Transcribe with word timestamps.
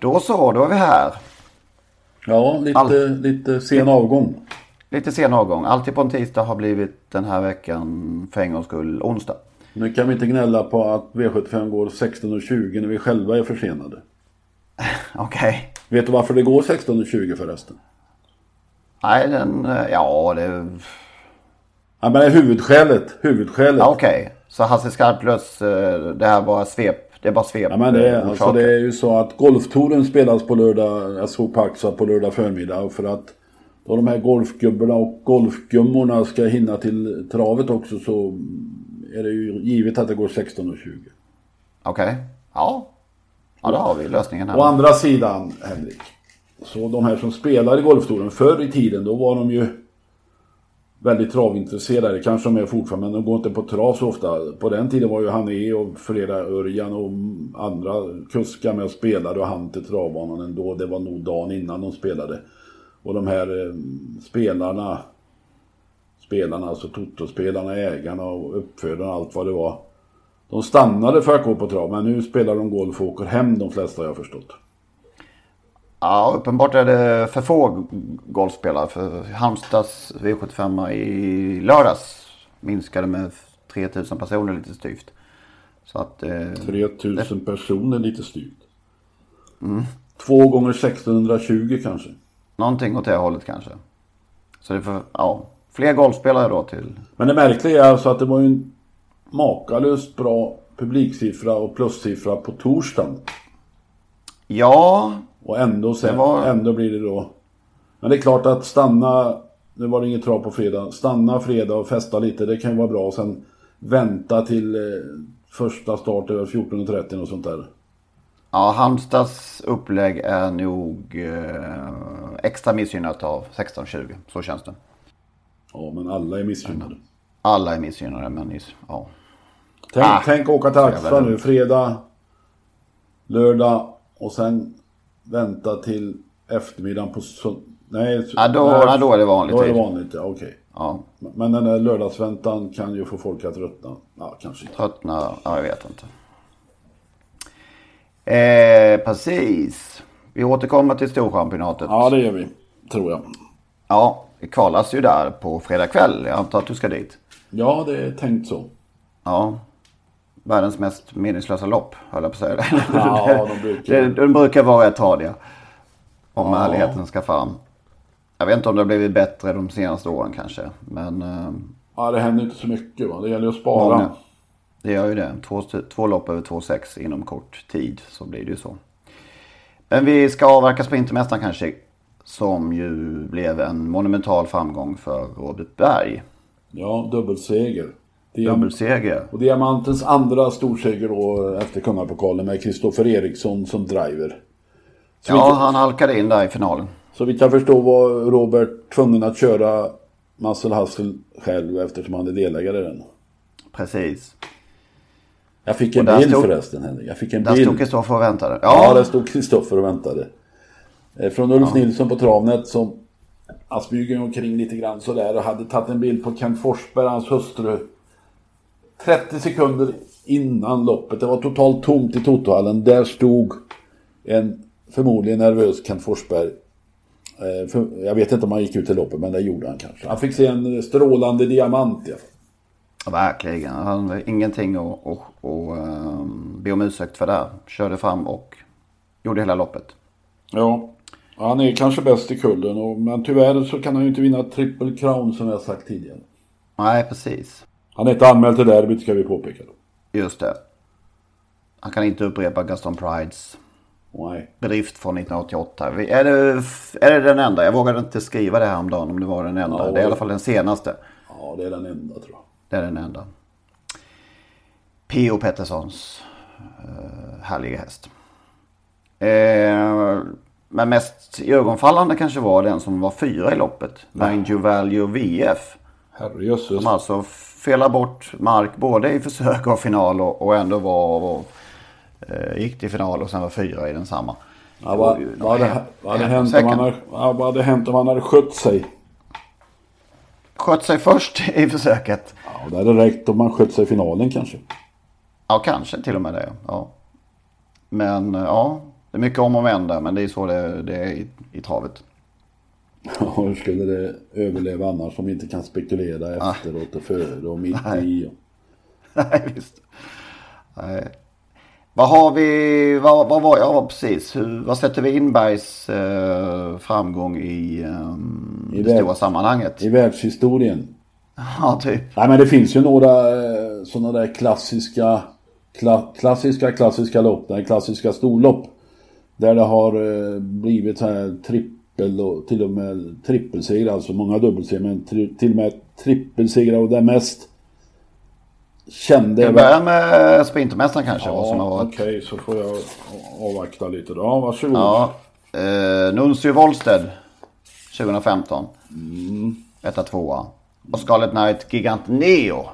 Då 0.00 0.20
så, 0.20 0.52
då 0.52 0.64
är 0.64 0.68
vi 0.68 0.74
här. 0.74 1.12
Ja, 2.26 2.58
lite, 2.58 2.78
All- 2.78 3.20
lite 3.20 3.60
sen 3.60 3.88
avgång. 3.88 4.34
Lite 4.90 5.12
sen 5.12 5.32
avgång. 5.32 5.64
Alltid 5.64 5.94
på 5.94 6.00
en 6.00 6.10
tisdag 6.10 6.42
har 6.42 6.56
blivit 6.56 7.10
den 7.10 7.24
här 7.24 7.40
veckan 7.40 8.28
för 8.32 8.40
en 8.40 8.52
gångs 8.52 8.66
skull 8.66 9.02
onsdag. 9.02 9.36
Nu 9.72 9.92
kan 9.92 10.06
vi 10.08 10.12
inte 10.14 10.26
gnälla 10.26 10.62
på 10.62 10.84
att 10.90 11.04
V75 11.12 11.70
går 11.70 11.86
16.20 11.86 12.80
när 12.80 12.88
vi 12.88 12.98
själva 12.98 13.38
är 13.38 13.42
försenade. 13.42 13.96
Okej. 15.14 15.72
Vet 15.88 16.06
du 16.06 16.12
varför 16.12 16.34
det 16.34 16.42
går 16.42 16.62
16.20 16.62 17.36
förresten? 17.36 17.78
Nej, 19.02 19.28
den... 19.28 19.66
eh, 19.66 19.86
Ja, 19.92 20.34
det... 20.36 20.42
Ja, 22.00 22.10
men 22.10 22.12
det 22.12 22.24
är 22.26 22.30
huvudskälet. 22.30 23.16
Huvudskälet. 23.20 23.82
Okej. 23.86 24.34
Så 24.48 24.64
Hasse 24.64 24.90
Skarplös, 24.90 25.62
eh, 25.62 26.00
det 26.00 26.26
här 26.26 26.40
var 26.42 26.64
svep. 26.64 27.07
Det 27.22 27.28
är 27.28 27.32
bara 27.32 27.44
svep. 27.44 27.70
Ja, 27.70 27.76
men 27.76 27.94
det, 27.94 28.08
är, 28.08 28.22
alltså, 28.22 28.52
det 28.52 28.62
är 28.62 28.78
ju 28.78 28.92
så 28.92 29.18
att 29.18 29.36
golftouren 29.36 30.04
spelas 30.04 30.42
på 30.42 30.54
lördag. 30.54 31.14
Jag 31.14 31.28
såg 31.28 31.54
på 31.54 31.60
Axa 31.60 31.92
på 31.92 32.06
lördag 32.06 32.34
förmiddag. 32.34 32.90
För 32.90 33.04
att 33.04 33.34
då 33.84 33.96
de 33.96 34.06
här 34.06 34.18
golfgubbarna 34.18 34.94
och 34.94 35.20
golfgummorna 35.24 36.24
ska 36.24 36.44
hinna 36.44 36.76
till 36.76 37.28
travet 37.32 37.70
också 37.70 37.98
så 37.98 38.38
är 39.14 39.22
det 39.22 39.30
ju 39.30 39.60
givet 39.62 39.98
att 39.98 40.08
det 40.08 40.14
går 40.14 40.28
16.20. 40.28 40.76
Okej. 41.82 42.16
Ja. 42.54 42.88
Ja, 43.62 43.70
då 43.70 43.76
har 43.76 43.94
vi 43.94 44.08
lösningen 44.08 44.48
här. 44.48 44.58
Å 44.58 44.62
andra 44.62 44.92
sidan, 44.92 45.52
Henrik. 45.62 46.00
Så 46.62 46.88
de 46.88 47.04
här 47.04 47.16
som 47.16 47.32
spelar 47.32 47.78
i 47.78 47.82
golftouren 47.82 48.30
förr 48.30 48.62
i 48.62 48.72
tiden, 48.72 49.04
då 49.04 49.14
var 49.14 49.34
de 49.34 49.50
ju 49.50 49.66
väldigt 50.98 51.32
travintresserade. 51.32 52.20
Kanske 52.22 52.48
de 52.48 52.56
är 52.56 52.66
fortfarande, 52.66 53.06
men 53.06 53.12
de 53.12 53.24
går 53.24 53.36
inte 53.36 53.50
på 53.50 53.62
trav 53.62 53.94
så 53.94 54.08
ofta. 54.08 54.52
På 54.58 54.68
den 54.68 54.88
tiden 54.88 55.08
var 55.08 55.20
ju 55.20 55.28
Hané 55.28 55.72
och 55.72 55.98
flera 55.98 56.36
Örjan 56.36 56.92
och 56.92 57.10
andra 57.64 57.92
kuskar 58.32 58.74
med 58.74 58.84
och 58.84 58.90
spelade 58.90 59.40
och 59.40 59.46
han 59.46 59.70
till 59.70 59.84
travbanan 59.84 60.40
ändå. 60.40 60.74
Det 60.74 60.86
var 60.86 60.98
nog 60.98 61.20
dagen 61.20 61.52
innan 61.52 61.80
de 61.80 61.92
spelade. 61.92 62.40
Och 63.02 63.14
de 63.14 63.26
här 63.26 63.66
eh, 63.66 63.74
spelarna, 64.22 64.98
spelarna, 66.26 66.68
alltså 66.68 66.88
totospelarna, 66.88 67.76
ägarna 67.76 68.24
och 68.24 68.58
uppfödarna, 68.58 69.12
allt 69.12 69.34
vad 69.34 69.46
det 69.46 69.52
var. 69.52 69.78
De 70.50 70.62
stannade 70.62 71.22
för 71.22 71.34
att 71.34 71.44
gå 71.44 71.54
på 71.54 71.66
trav, 71.66 71.90
men 71.90 72.04
nu 72.04 72.22
spelar 72.22 72.54
de 72.54 72.70
golf 72.70 73.00
och 73.00 73.06
åker 73.06 73.24
hem 73.24 73.58
de 73.58 73.70
flesta 73.70 74.02
har 74.02 74.06
jag 74.06 74.16
förstått. 74.16 74.52
Ja, 76.00 76.34
uppenbart 76.36 76.74
är 76.74 76.84
det 76.84 77.28
för 77.32 77.42
få 77.42 77.86
golfspelare. 78.26 78.88
För 78.88 79.22
Halmstads 79.22 80.12
V75 80.20 80.90
i 80.90 81.60
lördags 81.60 82.26
minskade 82.60 83.06
med 83.06 83.30
3000 83.72 84.18
personer 84.18 84.52
lite 84.52 84.74
styvt. 84.74 85.10
Så 85.84 85.98
att... 85.98 86.22
Eh, 86.22 86.52
3000 86.66 87.44
personer 87.44 87.98
lite 87.98 88.22
styrt. 88.22 88.58
Två 90.26 90.48
gånger 90.48 90.70
1620 90.70 91.80
kanske. 91.82 92.10
någonting 92.56 92.96
åt 92.96 93.04
det 93.04 93.16
hållet 93.16 93.44
kanske. 93.44 93.70
Så 94.60 94.74
det 94.74 94.80
för, 94.80 95.02
ja, 95.12 95.46
fler 95.70 95.92
golfspelare 95.92 96.48
då 96.48 96.62
till... 96.62 96.92
Men 97.16 97.28
det 97.28 97.34
märkliga 97.34 97.84
är 97.84 97.90
alltså 97.90 98.08
att 98.08 98.18
det 98.18 98.24
var 98.24 98.40
ju 98.40 98.46
en 98.46 98.72
makalöst 99.30 100.16
bra 100.16 100.58
publiksiffra 100.76 101.54
och 101.54 101.76
plussiffra 101.76 102.36
på 102.36 102.52
torsdagen. 102.52 103.20
Ja, 104.46 105.12
Och 105.44 105.58
ändå, 105.58 105.94
sen, 105.94 106.16
var- 106.16 106.46
ändå 106.46 106.72
blir 106.72 106.90
det 106.92 106.98
då... 107.08 107.30
Men 108.00 108.10
det 108.10 108.16
är 108.16 108.20
klart 108.20 108.46
att 108.46 108.64
stanna... 108.64 109.36
Nu 109.74 109.86
var 109.86 110.00
det 110.00 110.08
inget 110.08 110.24
trav 110.24 110.38
på 110.42 110.50
fredag. 110.50 110.92
Stanna 110.92 111.40
fredag 111.40 111.74
och 111.74 111.88
festa 111.88 112.18
lite, 112.18 112.46
det 112.46 112.56
kan 112.56 112.70
ju 112.70 112.76
vara 112.76 112.88
bra. 112.88 113.06
Och 113.06 113.14
sen 113.14 113.44
vänta 113.78 114.42
till 114.46 114.74
eh, 114.74 114.80
första 115.50 115.96
start 115.96 116.30
över 116.30 116.46
14.30 116.46 117.20
och 117.22 117.28
sånt 117.28 117.44
där. 117.44 117.66
ja 118.50 118.72
Halmstads 118.76 119.60
upplägg 119.66 120.18
är 120.18 120.50
nog 120.50 121.14
eh, 121.24 122.34
extra 122.42 122.72
missgynnat 122.72 123.22
av 123.22 123.44
16-20. 123.56 124.14
Så 124.32 124.42
känns 124.42 124.62
det. 124.62 124.74
Ja, 125.72 125.90
men 125.94 126.10
alla 126.10 126.38
är 126.40 126.44
missgynnade. 126.44 126.94
Alla 127.42 127.74
är 127.74 127.80
missgynnade 127.80 128.28
men 128.28 128.60
ja. 128.88 129.06
Tänk, 129.92 130.06
Ah, 130.06 130.22
tänk 130.24 130.48
åka 130.48 130.70
till 130.70 130.80
jävla 131.04 131.20
nu, 131.20 131.38
fredag, 131.38 131.96
lördag 133.26 133.92
och 134.18 134.32
sen 134.32 134.74
vänta 135.30 135.76
till 135.76 136.16
eftermiddagen 136.50 137.12
på 137.12 137.20
söndag. 137.20 137.60
Nej, 137.88 138.26
Ja, 138.36 138.48
då- 138.48 138.64
nej, 138.66 138.80
ja, 138.86 138.96
då 138.96 139.12
är 139.12 139.18
det 139.18 139.24
vanligt 139.24 139.56
Då 139.56 139.62
är 139.62 139.68
det 139.68 139.74
vanligt, 139.80 140.14
ja 140.14 140.22
okej. 140.22 140.58
ja. 140.74 140.98
Men 141.18 141.52
den 141.52 141.64
där 141.64 141.78
lördagsväntan 141.78 142.68
kan 142.72 142.94
ju 142.94 143.04
få 143.04 143.18
folk 143.18 143.44
att 143.44 143.54
tröttna. 143.54 143.96
Ja, 144.18 144.36
kanske 144.40 144.64
inte. 144.64 144.76
Tröttna, 144.76 145.32
ja 145.44 145.56
jag 145.56 145.62
vet 145.62 145.86
inte. 145.90 146.06
Eh, 148.24 148.98
precis. 149.04 150.02
Vi 150.32 150.44
återkommer 150.44 150.94
till 150.94 151.10
Storchampionatet. 151.10 151.86
Ja, 151.90 152.10
det 152.10 152.20
gör 152.20 152.32
vi. 152.32 152.46
Tror 152.92 153.10
jag. 153.10 153.20
Ja, 153.88 154.24
det 154.40 154.46
kvalas 154.46 154.94
ju 154.94 155.00
där 155.00 155.30
på 155.30 155.60
fredag 155.60 155.86
kväll. 155.86 156.24
Jag 156.26 156.38
antar 156.38 156.58
att 156.58 156.66
du 156.66 156.74
ska 156.74 156.88
dit. 156.88 157.18
Ja, 157.50 157.84
det 157.86 157.96
är 157.96 158.10
tänkt 158.12 158.48
så. 158.48 158.64
Ja. 159.24 159.58
Världens 160.48 160.78
mest 160.78 161.14
meningslösa 161.14 161.66
lopp, 161.66 161.94
höll 162.10 162.22
jag 162.22 162.32
på 162.32 162.44
att 162.46 162.60
säga. 162.60 162.64
Ja, 162.92 163.46
de 163.54 163.60
brukar- 163.62 163.94
Det- 164.02 164.08
de 164.14 164.32
brukar 164.32 164.62
vara 164.62 164.86
rätt 164.86 164.96
tradiga. 164.96 165.34
Om 166.34 166.54
ärligheten 166.54 167.06
ska 167.06 167.22
fram. 167.22 167.48
Jag 168.38 168.46
vet 168.46 168.56
inte 168.56 168.68
om 168.68 168.76
det 168.76 168.80
har 168.82 168.86
blivit 168.86 169.12
bättre 169.12 169.52
de 169.52 169.70
senaste 169.70 170.08
åren 170.08 170.32
kanske. 170.36 170.70
Men 170.80 171.22
eh, 171.22 171.48
Ja, 171.96 172.10
det 172.10 172.20
händer 172.20 172.44
inte 172.44 172.56
så 172.56 172.66
mycket 172.68 173.08
va. 173.08 173.20
Det 173.20 173.28
gäller 173.30 173.48
att 173.48 173.54
spara. 173.54 173.96
många. 173.96 174.10
Det 174.82 174.92
gör 174.92 175.06
ju 175.08 175.14
det. 175.14 175.32
Två, 175.48 175.62
två 175.90 176.06
lopp 176.06 176.28
över 176.28 176.40
2,6 176.42 176.98
inom 176.98 177.22
kort 177.22 177.64
tid. 177.72 178.00
Så 178.08 178.24
blir 178.24 178.44
det 178.44 178.50
ju 178.50 178.56
så. 178.56 178.76
Men 179.88 180.04
vi 180.04 180.28
ska 180.30 180.46
avverka 180.46 180.84
Sprintermästaren 180.84 181.42
kanske. 181.42 181.74
Som 182.24 182.72
ju 182.72 183.14
blev 183.28 183.60
en 183.60 183.90
monumental 183.90 184.46
framgång 184.46 184.96
för 184.96 185.26
Robert 185.36 185.76
Berg. 185.76 186.22
Ja, 186.70 187.08
dubbelseger. 187.12 187.86
Dubbelseger. 188.46 189.22
Och 189.30 189.38
Diamantens 189.38 190.02
andra 190.02 190.50
storseger 190.50 191.08
då 191.08 191.54
efter 191.60 191.80
kungapokalen 191.80 192.46
med 192.46 192.62
Kristoffer 192.62 193.06
Eriksson 193.06 193.66
som 193.66 193.86
driver. 193.86 194.40
Så 195.20 195.32
Ja, 195.32 195.46
vitt, 195.48 195.58
han 195.58 195.74
halkade 195.74 196.18
in 196.18 196.28
där 196.28 196.44
i 196.44 196.48
finalen. 196.48 196.86
så 197.14 197.24
vitt 197.24 197.40
jag 197.40 197.50
förstår 197.50 197.82
var 197.82 198.08
Robert 198.30 198.90
tvungen 198.94 199.22
att 199.22 199.36
köra 199.36 199.90
Muscle 200.36 200.74
Hustle 200.74 201.12
själv 201.42 201.78
eftersom 201.80 202.14
han 202.14 202.28
är 202.28 202.32
delägare 202.32 202.78
i 202.78 202.82
den. 202.82 203.02
Precis. 203.72 204.34
Jag 205.64 205.76
fick 205.76 205.96
en 205.96 206.04
bild 206.04 206.28
stod- 206.30 206.42
förresten 206.42 206.82
Henrik. 206.82 207.08
Jag 207.08 207.18
fick 207.18 207.32
en 207.32 207.44
Där 207.44 207.52
bild. 207.54 207.66
stod 207.66 207.78
Kristoffer 207.78 208.14
och 208.14 208.20
väntade. 208.20 208.58
Ja, 208.62 208.84
Ja, 208.88 208.94
där 208.94 209.04
stod 209.04 209.28
Kristoffer 209.28 209.78
och 209.78 209.84
väntade. 209.84 210.26
Eh, 211.16 211.30
Från 211.30 211.52
Ulf 211.52 211.74
Nilsson 211.74 212.08
på 212.08 212.16
Travnet 212.16 212.66
som 212.66 212.92
smyger 213.88 214.22
omkring 214.22 214.56
lite 214.56 214.76
grann 214.76 215.00
sådär 215.00 215.36
och 215.36 215.42
hade 215.42 215.64
tagit 215.64 215.88
en 215.88 216.00
bild 216.00 216.24
på 216.24 216.34
Kent 216.36 216.62
Forsberg, 216.62 217.06
hans 217.06 217.30
hustru. 217.30 217.78
30 219.04 219.40
sekunder 219.40 219.94
innan 220.24 220.84
loppet. 220.84 221.20
Det 221.20 221.26
var 221.26 221.42
totalt 221.42 221.82
tomt 221.82 222.16
i 222.16 222.20
Totohallen. 222.24 222.84
Där 222.84 223.04
stod 223.04 223.52
en 224.24 224.62
förmodligen 224.90 225.38
nervös 225.38 225.86
Kent 225.86 226.02
Forsberg. 226.02 226.50
Eh, 227.38 227.68
för, 227.68 228.04
jag 228.04 228.14
vet 228.14 228.32
inte 228.32 228.46
om 228.46 228.52
han 228.52 228.62
gick 228.62 228.76
ut 228.76 228.90
i 228.90 228.94
loppet, 228.94 229.20
men 229.20 229.32
det 229.32 229.40
gjorde 229.40 229.68
han 229.68 229.78
kanske. 229.78 230.08
Han 230.08 230.18
fick 230.18 230.34
se 230.34 230.46
en 230.46 230.82
strålande 230.82 231.46
diamant 231.46 232.08
i 232.08 232.10
alla 232.10 232.20
fall. 232.20 233.12
verkligen. 233.12 233.72
Han 233.72 234.08
hade 234.08 234.30
ingenting 234.30 234.76
att, 234.76 235.06
att, 235.06 235.44
att 235.44 235.78
ehm, 235.78 236.56
be 236.62 236.72
om 236.72 236.82
ursäkt 236.82 237.16
för 237.16 237.26
där. 237.26 237.48
Körde 237.66 237.96
fram 237.96 238.26
och 238.26 238.56
gjorde 239.22 239.40
hela 239.40 239.54
loppet. 239.54 239.86
Ja, 240.50 240.90
han 241.36 241.60
är 241.60 241.76
kanske 241.76 242.02
bäst 242.02 242.30
i 242.30 242.38
kullen. 242.38 242.76
Och, 242.76 243.00
men 243.00 243.24
tyvärr 243.24 243.64
så 243.64 243.82
kan 243.82 243.94
han 243.94 244.04
ju 244.04 244.08
inte 244.08 244.20
vinna 244.20 244.42
triple 244.42 244.96
crown 244.96 245.32
som 245.32 245.48
jag 245.48 245.60
sagt 245.60 245.88
tidigare. 245.88 246.18
Nej, 246.76 247.04
precis. 247.08 247.64
Han 247.98 248.06
är 248.06 248.10
inte 248.12 248.28
anmäld 248.28 248.56
till 248.56 248.66
derbyt 248.66 249.02
ska 249.02 249.14
vi 249.14 249.24
påpeka. 249.24 249.64
Då. 249.66 250.18
Just 250.18 250.40
det. 250.40 250.54
Han 251.80 251.92
kan 251.92 252.04
inte 252.04 252.24
upprepa 252.24 252.62
Gaston 252.62 252.94
Prides 252.96 253.58
Nej. 254.10 254.50
bedrift 254.58 254.98
från 254.98 255.18
1988. 255.18 255.90
Vi- 255.90 256.10
Är 256.10 256.24
det, 256.24 256.62
är 257.06 257.10
det 257.10 257.20
den 257.20 257.38
enda? 257.38 257.64
Jag 257.64 257.72
vågade 257.72 257.98
inte 257.98 258.20
skriva 258.20 258.58
det 258.58 258.66
här 258.66 258.76
om 258.78 258.90
dagen 258.90 259.10
om 259.10 259.20
det 259.20 259.26
var 259.26 259.44
den 259.44 259.56
enda. 259.56 259.86
Ja. 259.86 259.90
Det 259.92 259.98
är 259.98 260.02
i 260.02 260.06
alla 260.06 260.16
fall 260.16 260.28
den 260.28 260.38
senaste. 260.38 260.96
Ja, 261.28 261.54
det 261.58 261.64
är 261.66 261.70
den 261.70 261.86
enda 261.86 262.14
tror 262.14 262.30
jag. 262.30 262.40
Det 262.68 262.76
är 262.76 262.82
den 262.82 262.96
enda. 262.96 263.24
P.O. 265.08 265.38
Petterssons 265.38 266.22
uh, 266.60 267.42
härliga 267.42 267.78
häst. 267.78 268.10
Eh, 269.18 270.18
men 270.68 270.88
mest 270.88 271.40
ögonfallande 271.40 272.16
kanske 272.16 272.40
var 272.40 272.62
den 272.62 272.80
som 272.80 273.00
var 273.00 273.10
fyra 273.10 273.52
i 273.52 273.56
loppet. 273.56 274.06
Nine 274.12 274.62
Value 274.62 275.06
VF. 275.06 275.76
Herrejösses. 276.10 276.66
Som 276.66 276.86
alltså 276.86 277.24
felar 277.58 277.88
bort 277.88 278.32
mark 278.38 278.76
både 278.76 279.12
i 279.12 279.20
försök 279.20 279.66
och 279.66 279.80
final 279.80 280.20
och, 280.20 280.42
och 280.42 280.56
ändå 280.56 280.78
var, 280.78 281.20
var 281.20 281.42
eh, 282.20 282.62
gick 282.62 282.78
till 282.78 282.90
final 282.90 283.22
och 283.22 283.30
sen 283.30 283.40
var 283.40 283.48
fyra 283.48 283.90
i 283.90 283.92
densamma. 283.92 284.36
Ja, 284.78 284.96
vad, 284.96 285.22
vad, 285.38 285.60
hade, 285.60 285.82
vad, 286.02 286.12
hade 286.12 286.26
hänt 286.26 286.54
om 286.54 286.66
han 286.66 286.78
hade, 286.78 286.94
ja, 287.12 287.32
vad 287.32 287.46
hade 287.46 287.62
hänt 287.62 287.88
om 287.88 287.94
han 287.94 288.08
hade 288.08 288.20
skött 288.20 288.54
sig? 288.54 288.86
Skött 290.56 290.84
sig 290.84 290.98
först 290.98 291.48
i 291.48 291.70
försöket. 291.70 292.34
Ja, 292.44 292.70
det 292.70 292.76
hade 292.76 293.04
räckt 293.04 293.28
om 293.28 293.40
han 293.40 293.52
skött 293.52 293.72
sig 293.72 293.84
i 293.84 293.86
finalen 293.86 294.30
kanske. 294.30 294.58
Ja, 295.46 295.58
kanske 295.58 296.02
till 296.02 296.14
och 296.14 296.22
med 296.22 296.34
det. 296.34 296.52
Ja. 296.66 296.88
Men 297.88 298.34
ja, 298.34 298.80
det 299.10 299.16
är 299.16 299.20
mycket 299.20 299.38
om 299.38 299.56
och 299.56 299.62
men 299.62 299.86
där. 299.86 300.00
Men 300.00 300.14
det 300.14 300.22
är 300.22 300.28
så 300.28 300.46
det, 300.46 300.82
det 300.82 300.96
är 300.96 301.06
i, 301.06 301.26
i 301.52 301.60
travet. 301.60 302.02
Ja, 303.20 303.34
hur 303.36 303.54
skulle 303.54 303.84
det 303.84 304.14
överleva 304.34 304.88
annars 304.88 305.18
om 305.18 305.26
vi 305.26 305.32
inte 305.32 305.46
kan 305.46 305.62
spekulera 305.62 306.50
efteråt 306.50 306.94
och 306.96 307.02
före 307.02 307.48
och 307.48 307.58
mitt 307.58 307.76
i? 308.02 308.26
Och... 308.26 308.32
Nej, 309.14 309.52
visst. 309.54 309.74
Nej. 310.76 311.04
Vad 311.94 312.08
har 312.08 312.30
vi, 312.34 312.98
vad, 312.98 313.28
vad 313.28 313.42
var, 313.42 313.58
ja 313.58 313.86
precis, 313.88 314.36
Hur, 314.36 314.64
vad 314.66 314.78
sätter 314.78 315.02
vi 315.02 315.10
in 315.16 315.32
Bergs 315.32 315.88
eh, 315.88 316.78
framgång 316.78 317.36
i, 317.36 317.82
ehm, 317.82 318.70
I 318.74 318.82
det 318.82 318.90
värld- 318.90 318.98
stora 318.98 319.14
sammanhanget? 319.14 319.82
I 319.82 319.88
världshistorien. 319.88 320.88
Ja, 321.60 321.80
typ. 321.82 322.00
Nej 322.16 322.28
men 322.28 322.38
det 322.38 322.46
finns 322.46 322.76
ju 322.76 322.80
några 322.80 323.28
eh, 323.44 323.84
sådana 323.84 324.12
där 324.12 324.34
klassiska, 324.34 325.22
kla, 325.78 326.12
klassiska, 326.18 326.72
klassiska 326.72 327.20
lopp. 327.20 327.48
Det 327.48 327.64
klassiska 327.64 328.12
storlopp. 328.12 328.66
Där 329.36 329.54
det 329.54 329.60
har 329.62 329.94
eh, 330.34 330.40
blivit 330.40 330.98
så 330.98 331.06
här 331.06 331.36
trippel 331.46 331.77
och 332.02 332.46
till 332.48 332.62
och 332.62 332.70
med 332.70 333.20
trippelsegrar. 333.26 333.92
Alltså 333.92 334.12
många 334.12 334.38
dubbelsegrar 334.38 334.82
men 334.82 335.04
till 335.04 335.50
och 335.50 335.56
med 335.56 335.72
trippelsegrar 336.04 336.78
och 336.78 336.88
det 336.88 337.00
mest 337.00 337.48
kände... 338.88 339.46
Vi 339.46 339.52
börjar 339.52 339.82
med 339.82 340.46
Sprintermästaren 340.46 341.06
kanske. 341.06 341.30
vad 341.30 341.46
som 341.48 341.60
har 341.60 341.66
Ja, 341.66 341.76
varit. 341.76 341.94
okej 341.94 342.22
så 342.22 342.36
får 342.36 342.56
jag 342.56 342.76
avvakta 343.40 343.88
lite 343.88 344.14
då. 344.14 344.22
Ja, 344.22 344.40
varsågod. 344.40 344.76
Ja, 344.76 345.14
eh, 345.52 346.14
Nuncio 346.14 346.52
Wollsted 346.52 347.10
2015. 347.98 348.66
Mm. 348.90 349.56
Etta, 349.82 350.02
tvåa. 350.02 350.46
Och 350.92 351.00
Scarlet 351.00 351.30
Knight 351.30 351.72
Gigant 351.72 352.08
Neo 352.08 352.64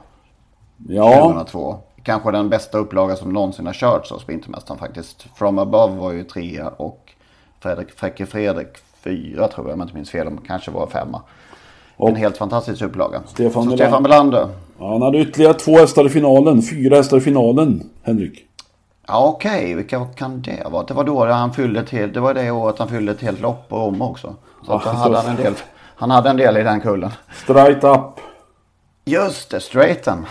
ja. 0.89 1.23
2002. 1.23 1.77
Kanske 2.03 2.31
den 2.31 2.49
bästa 2.49 2.79
upplaga 2.79 3.17
som 3.17 3.33
någonsin 3.33 3.67
har 3.67 3.73
körts 3.73 4.13
av 4.13 4.19
Sprintermästaren 4.19 4.79
faktiskt. 4.81 5.27
From 5.35 5.59
Above 5.59 5.97
var 5.97 6.13
ju 6.13 6.25
trea 6.25 6.69
och 6.69 7.13
Fredrik 7.61 7.91
Fräcke 7.91 8.27
Fredrik 8.27 8.69
fyra 9.05 9.49
tror 9.49 9.67
jag 9.67 9.75
om 9.75 9.81
jag 9.81 9.87
inte 9.87 9.95
minns 9.97 10.11
fel. 10.11 10.25
De 10.25 10.39
kanske 10.39 10.71
var 10.71 10.87
femma. 10.87 11.23
Och- 11.97 12.09
En 12.09 12.17
helt 12.17 12.37
fantastisk 12.37 12.83
upplaga. 12.83 13.23
Stefan 13.27 13.65
Så. 13.65 13.77
Stefan 13.77 14.03
Melander. 14.03 14.49
Ja, 14.79 14.93
han 14.93 15.03
hade 15.03 15.19
ytterligare 15.19 15.55
två 15.55 15.77
hästar 15.77 16.07
i 16.07 16.09
finalen. 16.09 16.63
Fyra 16.63 16.97
hästar 16.97 17.17
i 17.17 17.21
finalen, 17.21 17.91
Henrik. 18.03 18.45
Ja 19.09 19.27
okej, 19.29 19.75
vilka 19.75 20.05
kan 20.05 20.43
det 20.43 20.67
vara? 20.71 20.85
Det 20.87 20.95
var 20.95 21.05
då 21.05 21.25
han 21.25 21.53
fyllde 21.53 21.85
helt, 21.91 22.15
det 22.15 22.21
var 22.21 22.35
det 22.35 22.51
året 22.51 22.79
han 22.79 22.89
fyllde 22.89 23.13
ett 23.13 23.21
helt 23.23 23.41
lopp 23.41 23.69
på 23.69 23.77
Rom 23.77 24.03
också. 24.03 24.35
Så 24.67 24.73
att 24.73 24.85
Ja, 24.85 24.93
då 24.93 24.99
hade 24.99 25.17
han 25.17 25.27
en 25.27 25.37
del, 25.43 25.55
han 25.97 26.11
hade 26.11 26.31
en 26.31 26.37
del 26.37 26.57
i 26.57 26.63
den 26.63 26.81
kullen. 26.81 27.11
Straight 27.33 27.85
up. 27.85 28.01
Just 29.05 29.51
det, 29.51 29.61
Straighten. 29.61 30.27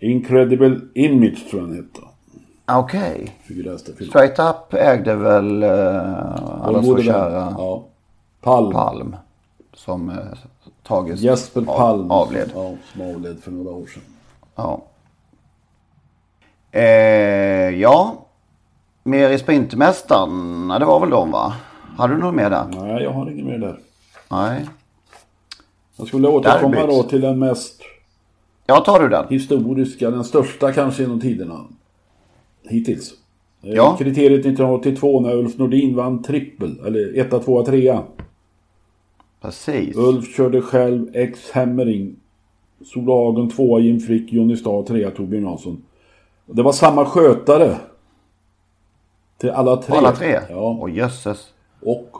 Incredible 0.00 0.80
Image 0.94 1.50
tror 1.50 1.62
jag 1.62 1.68
han 1.68 1.76
hette. 1.76 2.00
Okej. 2.70 3.36
Finalen. 3.44 3.78
Straight 3.78 4.38
Up 4.38 4.74
ägde 4.74 5.14
väl 5.14 5.62
uh, 5.64 6.62
alla 6.62 6.82
så 6.82 7.02
kära 7.02 7.54
Ja. 7.58 7.84
Palm. 8.40 8.72
Palm. 8.72 9.16
Som 9.74 10.08
uh, 10.10 10.16
Tages 10.82 11.20
Jesper 11.20 11.60
av- 11.60 11.64
Palm. 11.78 12.10
avled. 12.10 12.50
Ja, 12.54 12.72
som 12.92 13.14
avled 13.14 13.38
för 13.42 13.50
några 13.50 13.70
år 13.70 13.86
sedan. 13.86 14.02
Ja. 14.54 14.82
Eh, 16.70 16.82
ja. 17.80 18.14
Mer 19.02 19.30
i 19.30 19.38
Sprintmästaren. 19.38 20.68
Ja, 20.70 20.78
det 20.78 20.84
var 20.84 21.00
väl 21.00 21.10
de 21.10 21.30
va? 21.30 21.54
Hade 21.98 22.14
du 22.14 22.20
något 22.20 22.34
mer 22.34 22.50
där? 22.50 22.64
Nej, 22.72 23.02
jag 23.02 23.10
har 23.12 23.30
inget 23.30 23.46
mer 23.46 23.58
där. 23.58 23.78
Nej. 24.30 24.66
Jag 25.96 26.06
skulle 26.08 26.28
återkomma 26.28 26.76
Derbyt. 26.76 26.96
då 26.96 27.02
till 27.02 27.20
den 27.20 27.38
mest 27.38 27.80
Ja, 28.66 28.80
tar 28.80 29.00
du 29.00 29.08
den? 29.08 29.26
historiska, 29.28 30.10
den 30.10 30.24
största 30.24 30.72
kanske 30.72 31.02
genom 31.02 31.20
tiderna. 31.20 31.64
Hittills. 32.62 33.12
Eh, 33.62 33.70
Ja. 33.70 33.96
Kriteriet 33.98 34.40
1982 34.40 35.20
när 35.20 35.36
Ulf 35.36 35.58
Nordin 35.58 35.96
vann 35.96 36.22
trippel, 36.22 36.80
eller 36.86 37.18
1, 37.18 37.44
2, 37.44 37.64
3. 37.64 37.98
Precis. 39.40 39.96
Ulf 39.96 40.36
körde 40.36 40.60
själv 40.62 41.10
X 41.16 41.50
Hammering. 41.50 42.16
Solhagen 42.84 43.50
2, 43.50 43.80
Jim 43.80 44.00
Frick, 44.00 44.32
Jonny 44.32 44.56
Stad 44.56 44.86
3, 44.86 45.10
Torbjörn 45.10 45.42
Jansson. 45.44 45.82
Och 46.46 46.54
Det 46.56 46.62
var 46.62 46.72
samma 46.72 47.04
skötare. 47.04 47.76
Till 49.38 49.50
alla 49.50 49.76
tre. 49.76 49.96
Alla 49.96 50.12
tre? 50.12 50.38
Ja. 50.50 50.78
Åh 50.80 50.94
jösses. 50.96 51.52
Och 51.80 52.16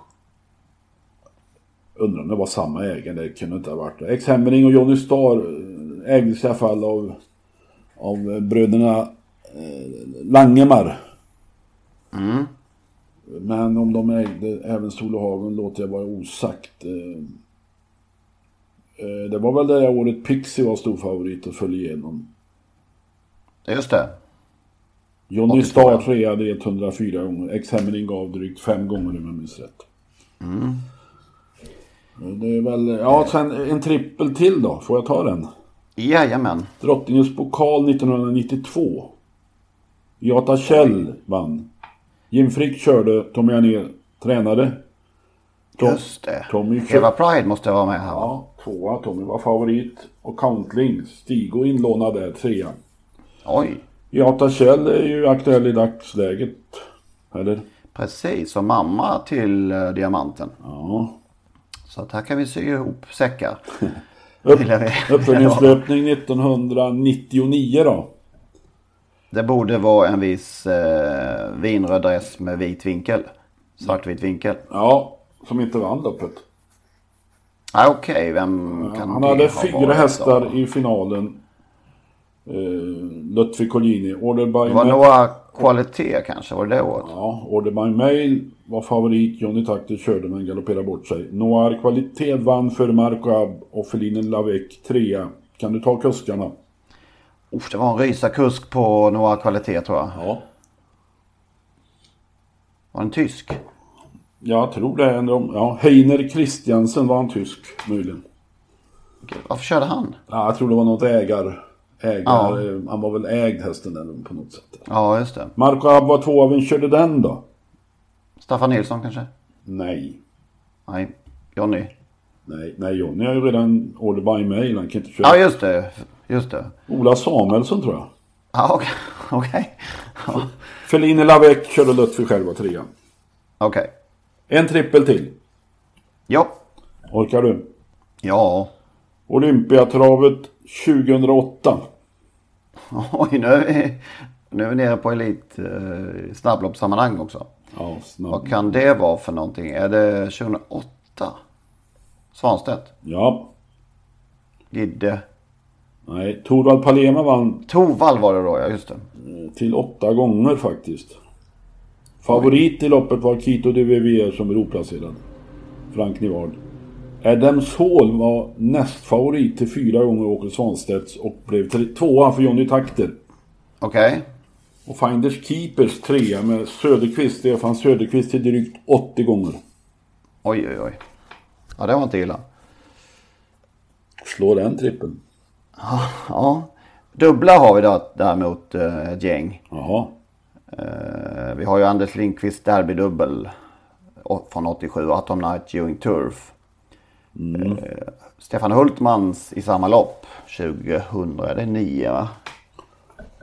undrar 1.94 2.22
om 2.22 2.28
det 2.28 2.34
var 2.36 2.46
samma 2.46 2.84
ägare, 2.84 3.12
det 3.22 3.28
kunde 3.28 3.56
inte 3.56 3.70
ha 3.70 3.76
varit. 3.76 4.02
Ex 4.02 4.26
Hemmering 4.26 4.66
och 4.66 4.72
Johnny 4.72 4.96
Starr 4.96 5.36
eh, 6.06 6.14
ägdes 6.14 6.44
i 6.44 6.46
alla 6.46 6.56
fall 6.56 6.84
av, 6.84 7.12
av 7.96 8.40
bröderna 8.40 9.08
Langemar. 10.24 11.00
Men 13.24 13.76
om 13.76 13.92
de 13.92 14.10
ägde 14.10 14.48
även 14.64 14.90
Solhagen 14.90 15.54
låter 15.56 15.82
jag 15.82 15.88
vara 15.88 16.04
osagt. 16.04 16.84
Eh, 16.84 17.22
eh, 19.06 19.30
Det 19.30 19.38
var 19.38 19.52
väl 19.52 19.66
det 19.66 19.88
året 19.88 20.24
Pixie 20.24 20.64
var 20.64 20.76
stor 20.76 20.96
favorit 20.96 21.46
och 21.46 21.54
föll 21.54 21.74
igenom. 21.74 22.28
Just 23.66 23.90
det. 23.90 24.08
Johnny 25.28 25.60
82, 25.60 25.70
Starr 25.70 26.02
treade 26.02 26.50
104 26.50 27.22
gånger. 27.24 27.52
Ex 27.54 27.70
Hemmering 27.70 28.06
gav 28.06 28.30
drygt 28.32 28.60
fem 28.60 28.88
gånger 28.88 29.10
om 29.10 29.26
jag 29.26 29.34
minns 29.34 29.58
rätt. 29.58 29.82
Det 32.40 32.56
är 32.56 32.62
väl, 32.62 32.88
ja 32.88 33.26
sen 33.30 33.50
en 33.50 33.80
trippel 33.80 34.34
till 34.34 34.62
då. 34.62 34.80
Får 34.80 34.96
jag 34.98 35.06
ta 35.06 35.22
den? 35.24 35.46
Jajamän. 35.96 36.66
Drottningens 36.80 37.36
pokal 37.36 37.90
1992. 37.90 39.10
Jata 40.18 40.56
Kjell 40.56 41.14
vann. 41.26 41.70
Jim 42.30 42.50
Frick 42.50 42.78
körde, 42.80 43.22
Tommy 43.34 43.52
Arnér 43.52 43.88
tränade. 44.22 44.72
Tom- 45.78 45.88
Just 45.88 46.22
det. 46.24 46.46
Tommy 46.50 46.82
Eva 46.90 47.10
Pride 47.10 47.48
måste 47.48 47.70
vara 47.72 47.86
med 47.86 48.00
här 48.00 48.14
va? 48.14 48.20
Ja, 48.20 48.46
tvåa. 48.64 48.98
Tommy 49.02 49.24
var 49.24 49.38
favorit. 49.38 49.98
Och 50.22 50.38
Countling, 50.40 51.02
Stigo 51.06 51.64
inlånad 51.64 52.14
där, 52.14 52.32
trea. 52.32 52.68
Oj. 53.46 53.76
Jata 54.10 54.50
Kjell 54.50 54.86
är 54.86 55.04
ju 55.06 55.26
aktuell 55.28 55.66
i 55.66 55.72
dagsläget. 55.72 56.54
Eller? 57.34 57.60
Precis, 57.92 58.52
som 58.52 58.66
mamma 58.66 59.18
till 59.18 59.70
eh, 59.72 59.88
Diamanten. 59.88 60.50
Ja. 60.62 61.14
Så 61.86 62.02
att 62.02 62.12
här 62.12 62.22
kan 62.22 62.38
vi 62.38 62.46
sy 62.46 62.60
ihop 62.60 63.04
säckar. 63.12 63.58
Upp, 64.42 64.60
uppföljningslöpning 65.10 66.08
1999 66.08 67.84
då. 67.84 68.08
Det 69.30 69.42
borde 69.42 69.78
vara 69.78 70.08
en 70.08 70.20
viss 70.20 70.66
eh, 70.66 71.52
vinröd 71.60 72.02
dress 72.02 72.38
med 72.38 72.58
vit 72.58 72.86
vinkel. 72.86 73.22
Svartvit 73.76 74.22
vinkel. 74.22 74.54
Ja, 74.70 75.16
som 75.48 75.60
inte 75.60 75.78
vann 75.78 76.02
loppet. 76.02 76.30
Ah, 77.72 77.88
Okej, 77.90 78.32
vem 78.32 78.84
kan 78.96 79.08
Han 79.10 79.22
det 79.22 79.28
hade 79.28 79.44
ha 79.44 79.50
fyra 79.62 79.92
hästar 79.92 80.40
då? 80.40 80.58
i 80.58 80.66
finalen. 80.66 81.34
Uh, 82.50 83.12
Lutfi 83.34 83.68
Collini. 83.68 84.14
Order 84.14 84.46
by, 84.46 84.52
Det 84.52 84.74
var 84.74 84.84
Ma- 84.84 84.88
några 84.88 85.28
kvalitet 85.58 86.22
kanske, 86.26 86.54
var 86.54 86.66
det 86.66 86.76
det 86.76 86.82
året? 86.82 87.04
ja, 87.08 87.42
Order 87.48 87.70
by 87.70 87.96
Mail 87.96 88.50
var 88.66 88.82
favorit. 88.82 89.40
Johnny 89.42 89.64
Takter 89.64 89.96
körde 89.96 90.28
men 90.28 90.46
galopperade 90.46 90.82
bort 90.84 91.06
sig. 91.06 91.28
Noir 91.32 91.78
Kvalitet 91.80 92.34
vann 92.34 92.70
för 92.70 92.92
Marco 92.92 93.30
Ab 93.30 93.62
och 93.70 93.86
Feline 93.86 94.30
Lavec 94.30 94.82
trea. 94.88 95.28
Kan 95.56 95.72
du 95.72 95.80
ta 95.80 95.96
kuskarna? 95.96 96.50
Uff, 97.50 97.70
det 97.70 97.78
var 97.78 97.92
en 97.92 97.98
rysarkusk 97.98 98.70
på 98.70 99.10
några 99.10 99.36
kvalitet 99.36 99.80
tror 99.80 99.98
jag. 99.98 100.10
Ja. 100.18 100.42
Var 102.92 103.02
en 103.02 103.10
tysk? 103.10 103.58
Jag 104.40 104.72
tror 104.72 104.96
det. 104.96 105.10
en- 105.10 105.28
Ja, 105.28 105.78
Heiner 105.80 106.28
Christiansen 106.28 107.06
var 107.06 107.20
en 107.20 107.28
tysk 107.30 107.58
möjligen. 107.88 108.22
Varför 109.48 109.64
körde 109.64 109.86
han? 109.86 110.14
Ja, 110.26 110.46
jag 110.46 110.56
tror 110.56 110.68
det 110.68 110.74
var 110.74 110.84
något 110.84 111.02
ägar... 111.02 111.64
ägare. 112.00 112.22
Ja. 112.24 112.80
Han 112.90 113.00
var 113.00 113.10
väl 113.18 113.24
ägd 113.24 113.62
hästen 113.62 113.96
eller 113.96 114.24
på 114.24 114.34
något 114.34 114.52
sätt. 114.52 114.78
Ja, 114.84 115.18
just 115.18 115.34
det. 115.34 115.48
Marco 115.54 115.88
Ab 115.88 116.04
var 116.06 116.22
tvåa. 116.22 116.48
Vem 116.48 116.60
körde 116.60 116.88
den 116.88 117.22
då? 117.22 117.44
Staffan 118.38 118.70
Nilsson 118.70 119.02
kanske? 119.02 119.26
Nej. 119.64 120.20
Nej, 120.86 121.16
Jonny. 121.56 121.84
Nej, 122.44 122.74
nej 122.78 122.94
Johnny 122.94 123.24
har 123.26 123.34
ju 123.34 123.40
redan 123.40 123.94
order 123.98 124.20
by 124.38 124.44
mail. 124.48 124.76
Han 124.78 124.88
kan 124.88 125.00
inte 125.00 125.12
köra. 125.12 125.28
Ja, 125.28 125.36
just 125.36 125.60
det. 125.60 125.90
Just 126.28 126.50
det. 126.50 126.70
Ola 126.88 127.16
Samuelsson 127.16 127.82
tror 127.82 127.94
jag. 127.94 128.08
Ja, 128.52 128.70
okej. 128.74 128.88
Okej. 129.30 129.76
Ja, 130.26 130.42
Feline 130.86 131.26
Lavec 131.26 131.68
körde 131.68 131.92
Lutfi 131.92 132.24
själv 132.24 132.46
var 132.46 132.54
trea. 132.54 132.84
Okej. 133.58 133.90
En 134.48 134.68
trippel 134.68 135.06
till. 135.06 135.34
Ja. 136.26 136.48
Orkar 137.12 137.42
du? 137.42 137.66
Ja. 138.20 138.68
Olympiatravet 139.26 140.38
2008. 140.86 141.78
Oj, 143.12 143.28
nu 143.38 143.46
är 143.46 143.66
vi, 143.66 143.94
nu 144.50 144.64
är 144.64 144.68
vi 144.68 144.74
nere 144.74 144.96
på 144.96 145.10
elit 145.12 145.58
eh, 145.58 146.34
snabbloppssammanhang 146.34 147.18
också. 147.18 147.46
Ja, 147.78 147.96
snabb. 148.04 148.30
Vad 148.30 148.48
kan 148.48 148.72
det 148.72 148.94
vara 148.94 149.16
för 149.16 149.32
någonting? 149.32 149.70
Är 149.70 149.88
det 149.88 150.24
2008? 150.24 150.86
Svanstedt? 152.32 152.92
Ja. 153.00 153.48
Gidde? 154.70 155.18
Nej, 156.10 156.42
Torvald 156.44 156.82
Palema 156.82 157.22
vann 157.22 157.64
Torvald 157.68 158.20
var 158.20 158.34
det 158.34 158.42
då, 158.42 158.58
ja 158.58 158.68
just 158.68 158.88
det. 158.88 158.94
till 159.54 159.74
åtta 159.74 160.12
gånger 160.12 160.56
faktiskt. 160.56 161.16
Favorit 162.20 162.82
i 162.82 162.88
loppet 162.88 163.20
var 163.20 163.40
Kito 163.40 163.72
de 163.72 163.84
Vivier 163.84 164.30
som 164.30 164.48
var 164.48 164.56
oplacerad. 164.56 165.14
Frank 165.94 166.20
Nivard. 166.20 166.50
Adams 167.24 167.76
Hall 167.76 168.18
var 168.18 168.50
nästfavorit 168.56 169.58
till 169.58 169.68
fyra 169.70 170.04
gånger 170.04 170.24
Åke 170.24 170.50
Svanstedts 170.50 171.16
och 171.16 171.36
blev 171.46 171.94
tvåa 171.94 172.32
för 172.32 172.42
Johnny 172.42 172.68
Takter. 172.68 173.14
Okej. 173.78 174.20
Och 174.86 174.98
Finders 174.98 175.46
Keepers 175.46 176.00
trea 176.00 176.42
med 176.42 176.68
Söderqvist, 176.68 177.38
Stefan 177.38 177.74
Söderqvist 177.74 178.30
till 178.30 178.42
drygt 178.42 178.76
80 178.86 179.22
gånger. 179.22 179.52
Oj, 180.42 180.68
oj, 180.68 180.80
oj. 180.80 180.92
Ja, 181.78 181.86
det 181.86 181.94
var 181.94 182.02
inte 182.02 182.18
illa. 182.18 182.40
Slå 184.24 184.54
den 184.54 184.78
trippen. 184.78 185.20
Ja. 186.28 186.62
Dubbla 187.12 187.58
har 187.58 187.74
vi 187.74 187.80
då 187.80 188.10
däremot 188.14 188.74
eh, 188.74 189.08
ett 189.12 189.22
gäng. 189.22 189.62
Jaha. 189.70 190.06
Eh, 190.78 191.54
vi 191.56 191.64
har 191.64 191.78
ju 191.78 191.84
Anders 191.84 192.14
Lindqvist 192.14 192.64
derbydubbel 192.64 193.48
från 194.52 194.66
87, 194.66 195.10
Atom 195.12 195.38
Night 195.38 195.74
Ewing 195.74 195.96
Turf. 195.96 196.52
Eh, 197.54 198.08
Stefan 198.38 198.72
Hultmans 198.72 199.52
i 199.52 199.62
samma 199.62 199.88
lopp 199.88 200.26
2009 200.56 202.10
va? 202.12 202.28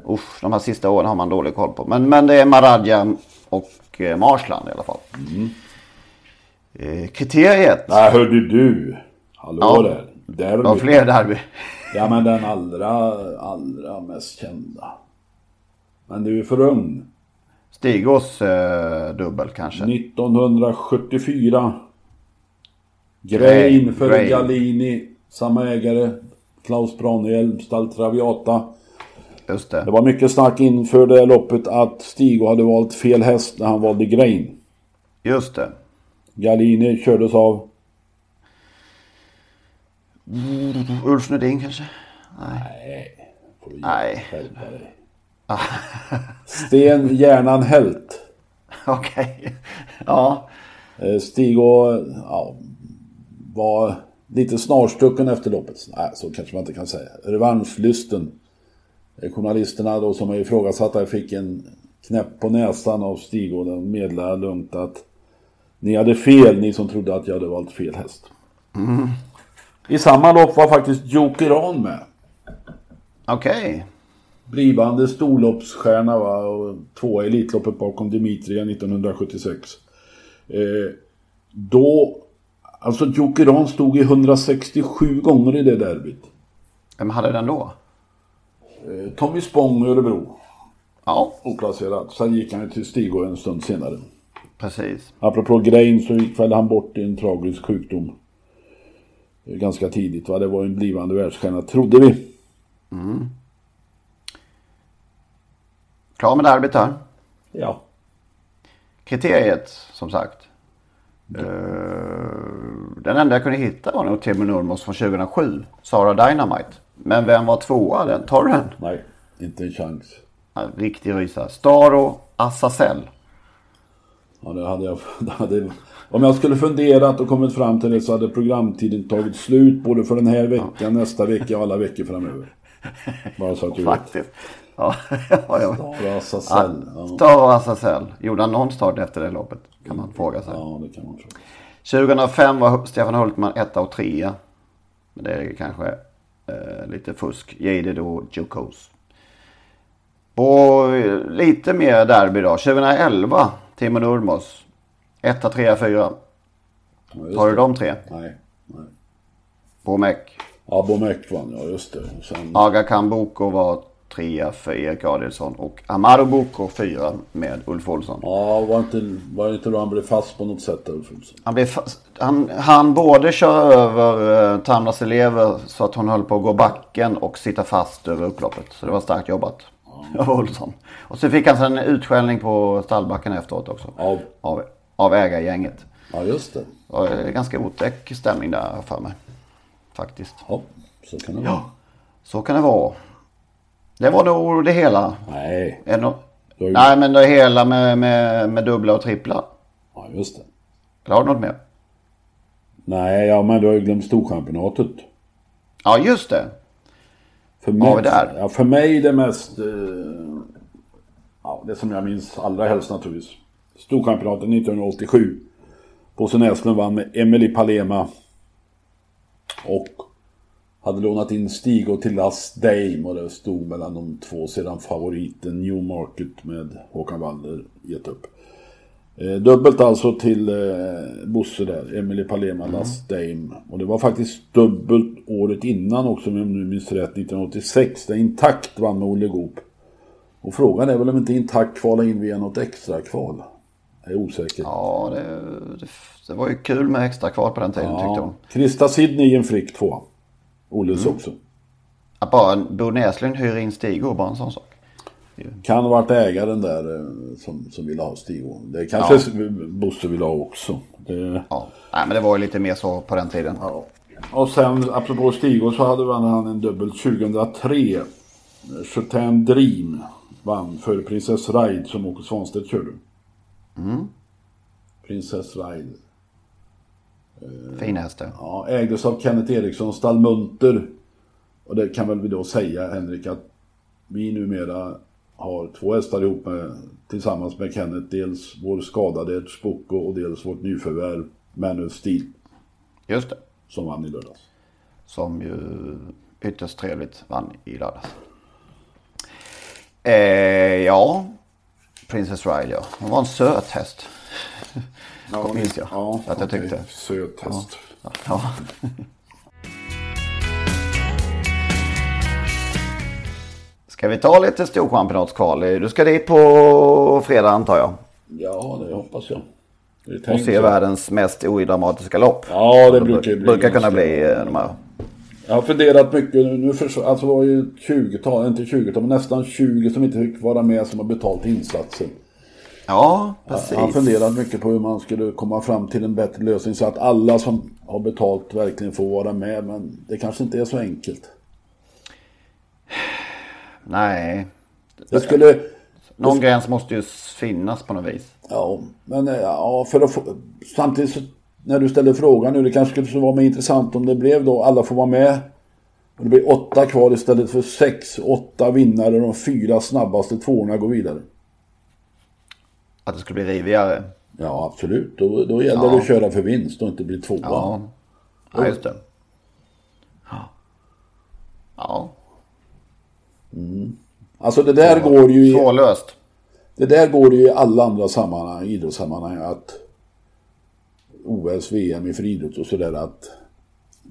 Usch, 0.10 0.42
de 0.42 0.51
här 0.54 0.60
sista 0.60 0.89
åren 0.89 1.08
har 1.08 1.15
man 1.15 1.30
dålig 1.30 1.56
koll 1.56 1.74
på. 1.74 1.86
Men, 1.86 2.10
men 2.10 2.27
det 2.27 2.42
är 2.42 2.46
Maradja 2.46 3.15
och 3.50 3.72
eh, 4.01 4.18
Marsland 4.18 4.70
i 4.70 4.72
alla 4.72 4.84
fall. 4.84 4.98
Eh, 6.74 7.08
kriteriet. 7.08 7.86
Nej, 7.89 8.12
hörde 8.12 8.48
du. 8.48 8.98
Hallå 9.36 9.60
Ja. 9.62 9.82
där. 9.82 10.06
Där 10.25 10.58
Det 10.58 10.63
var 10.63 10.75
fler 10.75 11.06
derby. 11.06 11.38
Ja, 11.96 12.10
men 12.10 12.24
den 12.24 12.46
allra, 12.46 12.90
allra 13.40 14.02
mest 14.02 14.40
kända. 14.40 14.92
Men 16.08 16.24
du 16.24 16.40
är 16.40 16.44
för 16.44 16.60
ung. 16.62 17.04
Stigås 17.72 18.42
eh, 18.42 19.16
dubbel 19.16 19.50
kanske. 19.50 19.84
1974. 19.84 21.74
Grain, 23.22 23.42
Grain 23.42 23.94
för 23.94 24.10
Grain. 24.10 24.30
Galini. 24.30 25.08
Samma 25.30 25.68
ägare. 25.70 26.10
Klaus 26.66 26.98
Branehjelm, 26.98 27.60
Stall 27.60 27.94
Traviata. 27.94 28.64
Just 29.50 29.72
Det 29.72 29.84
det. 29.86 29.92
var 29.92 30.02
mycket 30.02 30.32
snack 30.32 30.60
inför 30.60 31.08
det 31.08 31.25
loppet 31.25 31.68
att 31.68 32.02
Stigo 32.02 32.48
hade 32.48 32.64
valt 32.64 32.94
fel 32.94 33.24
häst 33.24 33.60
när 33.60 33.68
han 33.68 33.82
valde 33.82 34.06
Grain. 34.06 34.58
Just 35.24 35.56
det. 35.56 35.70
Galini 36.36 36.98
kördes 36.98 37.34
av... 37.34 37.68
Ulf 41.05 41.29
Nudin 41.29 41.62
kanske? 41.62 41.84
Nej. 42.39 43.17
hjälpa 44.32 44.60
dig. 44.60 44.96
Sten 46.46 47.15
Hjärnan 47.15 47.63
Helt. 47.63 48.22
Okej. 48.88 49.55
Ja. 50.05 50.50
Eh, 50.98 51.20
Stigo 51.20 51.94
ja, 52.24 52.55
var 53.53 53.96
lite 54.27 54.58
snarstucken 54.58 55.27
efter 55.27 55.51
loppet. 55.51 55.75
Nej, 55.98 56.12
så 56.15 56.29
kanske 56.29 56.55
man 56.55 56.62
inte 56.62 56.74
kan 56.74 56.88
säga. 56.88 57.10
Revanschlysten. 57.24 58.32
Eh, 59.22 59.32
Journalisterna 59.32 60.00
då 60.00 60.13
som 60.13 60.29
är 60.29 60.36
ifrågasatta 60.36 61.05
fick 61.05 61.32
en 61.32 61.67
knäpp 62.08 62.39
på 62.39 62.50
näsan 62.50 63.03
av 63.03 63.15
Stigo. 63.15 63.63
Den 63.63 63.91
meddelade 63.91 64.38
lugnt 64.38 64.75
att 64.75 65.03
ni 65.79 65.96
hade 65.96 66.15
fel, 66.15 66.60
ni 66.60 66.74
som 66.74 66.88
trodde 66.88 67.15
att 67.15 67.27
jag 67.27 67.34
hade 67.34 67.48
valt 67.48 67.72
fel 67.72 67.96
häst. 67.96 68.25
I 69.88 69.98
samma 69.98 70.32
lopp 70.32 70.58
var 70.58 70.68
faktiskt 70.68 71.01
Jokeran 71.06 71.82
med. 71.82 72.00
Okej. 73.25 73.86
Blivande 74.46 75.08
storloppsstjärna 75.08 76.20
va, 76.20 76.38
och 76.38 76.75
två 77.00 77.24
i 77.24 77.27
Elitloppet 77.27 77.80
bakom 77.80 78.10
Dimitria 78.10 78.63
1976. 78.63 79.70
Eh, 80.48 80.60
då, 81.51 82.18
alltså 82.80 83.06
Jokeran 83.06 83.68
stod 83.68 83.98
i 83.98 84.01
167 84.01 85.22
gånger 85.22 85.56
i 85.56 85.63
det 85.63 85.75
derbyt. 85.75 86.24
Vem 86.98 87.10
hade 87.10 87.32
den 87.32 87.46
då? 87.46 87.72
Eh, 88.86 89.12
Tommy 89.15 89.42
Spång, 89.42 89.86
Örebro, 89.88 90.39
Ja, 91.06 91.34
oplacerad. 91.44 92.12
Sen 92.12 92.34
gick 92.34 92.54
han 92.54 92.70
till 92.70 92.86
Stigå 92.86 93.25
en 93.25 93.38
stund 93.38 93.63
senare. 93.63 94.00
precis. 94.58 95.13
Apropå 95.20 95.58
Grain 95.60 96.00
så 96.01 96.13
gick 96.13 96.39
väl 96.39 96.54
han 96.54 96.68
bort 96.68 96.98
i 96.98 97.04
en 97.04 97.18
tragisk 97.18 97.65
sjukdom. 97.65 98.12
Ganska 99.46 99.90
tidigt 99.90 100.30
va, 100.30 100.40
det 100.40 100.48
var 100.48 100.66
en 100.66 100.75
blivande 100.75 101.16
världsstjärna, 101.16 101.62
trodde 101.62 102.00
vi. 102.00 102.32
Klar 106.18 106.36
med 106.36 106.46
derbyt 106.46 106.74
här. 106.74 106.94
Ja. 107.52 107.82
Kriteriet, 109.04 109.70
som 109.94 110.10
sagt. 110.10 110.48
Eh, 111.38 111.44
den 112.98 113.18
enda 113.18 113.36
jag 113.36 113.44
kunde 113.44 113.58
hitta 113.58 113.92
var 113.92 114.04
nog 114.04 114.22
Timo 114.22 114.44
Nurmos 114.44 114.84
från 114.84 114.96
2007. 114.96 115.64
Sara 115.82 116.28
Dynamite. 116.30 116.70
Men 116.96 117.25
vem 117.25 117.46
var 117.46 117.58
tvåa? 117.58 118.06
Den? 118.06 118.25
Tar 118.25 118.44
du 118.44 118.52
den? 118.52 118.70
Nej, 118.78 119.04
inte 119.40 119.64
en 119.64 119.72
chans. 119.72 120.16
Riktig 120.78 121.14
rysare. 121.14 121.50
Staro 121.50 122.20
Assasell. 122.36 123.10
Ja, 124.46 124.54
det 124.54 124.68
hade 124.68 124.86
jag, 124.86 125.00
det 125.20 125.32
hade, 125.32 125.70
om 126.10 126.24
jag 126.24 126.36
skulle 126.36 126.56
funderat 126.56 127.20
och 127.20 127.28
kommit 127.28 127.56
fram 127.56 127.80
till 127.80 127.92
det 127.92 128.02
så 128.02 128.12
hade 128.12 128.30
programtiden 128.30 129.08
tagit 129.08 129.36
slut 129.36 129.84
både 129.84 130.04
för 130.04 130.16
den 130.16 130.28
här 130.28 130.48
veckan, 130.48 130.94
nästa 130.94 131.25
vecka 131.25 131.58
och 131.58 131.64
alla 131.64 131.78
veckor 131.78 132.04
framöver. 132.06 132.54
Bara 133.38 133.56
så 133.56 133.68
att 133.68 133.75
du 133.75 133.84
vet. 133.84 133.94
Faktiskt. 133.94 134.30
Ja, 134.75 134.96
ja, 135.30 135.62
ja. 135.62 135.75
Bara 135.80 136.22
Sassell. 136.22 136.86
Ja. 136.96 137.08
Staro 137.08 137.48
Assasell. 137.48 138.06
Gjorde 138.20 138.44
han 138.44 138.52
någon 138.52 138.72
start 138.72 139.00
efter 139.00 139.22
det 139.22 139.32
loppet? 139.32 139.60
Kan 139.88 139.98
man 139.98 140.14
fråga 140.14 140.42
sig. 140.42 140.54
ja, 140.54 140.82
det 140.84 140.90
kan 140.90 141.06
man 141.06 141.18
tro. 141.18 141.28
2005 142.02 142.60
var 142.60 142.86
Stefan 142.86 143.16
Hultman 143.16 143.52
etta 143.56 143.82
och 143.82 143.92
trea. 143.92 144.34
Men 145.14 145.24
det 145.24 145.32
är 145.32 145.56
kanske 145.58 145.88
eh, 146.48 146.88
lite 146.90 147.14
fusk. 147.14 147.56
Jaded 147.60 148.00
och 148.00 148.24
Jokos. 148.32 148.90
Och 150.36 150.90
lite 151.30 151.74
mer 151.74 152.06
derby 152.06 152.42
då. 152.42 152.50
2011, 152.50 153.52
Timo 153.75 154.00
Nurmos. 154.00 154.65
Etta, 155.22 155.50
trea, 155.50 155.75
fyra. 155.75 156.10
Ja, 157.12 157.36
Tar 157.36 157.48
du 157.48 157.55
de 157.55 157.75
tre? 157.75 157.96
Nej. 158.10 158.34
nej. 158.65 158.86
Bomek. 159.82 160.38
Ja, 160.65 160.86
Bomek 160.88 161.32
vann, 161.32 161.55
ja 161.58 161.63
just 161.63 161.94
det. 161.94 162.00
Och 162.00 162.25
sen, 162.25 162.51
Aga 162.53 162.84
Kamboko 162.84 163.50
var 163.50 163.84
trea 164.15 164.51
för 164.51 164.74
Erik 164.74 165.03
Adielsson. 165.03 165.55
Och 165.55 165.82
Amaro 165.88 166.25
Boko 166.25 166.67
fyra 166.67 167.13
med 167.32 167.62
Ulf 167.65 167.89
Olsson. 167.89 168.20
ja, 168.24 168.62
var 168.62 168.79
inte, 168.79 169.15
var 169.36 169.53
inte 169.53 169.70
då 169.70 169.79
han 169.79 169.89
blev 169.89 170.01
fast 170.01 170.38
på 170.38 170.46
något 170.46 170.62
sätt 170.62 170.86
där, 170.86 170.94
Ulf 170.94 171.12
Olsson? 171.12 171.38
Han, 171.44 171.53
blev 171.53 171.65
fast, 171.65 172.00
han, 172.17 172.50
han 172.58 172.94
både 172.94 173.32
kör 173.32 173.72
över 173.72 174.53
uh, 174.53 174.60
Tamlas 174.60 175.01
elever 175.01 175.60
så 175.67 175.86
att 175.86 175.96
hon 175.96 176.10
höll 176.10 176.24
på 176.24 176.36
att 176.36 176.44
gå 176.44 176.53
backen 176.53 177.17
och 177.17 177.38
sitta 177.38 177.63
fast 177.63 178.08
över 178.08 178.25
upploppet. 178.27 178.65
Så 178.72 178.86
det 178.86 178.91
var 178.91 179.01
starkt 179.01 179.29
jobbat 179.29 179.62
av 180.19 180.29
Olsson. 180.29 180.74
Och 180.93 181.19
så 181.19 181.29
fick 181.29 181.47
han 181.47 181.57
sen 181.57 181.77
en 181.77 181.83
utskällning 181.85 182.39
på 182.39 182.81
stallbacken 182.85 183.33
efteråt 183.33 183.69
också. 183.69 183.91
Av? 183.97 184.19
Av, 184.41 184.63
av 184.95 185.13
ägargänget. 185.13 185.85
Ja, 186.13 186.24
just 186.24 186.53
det. 186.53 186.59
Det 186.59 186.65
var 186.93 187.05
eh, 187.25 187.29
ganska 187.31 187.59
otäck 187.59 188.12
stämning 188.15 188.51
där 188.51 188.81
för 188.85 189.00
mig. 189.00 189.12
Faktiskt. 189.93 190.35
Ja, 190.47 190.62
så 191.12 191.19
kan 191.19 191.35
det 191.35 191.41
vara. 191.50 191.62
Så 192.24 192.41
kan 192.41 192.55
det 192.55 192.62
vara. 192.62 192.93
Det 193.97 194.09
var 194.09 194.24
nog 194.25 194.65
det 194.65 194.71
hela. 194.71 195.13
Nej, 195.31 195.81
Är 195.85 195.97
det 195.97 196.03
har 196.05 196.15
ju- 196.67 196.71
Nej 196.71 196.97
men 196.97 197.13
det 197.13 197.25
hela 197.27 197.65
med, 197.65 197.97
med, 197.97 198.50
med 198.50 198.65
dubbla 198.65 198.93
och 198.93 199.01
trippla. 199.01 199.43
ja 199.95 200.07
just 200.13 200.35
det. 200.35 200.41
Eller 201.05 201.15
har 201.15 201.24
du 201.24 201.33
något 201.33 201.41
mer? 201.41 201.55
Nej, 202.85 203.27
ja 203.27 203.41
men 203.41 203.62
du 203.62 203.67
har 203.67 203.74
ju 203.74 203.79
glömt 203.79 204.05
Storchampionatet. 204.05 204.88
Ja 205.83 205.97
just 205.97 206.29
det. 206.29 206.45
För 207.65 207.72
mig, 207.72 207.95
vi 207.95 208.01
där? 208.01 208.36
Ja, 208.38 208.50
för 208.50 208.63
mig 208.63 209.01
det 209.01 209.12
mest... 209.12 209.60
Eh, 209.60 209.65
ja, 211.43 211.63
det 211.67 211.75
som 211.75 211.91
jag 211.91 212.03
minns 212.03 212.39
allra 212.39 212.67
helst 212.67 212.89
naturligtvis. 212.89 213.31
Storchampionaten 213.75 214.53
1987. 214.53 215.39
Bosse 216.15 216.38
Näslund 216.38 216.77
vann 216.77 216.95
med 216.95 217.12
Emily 217.13 217.48
Palema. 217.48 218.07
Och 219.65 219.88
hade 220.81 221.01
lånat 221.01 221.31
in 221.31 221.50
Stigo 221.50 221.98
till 221.98 222.15
Last 222.15 222.62
Dame 222.62 223.03
och 223.03 223.15
det 223.15 223.29
stod 223.29 223.67
mellan 223.67 223.93
de 223.93 224.17
två 224.17 224.48
sedan 224.48 224.79
favoriten 224.79 225.62
Newmarket 225.62 226.43
med 226.43 226.77
Håkan 226.91 227.19
Waller 227.19 227.63
gett 227.81 228.07
upp. 228.07 228.27
Eh, 229.17 229.36
dubbelt 229.36 229.81
alltså 229.81 230.13
till 230.13 230.50
eh, 230.50 231.25
Bosse 231.25 231.65
där, 231.65 231.98
Emily 231.98 232.24
Palema 232.24 232.67
Last 232.67 233.10
Dame. 233.10 233.50
Och 233.69 233.79
det 233.79 233.86
var 233.86 233.98
faktiskt 233.98 234.53
dubbelt 234.53 235.17
året 235.27 235.63
innan 235.63 236.07
också 236.07 236.29
om 236.29 236.38
jag 236.38 236.48
nu 236.48 236.65
minns 236.65 236.91
rätt, 236.91 237.12
1986. 237.12 238.05
Där 238.05 238.15
Intakt 238.15 238.79
vann 238.79 239.00
med 239.00 239.07
Olle 239.07 239.27
Goop. 239.27 239.60
Och 240.41 240.53
frågan 240.53 240.89
är 240.89 240.98
väl 240.98 241.10
om 241.10 241.17
inte 241.17 241.34
Intakt 241.34 241.77
kvalade 241.77 242.10
in 242.10 242.22
via 242.22 242.38
något 242.38 242.57
extra 242.57 243.01
kval. 243.01 243.43
Jag 244.03 244.13
är 244.13 244.17
osäker. 244.17 244.63
Ja, 244.63 245.12
det, 245.13 245.22
det, 245.79 245.88
det 246.27 246.34
var 246.34 246.50
ju 246.50 246.55
kul 246.55 246.89
med 246.89 247.05
extra 247.05 247.29
kval 247.29 247.51
på 247.51 247.60
den 247.60 247.72
tiden 247.72 247.91
tyckte 247.91 248.22
hon. 248.22 248.34
Krista 248.50 248.88
Sidney 248.88 249.31
i 249.31 249.36
en 249.36 249.43
frick 249.43 249.74
två. 249.74 250.03
Olles 250.69 251.05
också. 251.05 251.31
Att 252.19 252.31
bara 252.31 252.55
Bo 252.55 252.91
Näslund 252.91 253.36
hyr 253.36 253.57
in 253.57 253.72
Stig 253.72 254.03
bara 254.03 254.29
en 254.29 254.36
sån 254.36 254.51
sak. 254.51 254.75
Kan 255.63 255.84
ha 255.84 255.89
varit 255.89 256.12
ägaren 256.12 256.62
där 256.62 256.96
eh, 256.96 257.38
som, 257.38 257.72
som 257.72 257.86
ville 257.86 258.01
ha 258.01 258.15
Stigo. 258.15 258.60
Det 258.65 258.86
kanske 258.86 259.32
Bosse 259.68 260.08
ville 260.08 260.25
ha 260.25 260.32
också. 260.32 260.80
Det... 260.98 261.44
Ja, 261.50 261.68
nej 261.94 262.04
men 262.08 262.15
det 262.15 262.22
var 262.22 262.38
ju 262.38 262.42
lite 262.42 262.60
mer 262.60 262.75
så 262.75 263.01
på 263.01 263.15
den 263.15 263.30
tiden. 263.30 263.58
Och 264.32 264.50
sen 264.50 264.89
apropå 264.89 265.32
Stigo 265.32 265.72
så 265.72 265.86
hade 265.86 266.13
han 266.13 266.48
en 266.48 266.62
dubbel 266.62 266.92
2003. 266.92 268.01
Chutin 268.86 269.46
Dream 269.46 270.04
vann 270.44 270.77
för 270.77 271.01
Princess 271.01 271.50
Ride 271.50 271.86
som 271.86 272.06
Åke 272.06 272.24
Svanstedt 272.24 272.70
körde. 272.70 272.92
Princess 275.08 275.56
Ride. 275.56 275.94
Fin 277.80 277.98
häst. 277.98 278.22
Ja, 278.39 278.68
ägdes 278.70 279.06
av 279.06 279.20
Kenneth 279.20 279.51
Eriksson 279.51 279.88
och 279.88 279.96
Stall 279.96 280.20
Munter. 280.20 280.88
Och 281.65 281.75
det 281.75 281.89
kan 281.89 282.08
väl 282.08 282.20
vi 282.20 282.27
då 282.27 282.44
säga 282.44 282.94
Henrik 282.94 283.27
att 283.27 283.50
vi 284.08 284.32
numera 284.32 284.98
har 285.36 285.68
två 285.80 285.96
hästar 285.96 286.22
ihop 286.22 286.46
med, 286.46 286.77
tillsammans 287.08 287.60
med 287.60 287.74
Kenneth. 287.74 288.08
Dels 288.08 288.56
vår 288.63 288.82
skadade 288.82 289.46
Spocco 289.50 289.98
och 289.98 290.15
dels 290.15 290.46
vårt 290.46 290.62
nyförvärv 290.62 291.30
Manus 291.54 291.94
Steel 291.94 292.25
Just 293.08 293.30
det. 293.30 293.38
som 293.68 293.86
vann 293.86 294.06
i 294.06 294.10
lördags. 294.10 294.39
Som 295.06 295.42
ju 295.42 295.58
ytterst 296.50 296.77
trevligt 296.77 297.24
vann 297.27 297.51
i 297.65 297.77
lördags. 297.77 298.08
Eh, 300.04 300.13
ja, 300.86 301.25
Princess 302.08 302.46
Ride 302.46 302.70
ja. 302.72 302.86
Hon 303.00 303.10
var 303.10 303.20
en 303.20 303.25
söt 303.25 303.70
häst. 303.70 304.06
Ja, 305.32 305.54
minns 305.54 305.77
jag. 305.77 305.88
Ja, 305.92 306.22
Att 306.27 306.39
jag 306.39 306.48
okej. 306.48 306.62
tyckte. 306.62 306.84
Söt 306.88 307.39
häst. 307.42 307.77
Ja. 308.27 308.42
Ska 313.98 314.08
vi 314.08 314.18
ta 314.18 314.40
lite 314.40 314.68
storchampionatskval? 314.68 315.60
Du 315.60 315.90
ska 315.90 316.04
dit 316.04 316.25
på 316.25 317.22
fredag 317.25 317.50
antar 317.50 317.78
jag. 317.78 317.94
Ja, 318.28 318.82
det 318.88 318.96
hoppas 318.96 319.30
jag. 319.30 319.42
Det 320.06 320.34
Och 320.34 320.40
se 320.40 320.60
världens 320.60 321.12
mest 321.12 321.44
odramatiska 321.44 322.18
lopp. 322.18 322.46
Ja, 322.50 322.92
det 322.92 323.02
brukar 323.02 323.32
ju 323.32 323.38
bli 323.38 323.46
brukar 323.46 323.70
kunna 323.70 323.92
bli 323.92 324.22
eh, 324.22 324.46
de 324.46 324.56
här. 324.56 324.70
Jag 325.48 325.56
har 325.56 325.62
funderat 325.62 326.14
mycket 326.14 326.34
nu. 326.34 326.74
för, 326.74 326.86
alltså 327.04 327.25
det 327.25 327.34
var 327.34 327.44
ju 327.44 327.60
ett 327.60 327.90
20-tal, 327.90 328.48
inte 328.48 328.64
20-tal, 328.64 329.04
men 329.04 329.10
nästan 329.10 329.46
20 329.46 329.90
som 329.90 330.04
inte 330.04 330.18
fick 330.18 330.42
vara 330.42 330.64
med 330.64 330.88
som 330.88 331.00
har 331.00 331.06
betalt 331.06 331.46
insatsen. 331.46 332.08
Ja, 332.88 333.34
precis. 333.48 333.72
Jag 333.72 333.79
har 333.79 333.92
funderat 333.92 334.38
mycket 334.38 334.62
på 334.62 334.70
hur 334.70 334.79
man 334.79 335.00
skulle 335.00 335.31
komma 335.31 335.62
fram 335.62 335.88
till 335.88 336.03
en 336.03 336.16
bättre 336.16 336.44
lösning 336.44 336.75
så 336.75 336.86
att 336.86 336.98
alla 336.98 337.40
som 337.40 337.70
har 337.88 338.00
betalt 338.00 338.53
verkligen 338.53 338.94
får 338.94 339.10
vara 339.10 339.34
med. 339.34 339.64
Men 339.64 339.98
det 340.08 340.18
kanske 340.18 340.44
inte 340.44 340.60
är 340.60 340.66
så 340.66 340.77
enkelt. 340.77 341.22
Nej, 343.87 344.48
Det 345.09 345.19
skulle... 345.19 345.59
någon 346.15 346.39
gräns 346.39 346.67
måste 346.67 346.95
ju 346.95 347.01
finnas 347.39 347.83
på 347.83 347.93
något 347.93 348.05
vis. 348.05 348.31
Ja, 348.50 348.79
men 349.05 349.27
eh, 349.27 349.35
ja, 349.35 349.85
för 349.91 350.01
att 350.01 350.11
få, 350.11 350.24
samtidigt 350.75 351.17
när 351.63 351.79
du 351.79 351.89
ställer 351.89 352.13
frågan 352.13 352.53
nu, 352.53 352.63
det 352.63 352.71
kanske 352.71 353.05
skulle 353.05 353.21
vara 353.21 353.35
mer 353.35 353.43
intressant 353.43 353.95
om 353.95 354.05
det 354.05 354.15
blev 354.15 354.45
då 354.45 354.63
alla 354.63 354.83
får 354.83 354.95
vara 354.95 355.05
med. 355.05 355.39
Och 356.17 356.24
det 356.24 356.29
blir 356.29 356.51
åtta 356.51 356.85
kvar 356.85 357.13
istället 357.13 357.50
för 357.50 357.61
sex, 357.61 358.19
åtta 358.19 358.71
vinnare 358.71 359.15
och 359.15 359.21
de 359.21 359.33
fyra 359.33 359.81
snabbaste 359.81 360.37
tvåorna 360.37 360.77
går 360.77 360.87
vidare. 360.87 361.21
Att 363.03 363.15
det 363.15 363.21
skulle 363.21 363.43
bli 363.43 363.53
rivigare. 363.53 364.03
Ja, 364.37 364.71
absolut. 364.74 365.17
Då, 365.17 365.45
då 365.45 365.63
gäller 365.63 365.89
det 365.89 365.98
att 365.98 366.07
köra 366.07 366.31
för 366.31 366.41
vinst 366.41 366.81
och 366.81 366.87
inte 366.87 367.03
bli 367.03 367.21
tvåa. 367.21 367.39
Ja, 367.41 367.81
ja 368.53 368.67
just 368.67 368.83
det. 368.83 368.93
Ja. 370.29 370.50
Ja, 371.75 372.09
Alltså 374.37 374.63
det 374.63 374.74
där 374.74 375.00
går 375.00 375.31
ju 375.31 375.48
i, 375.48 375.51
svårlöst. 375.51 376.15
det 376.75 376.85
där 376.85 377.07
går 377.07 377.33
ju 377.33 377.41
i 377.41 377.50
alla 377.50 377.83
andra 377.83 378.07
sammanhang, 378.07 378.65
idrottssammanhang 378.65 379.37
att 379.37 379.79
OS, 381.25 381.72
VM 381.72 382.07
i 382.07 382.13
friidrott 382.13 382.57
och 382.57 382.65
sådär 382.65 382.94
att 382.94 383.31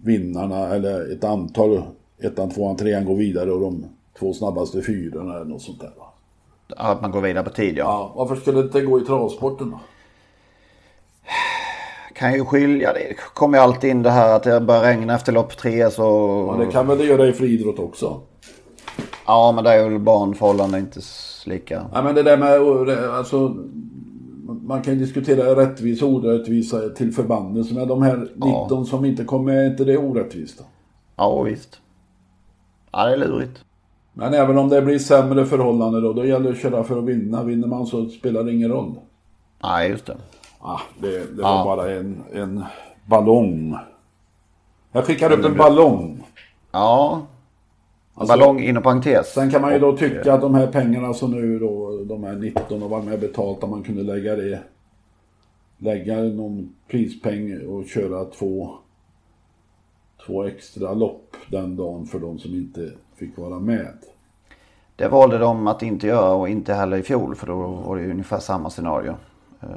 vinnarna 0.04 0.68
eller 0.68 1.12
ett 1.12 1.24
antal, 1.24 1.82
ettan, 2.22 2.50
tvåan, 2.50 2.76
trean 2.76 3.04
går 3.04 3.14
vidare 3.14 3.52
och 3.52 3.60
de 3.60 3.84
två 4.18 4.32
snabbaste 4.32 4.82
fyrorna 4.82 5.34
eller 5.34 5.44
något 5.44 5.62
sånt 5.62 5.80
där. 5.80 5.92
Va? 5.98 6.12
Att 6.76 7.00
man 7.00 7.10
går 7.10 7.20
vidare 7.20 7.44
på 7.44 7.50
tid, 7.50 7.78
ja. 7.78 7.84
Ja, 7.84 8.12
varför 8.16 8.36
skulle 8.36 8.58
det 8.58 8.64
inte 8.64 8.80
gå 8.80 9.00
i 9.00 9.04
travsporten 9.04 9.70
då? 9.70 9.80
Kan 12.14 12.34
ju 12.34 12.44
skilja 12.44 12.92
det. 12.92 13.16
kommer 13.34 13.58
ju 13.58 13.64
alltid 13.64 13.90
in 13.90 14.02
det 14.02 14.10
här 14.10 14.36
att 14.36 14.42
det 14.42 14.60
börjar 14.60 14.82
regna 14.82 15.14
efter 15.14 15.32
lopp 15.32 15.56
tre 15.56 15.90
så... 15.90 16.02
Ja, 16.52 16.64
det 16.64 16.72
kan 16.72 16.86
väl 16.86 16.98
det 16.98 17.04
göra 17.04 17.26
i 17.26 17.32
friidrott 17.32 17.78
också? 17.78 18.20
Ja, 19.26 19.52
men 19.52 19.64
det 19.64 19.70
är 19.70 19.88
väl 19.90 19.98
barnförhållanden 19.98 20.80
inte 20.80 21.00
lika. 21.46 21.86
Ja, 21.92 22.02
men 22.02 22.14
det 22.14 22.22
där 22.22 22.36
med, 22.36 22.98
alltså, 23.08 23.56
man 24.46 24.82
kan 24.82 24.94
ju 24.94 25.00
diskutera 25.00 25.56
rättvisa 25.56 26.06
och 26.06 26.12
orättvisa 26.12 26.88
till 26.88 27.12
förbanden. 27.12 27.66
Men 27.72 27.88
de 27.88 28.02
här 28.02 28.28
19 28.34 28.86
som 28.86 29.04
inte 29.04 29.24
kommer 29.24 29.44
med, 29.52 29.64
är 29.64 29.70
inte 29.70 29.84
det 29.84 29.98
orättvist 29.98 30.58
då? 30.58 30.64
Ja, 31.16 31.42
visst. 31.42 31.80
Ja, 32.92 33.06
det 33.06 33.12
är 33.12 33.16
lurigt. 33.16 33.64
Men 34.12 34.34
även 34.34 34.58
om 34.58 34.68
det 34.68 34.82
blir 34.82 34.98
sämre 34.98 35.46
förhållanden 35.46 36.02
då, 36.02 36.12
då 36.12 36.24
gäller 36.24 36.44
det 36.44 36.56
att 36.56 36.62
köra 36.62 36.84
för 36.84 36.98
att 36.98 37.04
vinna. 37.04 37.42
Vinner 37.42 37.68
man 37.68 37.86
så 37.86 38.08
spelar 38.08 38.44
det 38.44 38.52
ingen 38.52 38.70
roll. 38.70 38.94
Nej, 39.62 39.90
just 39.90 40.06
det. 40.06 40.16
Ah, 40.60 40.80
det 41.00 41.36
det 41.36 41.42
var 41.42 41.64
bara 41.64 41.92
en, 41.92 42.22
en 42.32 42.64
ballong. 43.06 43.76
Jag 44.92 45.04
skickar 45.04 45.32
upp 45.32 45.44
en 45.44 45.56
ballong. 45.56 46.26
Ja. 46.72 47.22
Alltså- 48.14 48.36
Ballong 48.38 48.60
inom 48.60 48.82
parentes. 48.82 49.32
Sen 49.32 49.50
kan 49.50 49.62
man 49.62 49.72
ju 49.72 49.78
då 49.78 49.96
tycka 49.96 50.32
att 50.34 50.40
de 50.40 50.54
här 50.54 50.66
pengarna 50.66 51.14
som 51.14 51.30
nu 51.30 51.58
då, 51.58 52.04
de 52.04 52.24
här 52.24 52.34
19 52.34 52.82
och 52.82 52.90
var 52.90 53.02
med 53.02 53.20
betalt, 53.20 53.64
att 53.64 53.70
man 53.70 53.82
kunde 53.82 54.02
lägga 54.02 54.36
det, 54.36 54.58
lägga 55.78 56.16
någon 56.22 56.74
prispeng 56.88 57.66
och 57.66 57.86
köra 57.86 58.24
två, 58.24 58.70
två 60.26 60.44
extra 60.44 60.94
lopp 60.94 61.36
den 61.50 61.76
dagen 61.76 62.06
för 62.06 62.18
de 62.18 62.38
som 62.38 62.54
inte 62.54 62.92
fick 63.16 63.38
vara 63.38 63.58
med. 63.58 63.92
Det 64.96 65.08
valde 65.08 65.38
de 65.38 65.66
att 65.66 65.82
inte 65.82 66.06
göra 66.06 66.32
och 66.34 66.48
inte 66.48 66.74
heller 66.74 66.96
i 66.96 67.02
fjol 67.02 67.34
för 67.34 67.46
då 67.46 67.56
var 67.86 67.96
det 67.96 68.02
ju 68.02 68.10
ungefär 68.10 68.38
samma 68.38 68.70
scenario. 68.70 69.14
Eh, 69.60 69.68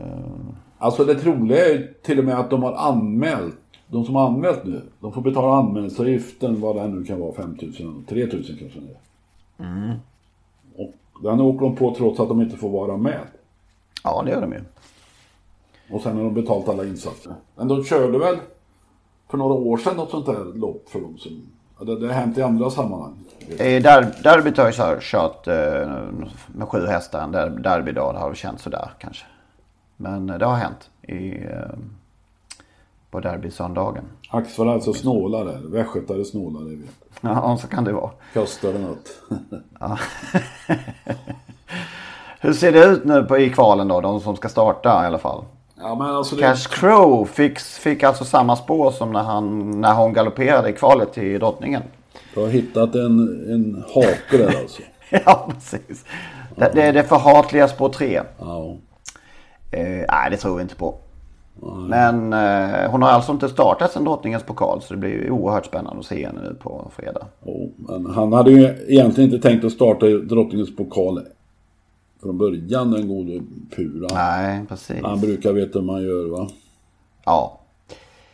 Alltså 0.80 1.04
det 1.04 1.16
troliga 1.16 1.66
är 1.66 1.94
till 2.04 2.20
och 2.20 2.26
med 2.26 2.40
att 2.40 2.50
de 2.50 2.64
har 2.64 2.74
anmält, 2.74 3.56
de 3.88 4.06
som 4.06 4.16
har 4.16 4.28
anmält 4.28 4.66
nu, 4.66 4.82
de 5.00 5.14
får 5.14 5.22
betala 5.22 5.56
anmälningsavgiften, 5.56 6.62
vad 6.62 6.76
den 6.76 6.92
nu 6.92 7.04
kan 7.04 7.20
vara, 7.20 7.34
5 7.34 7.58
000, 7.62 8.04
3 8.10 8.26
000 8.26 8.30
kanske 8.60 8.80
det 8.80 8.92
är. 8.92 10.00
Och 10.76 11.24
den 11.24 11.42
åker 11.42 11.66
de 11.66 11.76
på 11.76 11.96
trots 11.96 12.20
att 12.20 12.28
de 12.28 12.42
inte 12.42 12.58
får 12.58 12.70
vara 12.70 12.98
med. 12.98 13.22
Ja, 14.04 14.22
det 14.26 14.32
gör 14.32 14.42
de 14.42 14.54
ju. 14.54 14.62
Och 15.92 16.02
sen 16.02 16.18
har 16.18 16.24
de 16.24 16.34
betalt 16.34 16.70
alla 16.70 16.86
insatser. 16.86 17.34
Men 17.56 17.68
de 17.68 17.84
körde 17.84 18.18
väl 18.20 18.38
för 19.28 19.38
några 19.38 19.54
år 19.54 19.78
sedan 19.78 19.96
något 19.96 20.12
sånt 20.12 20.26
där 20.26 20.46
lopp 20.60 20.90
för 20.90 21.00
dem 21.00 21.18
som... 21.18 21.42
Det, 21.86 22.00
det 22.00 22.08
har 22.08 22.14
hänt 22.14 22.38
i 22.38 22.42
andra 22.42 22.70
sammanhang. 22.70 23.14
Der, 23.58 24.24
derbyt 24.24 24.58
har 24.58 24.74
jag 24.78 25.02
kört, 25.02 25.48
eh, 25.48 25.54
med 26.48 26.68
sju 26.68 26.86
hästar. 26.86 27.22
En 27.22 27.32
der, 27.32 27.50
derbydag 27.50 28.16
det 28.16 28.20
har 28.20 28.30
det 28.30 28.36
känts 28.36 28.64
sådär 28.64 28.90
kanske. 29.00 29.26
Men 29.98 30.30
eh, 30.30 30.38
det 30.38 30.46
har 30.46 30.56
hänt 30.56 30.90
i, 31.02 31.46
eh, 31.46 31.78
på 33.12 33.20
derbysöndagen. 33.20 34.04
Var 34.58 34.66
alltså 34.66 34.94
snålare, 34.94 35.60
västgötare 35.64 36.26
snålare. 36.26 36.76
Vet. 36.76 36.90
jag. 37.22 37.32
Ja, 37.32 37.58
så 37.62 37.68
kan 37.68 37.84
det 37.84 37.92
vara. 37.92 38.12
Kostade 38.34 38.80
något. 38.80 39.10
Hur 42.40 42.54
ser 42.54 42.72
det 42.72 42.86
ut 42.86 43.06
nu 43.06 43.24
på, 43.24 43.38
i 43.38 43.50
kvalen 43.50 43.88
då? 43.88 44.02
De 44.02 44.20
som 44.20 44.36
ska 44.36 44.50
starta 44.50 45.04
i 45.04 45.08
alla 45.08 45.18
fall. 45.18 45.44
ja 45.76 45.96
men 45.96 46.08
alltså 46.08 46.36
det... 46.36 46.42
Cash 46.42 46.70
Crow 46.70 47.26
fick, 47.26 47.60
fick 47.60 48.04
alltså 48.04 48.26
samma 48.26 48.56
spår 48.56 48.92
som 48.92 49.12
när, 49.12 49.24
han, 49.24 49.72
när 49.82 49.94
hon 49.94 50.14
galopperade 50.14 50.70
i 50.70 50.74
kvalet 50.74 51.14
till 51.14 51.40
drottningen. 51.40 51.82
Du 52.34 52.40
har 52.42 52.48
hittat 52.48 52.96
en, 52.96 53.20
en 53.52 53.84
hake 53.94 54.38
där 54.38 54.60
alltså. 54.62 54.82
ja, 55.26 55.50
precis. 55.54 56.06
Det, 56.56 56.72
det 56.74 56.82
är 56.82 56.94
det 56.94 57.04
förhatliga 57.04 57.68
spår 57.68 57.90
3. 57.90 58.22
Ja. 58.40 58.78
Eh, 59.72 60.06
nej, 60.10 60.30
det 60.32 60.38
tror 60.38 60.56
vi 60.56 60.62
inte 60.62 60.76
på. 60.76 60.96
Men 61.88 62.34
eh, 62.34 62.92
hon 62.92 63.02
har 63.02 63.10
alltså 63.10 63.32
inte 63.32 63.50
startat 63.50 63.92
sen 63.92 64.04
drottningens 64.04 64.44
pokal 64.44 64.82
så 64.82 64.94
det 64.94 65.00
blir 65.00 65.10
ju 65.10 65.32
oerhört 65.32 65.66
spännande 65.66 66.00
att 66.00 66.06
se 66.06 66.26
henne 66.26 66.42
nu 66.42 66.56
på 66.60 66.92
fredag. 66.96 67.26
Jo, 67.46 67.72
men 67.78 68.06
han 68.06 68.34
hade 68.34 68.52
ju 68.52 68.86
egentligen 68.88 69.34
inte 69.34 69.50
tänkt 69.50 69.66
att 69.66 69.72
starta 69.72 70.06
drottningens 70.06 70.76
pokal 70.76 71.22
från 72.22 72.38
början, 72.38 72.92
den 72.92 73.08
gode 73.08 73.42
Pura. 73.76 74.08
Nej, 74.14 74.66
precis. 74.70 75.04
Han 75.04 75.22
brukar 75.22 75.54
veta 75.54 75.80
hur 75.80 75.86
man 75.86 76.04
gör 76.04 76.30
va. 76.30 76.50
Ja. 77.26 77.60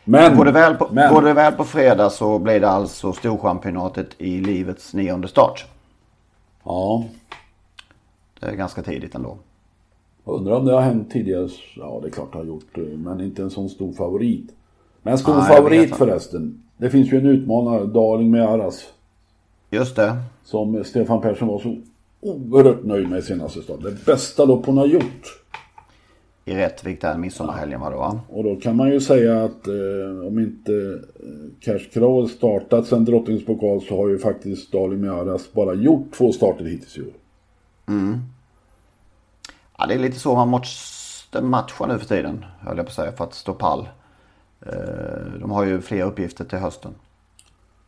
Men, 0.04 0.38
Går 0.38 0.46
det, 0.46 0.52
väl 0.52 0.76
på, 0.76 0.88
men 0.92 1.14
går 1.14 1.22
det 1.22 1.34
väl 1.34 1.54
på 1.54 1.64
fredag 1.64 2.10
så 2.10 2.40
blir 2.40 2.60
det 2.60 2.70
alltså 2.70 3.14
Storchampionatet 3.14 4.08
i 4.18 4.40
livets 4.40 4.94
nionde 4.94 5.28
start. 5.28 5.66
ja, 6.64 7.06
Det 8.40 8.46
är 8.46 8.56
ganska 8.56 8.84
tidigt 8.84 9.16
ändå. 9.16 9.38
Undrar 10.26 10.56
om 10.56 10.66
det 10.66 10.74
har 10.74 10.82
hänt 10.82 11.12
tidigare. 11.12 11.50
Ja, 11.76 12.00
det 12.02 12.08
är 12.08 12.12
klart 12.12 12.32
det 12.32 12.38
har 12.38 12.46
gjort, 12.46 12.78
eh, 12.78 12.84
men 12.84 13.22
inte 13.22 13.42
en 13.42 13.50
sån 13.50 13.70
stor 13.70 13.94
favorit. 13.94 14.50
Men 15.02 15.18
stor 15.18 15.34
Nej, 15.34 15.42
jag 15.42 15.50
vet 15.50 15.58
favorit 15.58 15.96
förresten. 15.96 16.64
Det 16.78 16.90
finns 16.90 17.14
ju 17.14 17.18
en 17.18 17.26
utmanare, 17.26 17.86
Darling 17.86 18.32
med 18.32 18.50
Aras. 18.50 18.94
Just 19.70 19.96
det. 19.96 20.16
Som 20.44 20.84
Stefan 20.84 21.22
Persson 21.22 21.48
var 21.48 21.60
så 21.60 21.76
oerhört 22.20 22.84
nöjd 22.84 23.10
med 23.10 23.20
i 23.20 23.22
senaste 23.22 23.62
start. 23.62 23.84
Det 23.84 24.06
bästa 24.06 24.46
lopp 24.46 24.66
hon 24.66 24.78
har 24.78 24.88
gjort. 24.88 25.40
I 26.46 26.54
Rättvik 26.54 27.02
där 27.02 27.18
midsommarhelgen 27.18 27.80
var 27.80 27.92
det 27.92 27.98
va? 27.98 28.20
Och 28.30 28.44
då 28.44 28.56
kan 28.56 28.76
man 28.76 28.90
ju 28.90 29.00
säga 29.00 29.44
att 29.44 29.68
eh, 29.68 30.28
om 30.28 30.40
inte 30.40 30.74
eh, 30.74 31.50
Cash 31.60 31.90
Crow 31.94 32.28
startat 32.28 32.88
sen 32.88 33.06
Drottningens 33.06 33.46
pokal 33.46 33.82
så 33.82 33.98
har 33.98 34.10
ju 34.10 34.18
faktiskt 34.18 34.72
Darling 34.72 35.02
med 35.02 35.12
Aras 35.12 35.54
bara 35.54 35.74
gjort 35.74 36.12
två 36.18 36.32
starter 36.32 36.66
hittills 36.66 36.98
i 36.98 37.02
år. 37.02 37.14
Ja, 39.84 39.88
det 39.88 39.94
är 39.94 40.00
lite 40.00 40.20
så 40.20 40.36
man 40.36 40.48
måste 40.50 41.42
matcha 41.42 41.86
nu 41.88 42.00
för 42.00 42.06
tiden, 42.06 42.46
höll 42.60 42.78
jag 42.78 42.86
på 42.86 42.90
att 42.90 42.96
säga, 42.96 43.12
för 43.12 43.24
att 43.24 43.34
stå 43.34 43.54
pall. 43.54 43.88
Eh, 44.66 45.40
De 45.40 45.52
har 45.52 45.66
ju 45.66 45.82
fler 45.82 46.06
uppgifter 46.06 46.46
till 46.46 46.58
hösten. 46.58 46.92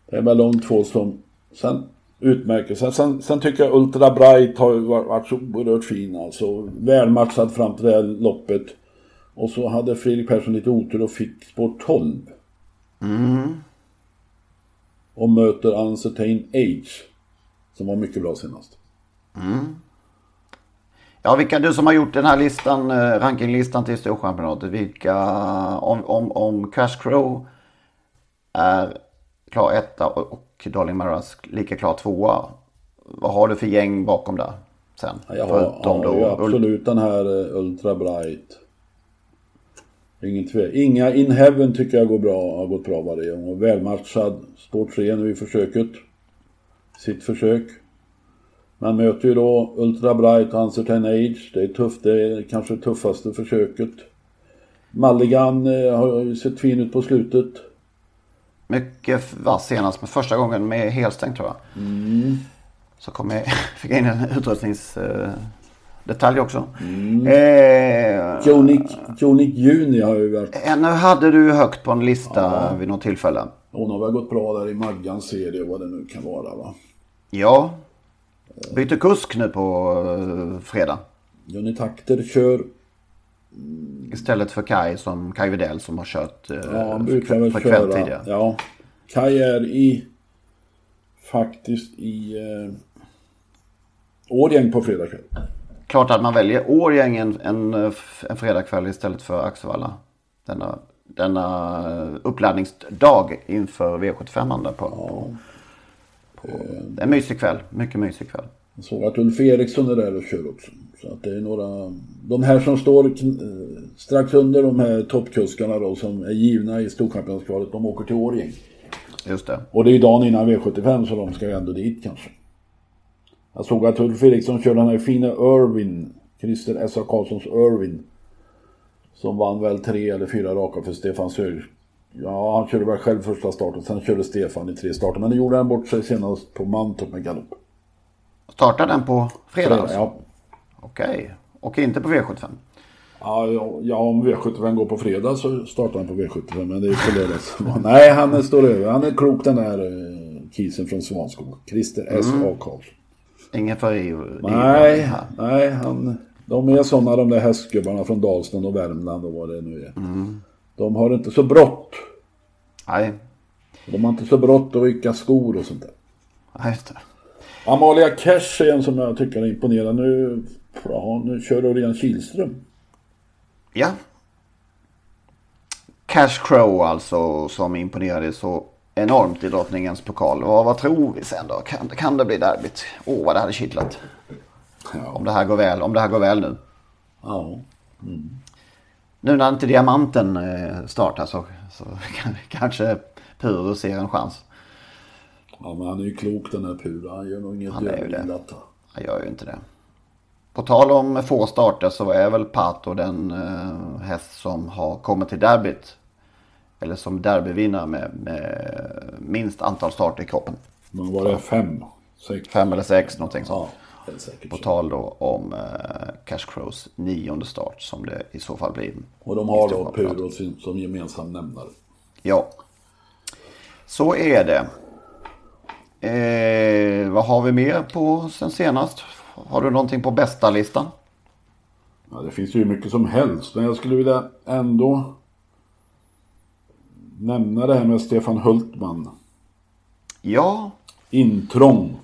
Det 0.10 0.18
är 0.18 0.22
väl 0.22 0.38
de 0.38 0.60
två 0.60 0.84
som 0.84 1.18
sen 1.54 1.84
utmärker 2.20 2.76
sig. 2.76 2.92
Sen, 2.92 3.22
sen 3.22 3.40
tycker 3.40 3.64
jag 3.64 3.74
Ultra 3.76 4.12
Bright 4.12 4.58
har 4.58 4.74
varit, 4.80 5.28
så 5.28 5.36
oerhört 5.36 5.84
fin 5.84 6.16
alltså. 6.16 6.62
Välmatchad 6.62 7.52
fram 7.54 7.76
till 7.76 7.86
det 7.86 7.92
här 7.92 8.04
loppet. 8.04 8.66
Och 9.36 9.50
så 9.50 9.70
hade 9.70 9.96
Fredrik 9.96 10.28
Persson 10.28 10.54
lite 10.54 10.70
otur 10.70 11.02
och 11.02 11.12
fick 11.12 11.44
spår 11.46 11.74
12. 11.86 12.16
Och 15.14 15.30
möter 15.30 15.82
Uncertain 15.82 16.48
Age. 16.54 17.04
Som 17.74 17.88
var 17.88 17.96
mycket 17.96 18.22
bra 18.22 18.36
senast. 18.36 18.78
Ja, 21.26 21.36
vilka 21.36 21.60
du 21.60 21.74
som 21.74 21.86
har 21.86 21.94
gjort 21.94 22.14
den 22.14 22.26
här 22.26 22.38
listan, 22.38 22.92
eh, 22.92 23.20
rankinglistan 23.20 23.86
till 23.86 23.98
Storchampionatet, 23.98 24.70
vilka, 24.70 25.16
om, 25.78 26.06
om, 26.06 26.32
om 26.32 26.72
Crash 26.72 27.00
Crow 27.02 27.46
är 28.54 28.98
klar 29.50 29.72
etta 29.74 30.08
och, 30.08 30.34
och 30.34 30.68
Darling 30.74 30.98
Maras 30.98 31.38
lika 31.44 31.76
klar 31.76 31.94
tvåa, 31.94 32.46
vad 32.98 33.34
har 33.34 33.48
du 33.48 33.56
för 33.56 33.68
gäng 33.68 34.06
bakom 34.06 34.38
där 34.38 34.54
sen? 34.96 35.20
Jag 35.30 35.46
har, 35.46 35.60
ju 35.60 36.04
då 36.04 36.26
absolut 36.26 36.86
den 36.86 36.98
här 36.98 37.50
eh, 37.50 37.58
Ultra 37.58 37.96
Bright. 37.96 38.60
Ingen 40.24 40.48
tve. 40.48 40.72
Inga 40.72 41.14
In 41.14 41.32
Heaven 41.32 41.74
tycker 41.74 41.98
jag 41.98 42.08
går 42.08 42.20
bra, 42.20 42.58
har 42.58 42.68
gått 42.68 42.84
bra 42.84 43.02
varje 43.02 43.32
gång. 43.32 43.50
Och 43.50 43.64
välmatchad. 43.64 44.46
Spår 44.58 44.86
3 44.96 45.16
nu 45.16 45.32
i 45.32 45.36
försöket. 45.36 45.90
Sitt 47.00 47.24
försök. 47.24 47.68
Man 48.86 48.96
möter 48.96 49.28
ju 49.28 49.34
då 49.34 49.74
Ultra 49.78 50.14
Bright 50.14 50.54
och 50.54 50.64
Uncertain 50.64 51.06
Age. 51.06 51.52
Det 51.54 51.64
är 51.64 51.68
tufft. 51.68 52.04
Det 52.04 52.12
är 52.12 52.46
kanske 52.50 52.76
det 52.76 52.82
tuffaste 52.82 53.34
försöket. 53.34 53.90
Mulligan 54.92 55.68
eh, 55.68 55.98
har 55.98 56.20
ju 56.20 56.36
sett 56.36 56.60
fin 56.60 56.80
ut 56.80 56.94
på 56.94 57.02
slutet. 57.02 57.54
Mycket 58.68 59.34
vass 59.44 59.68
senast, 59.68 60.02
men 60.02 60.08
första 60.08 60.38
gången 60.38 60.68
med 60.68 60.92
helstängt 60.92 61.36
tror 61.36 61.48
jag. 61.48 61.56
Mm. 61.84 62.38
Så 63.00 63.12
kom 63.12 63.32
jag, 63.32 63.46
fick 63.78 63.92
jag 63.92 64.00
in 64.00 64.06
en 64.06 64.38
utrustningsdetalj 64.38 66.40
också. 66.40 66.64
Mm. 66.82 67.28
Eh, 67.28 68.48
Jonic, 68.48 68.92
Jonic 69.18 69.56
Juni 69.56 70.02
har 70.02 70.16
ju 70.16 70.36
varit... 70.36 70.56
Henne 70.56 70.88
hade 70.88 71.32
du 71.32 71.52
högt 71.52 71.84
på 71.84 71.92
en 71.92 72.06
lista 72.06 72.74
vid 72.80 72.88
något 72.88 73.02
tillfälle. 73.02 73.44
Hon 73.72 73.92
har 73.92 74.00
väl 74.00 74.12
gått 74.12 74.30
bra 74.30 74.60
där 74.60 74.70
i 74.70 74.74
Maggans 74.74 75.28
serie, 75.28 75.64
vad 75.64 75.80
det 75.80 75.88
nu 75.88 76.06
kan 76.06 76.24
vara 76.24 76.56
va. 76.56 76.74
Ja. 77.30 77.74
Byter 78.76 78.96
kusk 78.96 79.36
nu 79.36 79.50
på 79.50 79.94
eh, 80.08 80.62
fredag. 80.64 81.00
Johnny 81.46 81.76
Takter 81.76 82.24
kör 82.24 82.64
Istället 84.14 84.52
för 84.52 84.62
Kai 84.62 84.98
som 84.98 85.32
Kai 85.32 85.50
Widell 85.50 85.80
som 85.80 85.98
har 85.98 86.06
kört 86.06 86.50
eh, 86.50 86.58
Ja, 86.74 86.92
han 86.92 87.06
brukar 87.06 87.40
väl 87.40 87.52
köra. 87.64 87.94
tidigare. 87.94 88.24
Ja. 88.26 88.58
Kaj 89.08 89.42
är 89.42 89.66
i... 89.66 90.06
Faktiskt 91.32 92.00
i... 92.00 92.38
Eh, 92.38 92.74
Årgäng 94.30 94.72
på 94.72 94.82
fredag 94.82 95.08
kväll. 95.08 95.22
Klart 95.88 96.12
att 96.12 96.22
man 96.22 96.34
väljer 96.34 96.70
Årgäng 96.70 97.18
en, 97.18 97.40
en, 97.42 97.74
en 98.30 98.38
fredagkväll 98.38 98.88
istället 98.88 99.22
för 99.22 99.44
Axevalla. 99.44 99.94
Denna, 100.46 100.80
denna 101.04 101.78
eh, 101.92 102.16
uppladdningsdag 102.24 103.44
inför 103.46 103.98
V75 103.98 104.64
där 104.64 104.72
på, 104.72 104.90
på, 104.90 105.36
på, 106.36 106.48
det 106.90 107.02
är 107.02 107.04
en 107.04 107.10
mysig 107.10 107.40
kväll. 107.40 107.58
Mycket 107.70 108.00
mysig 108.00 108.30
kväll. 108.30 108.46
Jag 108.76 108.86
såg 108.86 109.04
att 109.04 109.18
Ulf 109.18 109.40
Eriksson 109.40 109.90
är 109.90 109.96
där 109.96 110.16
och 110.16 110.24
kör 110.24 110.50
också. 110.50 110.72
Så 111.02 111.14
att 111.14 111.24
det 111.24 111.30
är 111.30 111.42
några... 111.42 111.94
De 112.24 112.44
här 112.44 112.60
som 112.60 112.78
står 112.78 113.06
eh, 113.06 113.12
strax 113.98 114.34
under 114.34 114.64
de 114.64 114.80
här 114.80 115.02
toppkuskarna 115.02 115.80
då 115.80 115.96
som 115.96 116.24
är 116.24 116.32
givna 116.32 116.82
i 116.82 116.90
Storchampionskvalet, 116.90 117.72
de 117.72 117.86
åker 117.86 118.06
till 118.06 118.16
Årjäng. 118.16 118.52
Just 119.30 119.48
det. 119.48 119.60
Och 119.72 119.84
det 119.84 119.90
är 119.90 119.94
ju 119.94 120.00
dagen 120.00 120.28
innan 120.28 120.50
V75 120.50 121.06
så 121.06 121.16
de 121.16 121.34
ska 121.34 121.46
ju 121.46 121.52
ändå 121.52 121.72
dit 121.72 122.04
kanske. 122.04 122.30
Jag 123.54 123.66
såg 123.66 123.86
att 123.86 124.00
Ulf 124.00 124.24
Eriksson 124.24 124.62
körde 124.62 124.80
den 124.80 124.90
här 124.90 124.98
fina 124.98 125.28
Irvin, 125.28 126.14
Christer 126.42 126.76
S.A. 126.76 127.04
Karlssons 127.08 127.46
Irvin. 127.46 128.04
Som 129.14 129.38
vann 129.38 129.62
väl 129.62 129.80
tre 129.80 130.10
eller 130.10 130.26
fyra 130.26 130.56
raka 130.56 130.82
för 130.82 130.94
Stefan 130.94 131.30
Söder. 131.30 131.70
Ja, 132.24 132.60
han 132.60 132.68
körde 132.68 132.86
väl 132.86 132.98
själv 132.98 133.22
första 133.22 133.52
starten, 133.52 133.82
sen 133.82 134.02
körde 134.02 134.24
Stefan 134.24 134.70
i 134.70 134.76
tre 134.76 134.94
starter. 134.94 135.20
Men 135.20 135.30
det 135.30 135.36
gjorde 135.36 135.58
han 135.58 135.68
bort 135.68 135.88
sig 135.88 136.04
senast 136.04 136.54
på 136.54 136.66
Mantorp 136.66 137.12
med 137.12 137.24
galopp. 137.24 137.54
Startar 138.54 138.88
den 138.88 139.04
på 139.06 139.30
fredag? 139.48 139.82
alltså? 139.82 139.96
Ja. 139.96 140.14
Okej. 140.80 141.36
Och 141.60 141.80
inte 141.80 142.02
på 142.02 142.10
V75? 142.10 142.46
Ja, 143.20 143.48
ja, 143.82 143.98
om 143.98 144.28
V75 144.28 144.74
går 144.76 144.86
på 144.86 144.98
fredag 144.98 145.36
så 145.36 145.66
startar 145.66 146.00
han 146.00 146.08
på 146.08 146.14
V75, 146.14 146.66
men 146.66 146.82
det 146.82 146.88
är 146.88 147.12
på 147.12 147.20
lördags. 147.20 147.58
Nej, 147.84 148.10
han 148.10 148.44
står 148.44 148.64
över. 148.64 148.92
Han 148.92 149.04
är 149.04 149.12
klok 149.12 149.44
den 149.44 149.56
där 149.56 149.80
eh, 149.80 150.50
kisen 150.52 150.86
från 150.86 151.02
Svanskog. 151.02 151.58
Christer 151.70 152.08
S.A. 152.10 152.56
Karlsson. 152.60 152.94
Ingen 153.54 153.78
för 153.78 153.94
EU? 153.94 154.40
Nej, 154.42 155.10
nej 155.38 155.70
han, 155.70 156.18
de 156.46 156.70
är 156.70 156.84
sådana 156.84 157.16
de 157.16 157.30
där 157.30 157.40
hästgubbarna 157.40 158.04
från 158.04 158.22
Dalsland 158.22 158.66
och 158.66 158.76
Värmland 158.76 159.26
och 159.26 159.34
vad 159.34 159.50
det 159.50 159.62
nu 159.62 159.82
är. 159.82 159.94
De 160.76 160.96
har 160.96 161.14
inte 161.14 161.32
så 161.32 161.44
brått. 161.44 161.96
Nej. 162.88 163.14
De 163.86 164.04
har 164.04 164.12
inte 164.12 164.26
så 164.26 164.38
brått 164.38 164.76
att 164.76 164.84
rycka 164.84 165.14
skor 165.14 165.58
och 165.58 165.66
sånt 165.66 165.82
där. 165.82 165.92
Nej, 166.60 166.72
just 166.72 166.88
det. 166.88 166.98
Amalia 167.66 168.10
Cash 168.10 168.62
är 168.62 168.74
en 168.74 168.84
som 168.84 168.98
jag 168.98 169.18
tycker 169.18 169.42
är 169.42 169.48
imponerande. 169.48 170.04
Nu, 170.04 170.44
ja, 170.84 171.22
nu 171.26 171.42
kör 171.42 171.66
Örjan 171.66 171.94
Kihlström. 171.94 172.56
Ja. 173.74 173.92
Cash 176.06 176.44
Crow 176.44 176.82
alltså 176.82 177.50
som 177.50 177.76
imponerade 177.76 178.34
så 178.34 178.64
enormt 178.96 179.44
i 179.44 179.50
drottningens 179.50 180.02
pokal. 180.02 180.44
Vad, 180.44 180.66
vad 180.66 180.78
tror 180.78 181.14
vi 181.14 181.24
sen 181.24 181.48
då? 181.48 181.54
Kan, 181.54 181.88
kan 181.88 182.18
det 182.18 182.26
bli 182.26 182.38
derbyt? 182.38 182.86
Åh, 183.06 183.26
vad 183.26 183.36
det 183.36 183.40
hade 183.40 183.54
kittlat. 183.54 183.98
Om 185.06 185.24
det 185.24 185.32
här 185.32 185.46
går 185.46 185.58
väl, 185.58 185.82
om 185.82 185.94
det 185.94 186.00
här 186.00 186.08
går 186.08 186.20
väl 186.20 186.42
nu. 186.42 186.56
Ja. 187.22 187.60
Nu 189.26 189.38
när 189.38 189.50
inte 189.50 189.66
diamanten 189.66 190.38
eh, 190.38 190.86
startar 190.86 191.26
så, 191.26 191.46
så 191.72 191.86
kan, 192.16 192.36
kanske 192.48 192.98
Puro 193.40 193.76
ser 193.76 193.98
en 193.98 194.10
chans. 194.10 194.44
ja, 195.60 195.74
men 195.74 195.88
han 195.88 196.00
är 196.00 196.04
ju 196.04 196.16
klok 196.16 196.52
den 196.52 196.66
här 196.66 196.76
Pura. 196.76 197.16
Han 197.16 197.30
gör 197.30 197.40
nog 197.40 197.56
inget 197.56 197.74
Han 197.74 197.88
är 197.88 197.98
ju 197.98 198.08
det. 198.08 198.38
Jag 198.96 199.04
gör 199.04 199.24
ju 199.24 199.28
inte 199.28 199.46
det. 199.46 199.58
På 200.54 200.62
tal 200.62 200.92
om 200.92 201.24
få 201.24 201.48
starter 201.48 201.90
så 201.90 202.12
är 202.12 202.30
väl 202.30 202.46
Pato 202.46 202.94
den 202.94 203.32
eh, 203.32 204.02
häst 204.02 204.40
som 204.42 204.70
har 204.70 204.96
kommit 204.96 205.30
till 205.30 205.40
derbyt. 205.40 205.98
Eller 206.80 206.96
som 206.96 207.22
derbyvinnare 207.22 207.86
med, 207.86 208.12
med 208.24 208.74
minst 209.20 209.62
antal 209.62 209.92
starter 209.92 210.24
i 210.24 210.26
kroppen. 210.26 210.56
Men 210.92 211.14
var 211.14 211.26
det 211.30 211.38
fem? 211.38 211.84
Sex? 212.28 212.50
Fem 212.50 212.74
eller 212.74 212.84
sex 212.84 213.20
någonting 213.20 213.46
sånt. 213.46 213.70
Ja, 213.74 213.85
På 214.50 214.58
tal 214.58 214.90
då 214.90 215.16
om 215.20 215.54
eh, 215.54 215.60
Cash 216.26 216.46
Crows 216.48 216.90
nionde 216.96 217.46
start 217.46 217.82
som 217.82 218.06
det 218.06 218.24
i 218.32 218.40
så 218.40 218.58
fall 218.58 218.74
blir. 218.74 218.94
Och 219.20 219.36
de 219.36 219.50
har 219.50 219.70
då. 219.70 219.92
Puro 219.96 220.30
som, 220.30 220.56
som 220.60 220.78
gemensam 220.78 221.34
nämnare. 221.34 221.70
Ja. 222.22 222.50
Så 223.86 224.16
är 224.16 224.46
det. 224.46 224.68
Eh, 226.08 227.10
vad 227.10 227.26
har 227.26 227.42
vi 227.42 227.52
mer 227.52 227.84
på 227.94 228.30
sen 228.30 228.52
senast? 228.52 229.04
Har 229.34 229.62
du 229.62 229.70
någonting 229.70 230.02
på 230.02 230.12
bästa 230.12 230.50
listan? 230.50 230.86
Ja, 232.12 232.22
det 232.22 232.32
finns 232.32 232.56
ju 232.56 232.66
mycket 232.66 232.92
som 232.92 233.06
helst, 233.06 233.56
men 233.56 233.64
jag 233.64 233.78
skulle 233.78 233.96
vilja 233.96 234.24
ändå 234.46 235.14
nämna 237.20 237.68
det 237.68 237.76
här 237.76 237.86
med 237.86 238.02
Stefan 238.02 238.38
Hultman. 238.38 239.10
Ja, 240.22 240.72
Intrång. 241.10 242.00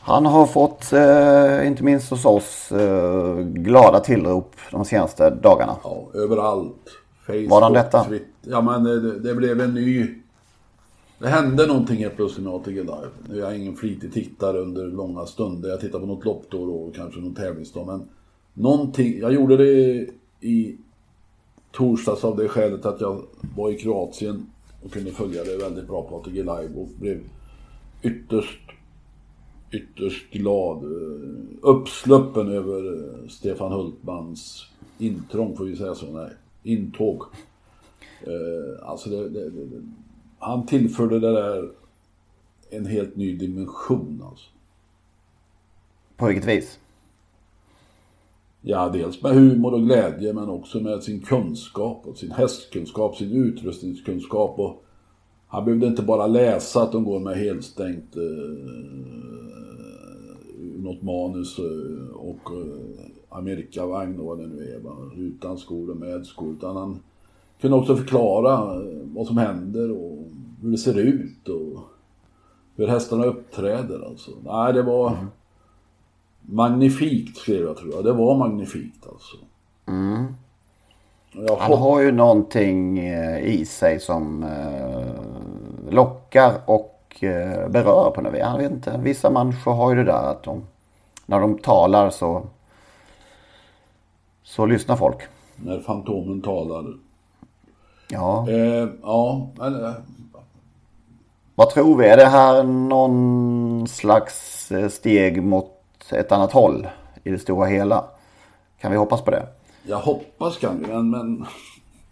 Han 0.00 0.26
har 0.26 0.46
fått, 0.46 0.92
eh, 0.92 1.66
inte 1.66 1.84
minst 1.84 2.10
hos 2.10 2.24
oss, 2.24 2.72
eh, 2.72 3.38
glada 3.38 4.00
tillrop 4.00 4.56
de 4.70 4.84
senaste 4.84 5.30
dagarna. 5.30 5.76
Ja, 5.84 6.08
överallt. 6.14 6.76
Facebook, 7.26 7.50
Var 7.50 7.62
han 7.62 7.72
detta? 7.72 8.04
Twitter. 8.04 8.26
Ja, 8.42 8.60
men 8.60 8.84
det, 8.84 9.18
det 9.18 9.34
blev 9.34 9.60
en 9.60 9.74
ny... 9.74 10.14
Det 11.18 11.28
hände 11.28 11.66
någonting 11.66 11.96
helt 11.96 12.16
plötsligt 12.16 12.44
med 12.44 12.54
ATG 12.54 12.80
Live. 12.82 13.08
Nu 13.28 13.36
är 13.36 13.40
jag 13.40 13.58
ingen 13.58 13.76
flitig 13.76 14.12
tittare 14.12 14.58
under 14.58 14.86
långa 14.86 15.26
stunder. 15.26 15.68
Jag 15.68 15.80
tittar 15.80 16.00
på 16.00 16.06
något 16.06 16.24
lopp 16.24 16.44
då 16.50 16.60
och 16.60 16.66
då, 16.66 16.92
kanske 16.96 17.20
någon 17.20 17.34
tävlingsdag. 17.34 17.86
Men 17.86 18.08
någonting... 18.54 19.18
Jag 19.18 19.32
gjorde 19.32 19.56
det 19.56 20.06
i 20.40 20.76
torsdags 21.72 22.24
av 22.24 22.36
det 22.36 22.48
skälet 22.48 22.86
att 22.86 23.00
jag 23.00 23.22
var 23.56 23.70
i 23.70 23.74
Kroatien 23.78 24.46
och 24.84 24.92
kunde 24.92 25.10
följa 25.10 25.44
det 25.44 25.56
väldigt 25.56 25.88
bra 25.88 26.02
på 26.02 26.16
ATG 26.16 26.36
Live 26.36 26.70
och 26.76 26.88
blev 27.00 27.20
ytterst, 28.02 28.60
ytterst 29.72 30.30
glad. 30.30 30.84
eh, 30.84 31.28
Uppsluppen 31.62 32.48
över 32.48 32.92
eh, 33.22 33.28
Stefan 33.28 33.72
Hultmans 33.72 34.66
intrång, 34.98 35.56
får 35.56 35.64
vi 35.64 35.76
säga 35.76 35.94
så? 35.94 36.06
Nej, 36.06 36.30
intåg. 36.62 37.22
Eh, 38.22 38.88
Alltså 38.88 39.10
det, 39.10 39.28
det, 39.28 39.50
det, 39.50 39.64
det- 39.66 39.82
han 40.38 40.66
tillförde 40.66 41.20
det 41.20 41.32
där 41.32 41.70
en 42.70 42.86
helt 42.86 43.16
ny 43.16 43.36
dimension 43.36 44.22
alltså. 44.30 44.46
På 46.16 46.26
vilket 46.26 46.48
vis? 46.48 46.78
Ja, 48.62 48.88
dels 48.88 49.22
med 49.22 49.32
humor 49.34 49.72
och 49.74 49.82
glädje 49.82 50.32
men 50.32 50.48
också 50.48 50.80
med 50.80 51.02
sin 51.02 51.20
kunskap 51.20 52.02
och 52.06 52.16
sin 52.18 52.30
hästkunskap, 52.32 53.16
sin 53.16 53.32
utrustningskunskap 53.32 54.58
och 54.58 54.84
han 55.50 55.64
behövde 55.64 55.86
inte 55.86 56.02
bara 56.02 56.26
läsa 56.26 56.82
att 56.82 56.92
de 56.92 57.04
går 57.04 57.20
med 57.20 57.36
helstängt 57.36 58.16
eh, 58.16 58.22
något 60.82 61.02
manus 61.02 61.58
eh, 61.58 62.16
och 62.16 62.50
eh, 62.52 63.38
Amerikavagn 63.38 64.20
och 64.20 64.26
vad 64.26 64.38
det 64.38 64.46
nu 64.46 64.74
är, 64.74 64.80
va? 64.80 64.96
utan 65.16 65.58
skor 65.58 65.90
och 65.90 65.96
med 65.96 66.26
skor, 66.26 66.52
utan 66.52 66.76
han 66.76 67.00
kunde 67.60 67.76
också 67.76 67.96
förklara 67.96 68.74
eh, 68.74 68.98
vad 69.14 69.26
som 69.26 69.36
händer 69.38 69.90
och 69.90 70.18
hur 70.62 70.70
det 70.70 70.78
ser 70.78 70.98
ut 70.98 71.48
och 71.48 71.80
hur 72.76 72.86
hästarna 72.86 73.24
uppträder 73.24 74.06
alltså. 74.08 74.30
Nej, 74.44 74.72
det 74.72 74.82
var 74.82 75.26
magnifikt 76.40 77.36
skrev 77.36 77.62
jag 77.62 77.76
tror 77.76 77.94
jag. 77.94 78.04
Det 78.04 78.12
var 78.12 78.38
magnifikt 78.38 79.06
alltså. 79.06 79.36
Och 79.84 80.32
Jag 81.32 81.56
Han 81.56 81.78
har 81.78 82.00
ju 82.00 82.12
någonting 82.12 82.98
eh, 82.98 83.38
i 83.38 83.64
sig 83.64 84.00
som 84.00 84.42
eh, 84.44 85.92
lockar 85.92 86.52
och 86.66 87.16
eh, 87.20 87.68
berör 87.68 88.10
på 88.10 88.20
något 88.20 88.32
vis. 88.34 88.40
Jag 88.40 88.58
vet 88.58 88.70
inte, 88.70 89.00
vissa 89.02 89.30
människor 89.30 89.72
har 89.72 89.90
ju 89.90 89.96
det 89.96 90.04
där 90.04 90.30
att 90.30 90.42
de, 90.42 90.62
när 91.26 91.40
de 91.40 91.58
talar 91.58 92.10
så, 92.10 92.42
så 94.42 94.66
lyssnar 94.66 94.96
folk. 94.96 95.18
När 95.56 95.80
Fantomen 95.80 96.42
talar. 96.42 96.84
Ja, 98.08 98.46
Eh, 98.48 98.88
ja, 99.02 99.48
men, 99.58 99.84
eh, 99.84 99.92
vad 101.54 101.70
tror 101.70 101.96
vi? 101.96 102.06
Är 102.06 102.16
det 102.16 102.26
här 102.26 102.62
någon 102.62 103.88
slags 103.88 104.72
steg 104.90 105.42
mot 105.42 105.72
ett 106.12 106.32
annat 106.32 106.52
håll 106.52 106.88
i 107.24 107.30
det 107.30 107.38
stora 107.38 107.66
hela? 107.66 108.04
Kan 108.80 108.90
vi 108.90 108.96
hoppas 108.96 109.22
på 109.22 109.30
det? 109.30 109.46
Jag 109.90 109.98
hoppas 109.98 110.58
kan 110.58 110.76
men, 110.76 111.10
men 111.10 111.44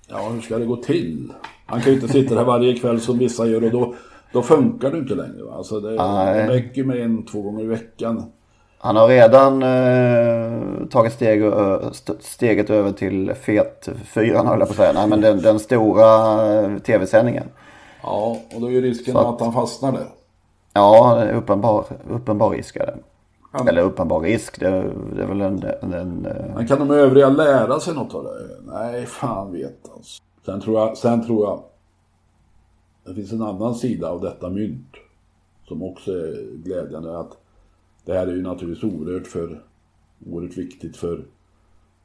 ja, 0.08 0.28
hur 0.34 0.40
ska 0.40 0.58
det 0.58 0.64
gå 0.66 0.76
till? 0.76 1.32
Han 1.66 1.80
kan 1.80 1.92
ju 1.92 2.00
inte 2.00 2.12
sitta 2.12 2.34
där 2.34 2.44
varje 2.44 2.74
kväll 2.78 3.00
som 3.00 3.18
vissa 3.18 3.46
gör 3.46 3.64
och 3.64 3.70
då, 3.70 3.94
då 4.32 4.42
funkar 4.42 4.90
det 4.90 4.98
inte 4.98 5.14
längre. 5.14 5.42
Va? 5.42 5.54
Alltså 5.56 5.80
det, 5.80 5.90
Nej. 5.96 6.48
räcker 6.48 6.84
med 6.84 7.00
en, 7.02 7.22
två 7.26 7.42
gånger 7.42 7.64
i 7.64 7.66
veckan. 7.66 8.24
Han 8.78 8.96
har 8.96 9.08
redan 9.08 9.62
eh, 9.62 10.86
tagit 10.90 11.12
steg, 11.12 11.42
steget 12.20 12.70
över 12.70 12.92
till 12.92 13.32
fet 13.40 13.88
fyran 14.04 14.46
höll 14.46 14.58
jag 14.58 14.68
på 14.68 14.72
att 14.72 14.76
säga. 14.76 14.92
Nej 14.92 15.08
men 15.08 15.20
den, 15.20 15.42
den 15.42 15.58
stora 15.58 16.06
eh, 16.62 16.78
tv-sändningen. 16.78 17.44
Ja, 18.02 18.36
och 18.54 18.60
då 18.60 18.66
är 18.66 18.70
ju 18.70 18.80
risken 18.80 19.16
att- 19.16 19.26
att 19.26 19.40
han 19.40 19.52
fastnar 19.52 19.92
där. 19.92 20.06
Ja, 20.72 21.22
uppenbar, 21.34 21.84
uppenbar 22.10 22.50
risk 22.50 22.76
är 22.76 22.86
det. 22.86 22.96
Eller 23.68 23.82
uppenbar 23.82 24.20
risk, 24.20 24.60
det, 24.60 24.94
det 25.16 25.22
är 25.22 25.26
väl 25.26 25.40
en... 25.40 25.62
en, 25.82 25.92
en 25.92 26.26
eh, 26.26 26.54
Men 26.54 26.66
kan 26.66 26.78
de 26.78 26.90
övriga 26.90 27.28
lära 27.28 27.80
sig 27.80 27.94
något 27.94 28.14
av 28.14 28.24
det? 28.24 28.72
Nej, 28.72 29.06
fan 29.06 29.52
vet 29.52 29.88
alltså. 29.96 30.22
Sen 30.44 30.60
tror 30.60 30.78
jag, 30.78 30.96
sen 30.96 31.26
tror 31.26 31.46
jag 31.46 31.62
det 33.08 33.14
finns 33.14 33.32
en 33.32 33.42
annan 33.42 33.74
sida 33.74 34.08
av 34.08 34.20
detta 34.20 34.50
mynt 34.50 34.96
som 35.68 35.82
också 35.82 36.12
är 36.12 36.56
glädjande. 36.64 37.18
Att 37.18 37.36
det 38.04 38.12
här 38.12 38.26
är 38.26 38.32
ju 38.32 38.42
naturligtvis 38.42 38.92
oerhört, 38.92 39.26
för, 39.26 39.62
oerhört 40.26 40.56
viktigt 40.56 40.96
för 40.96 41.24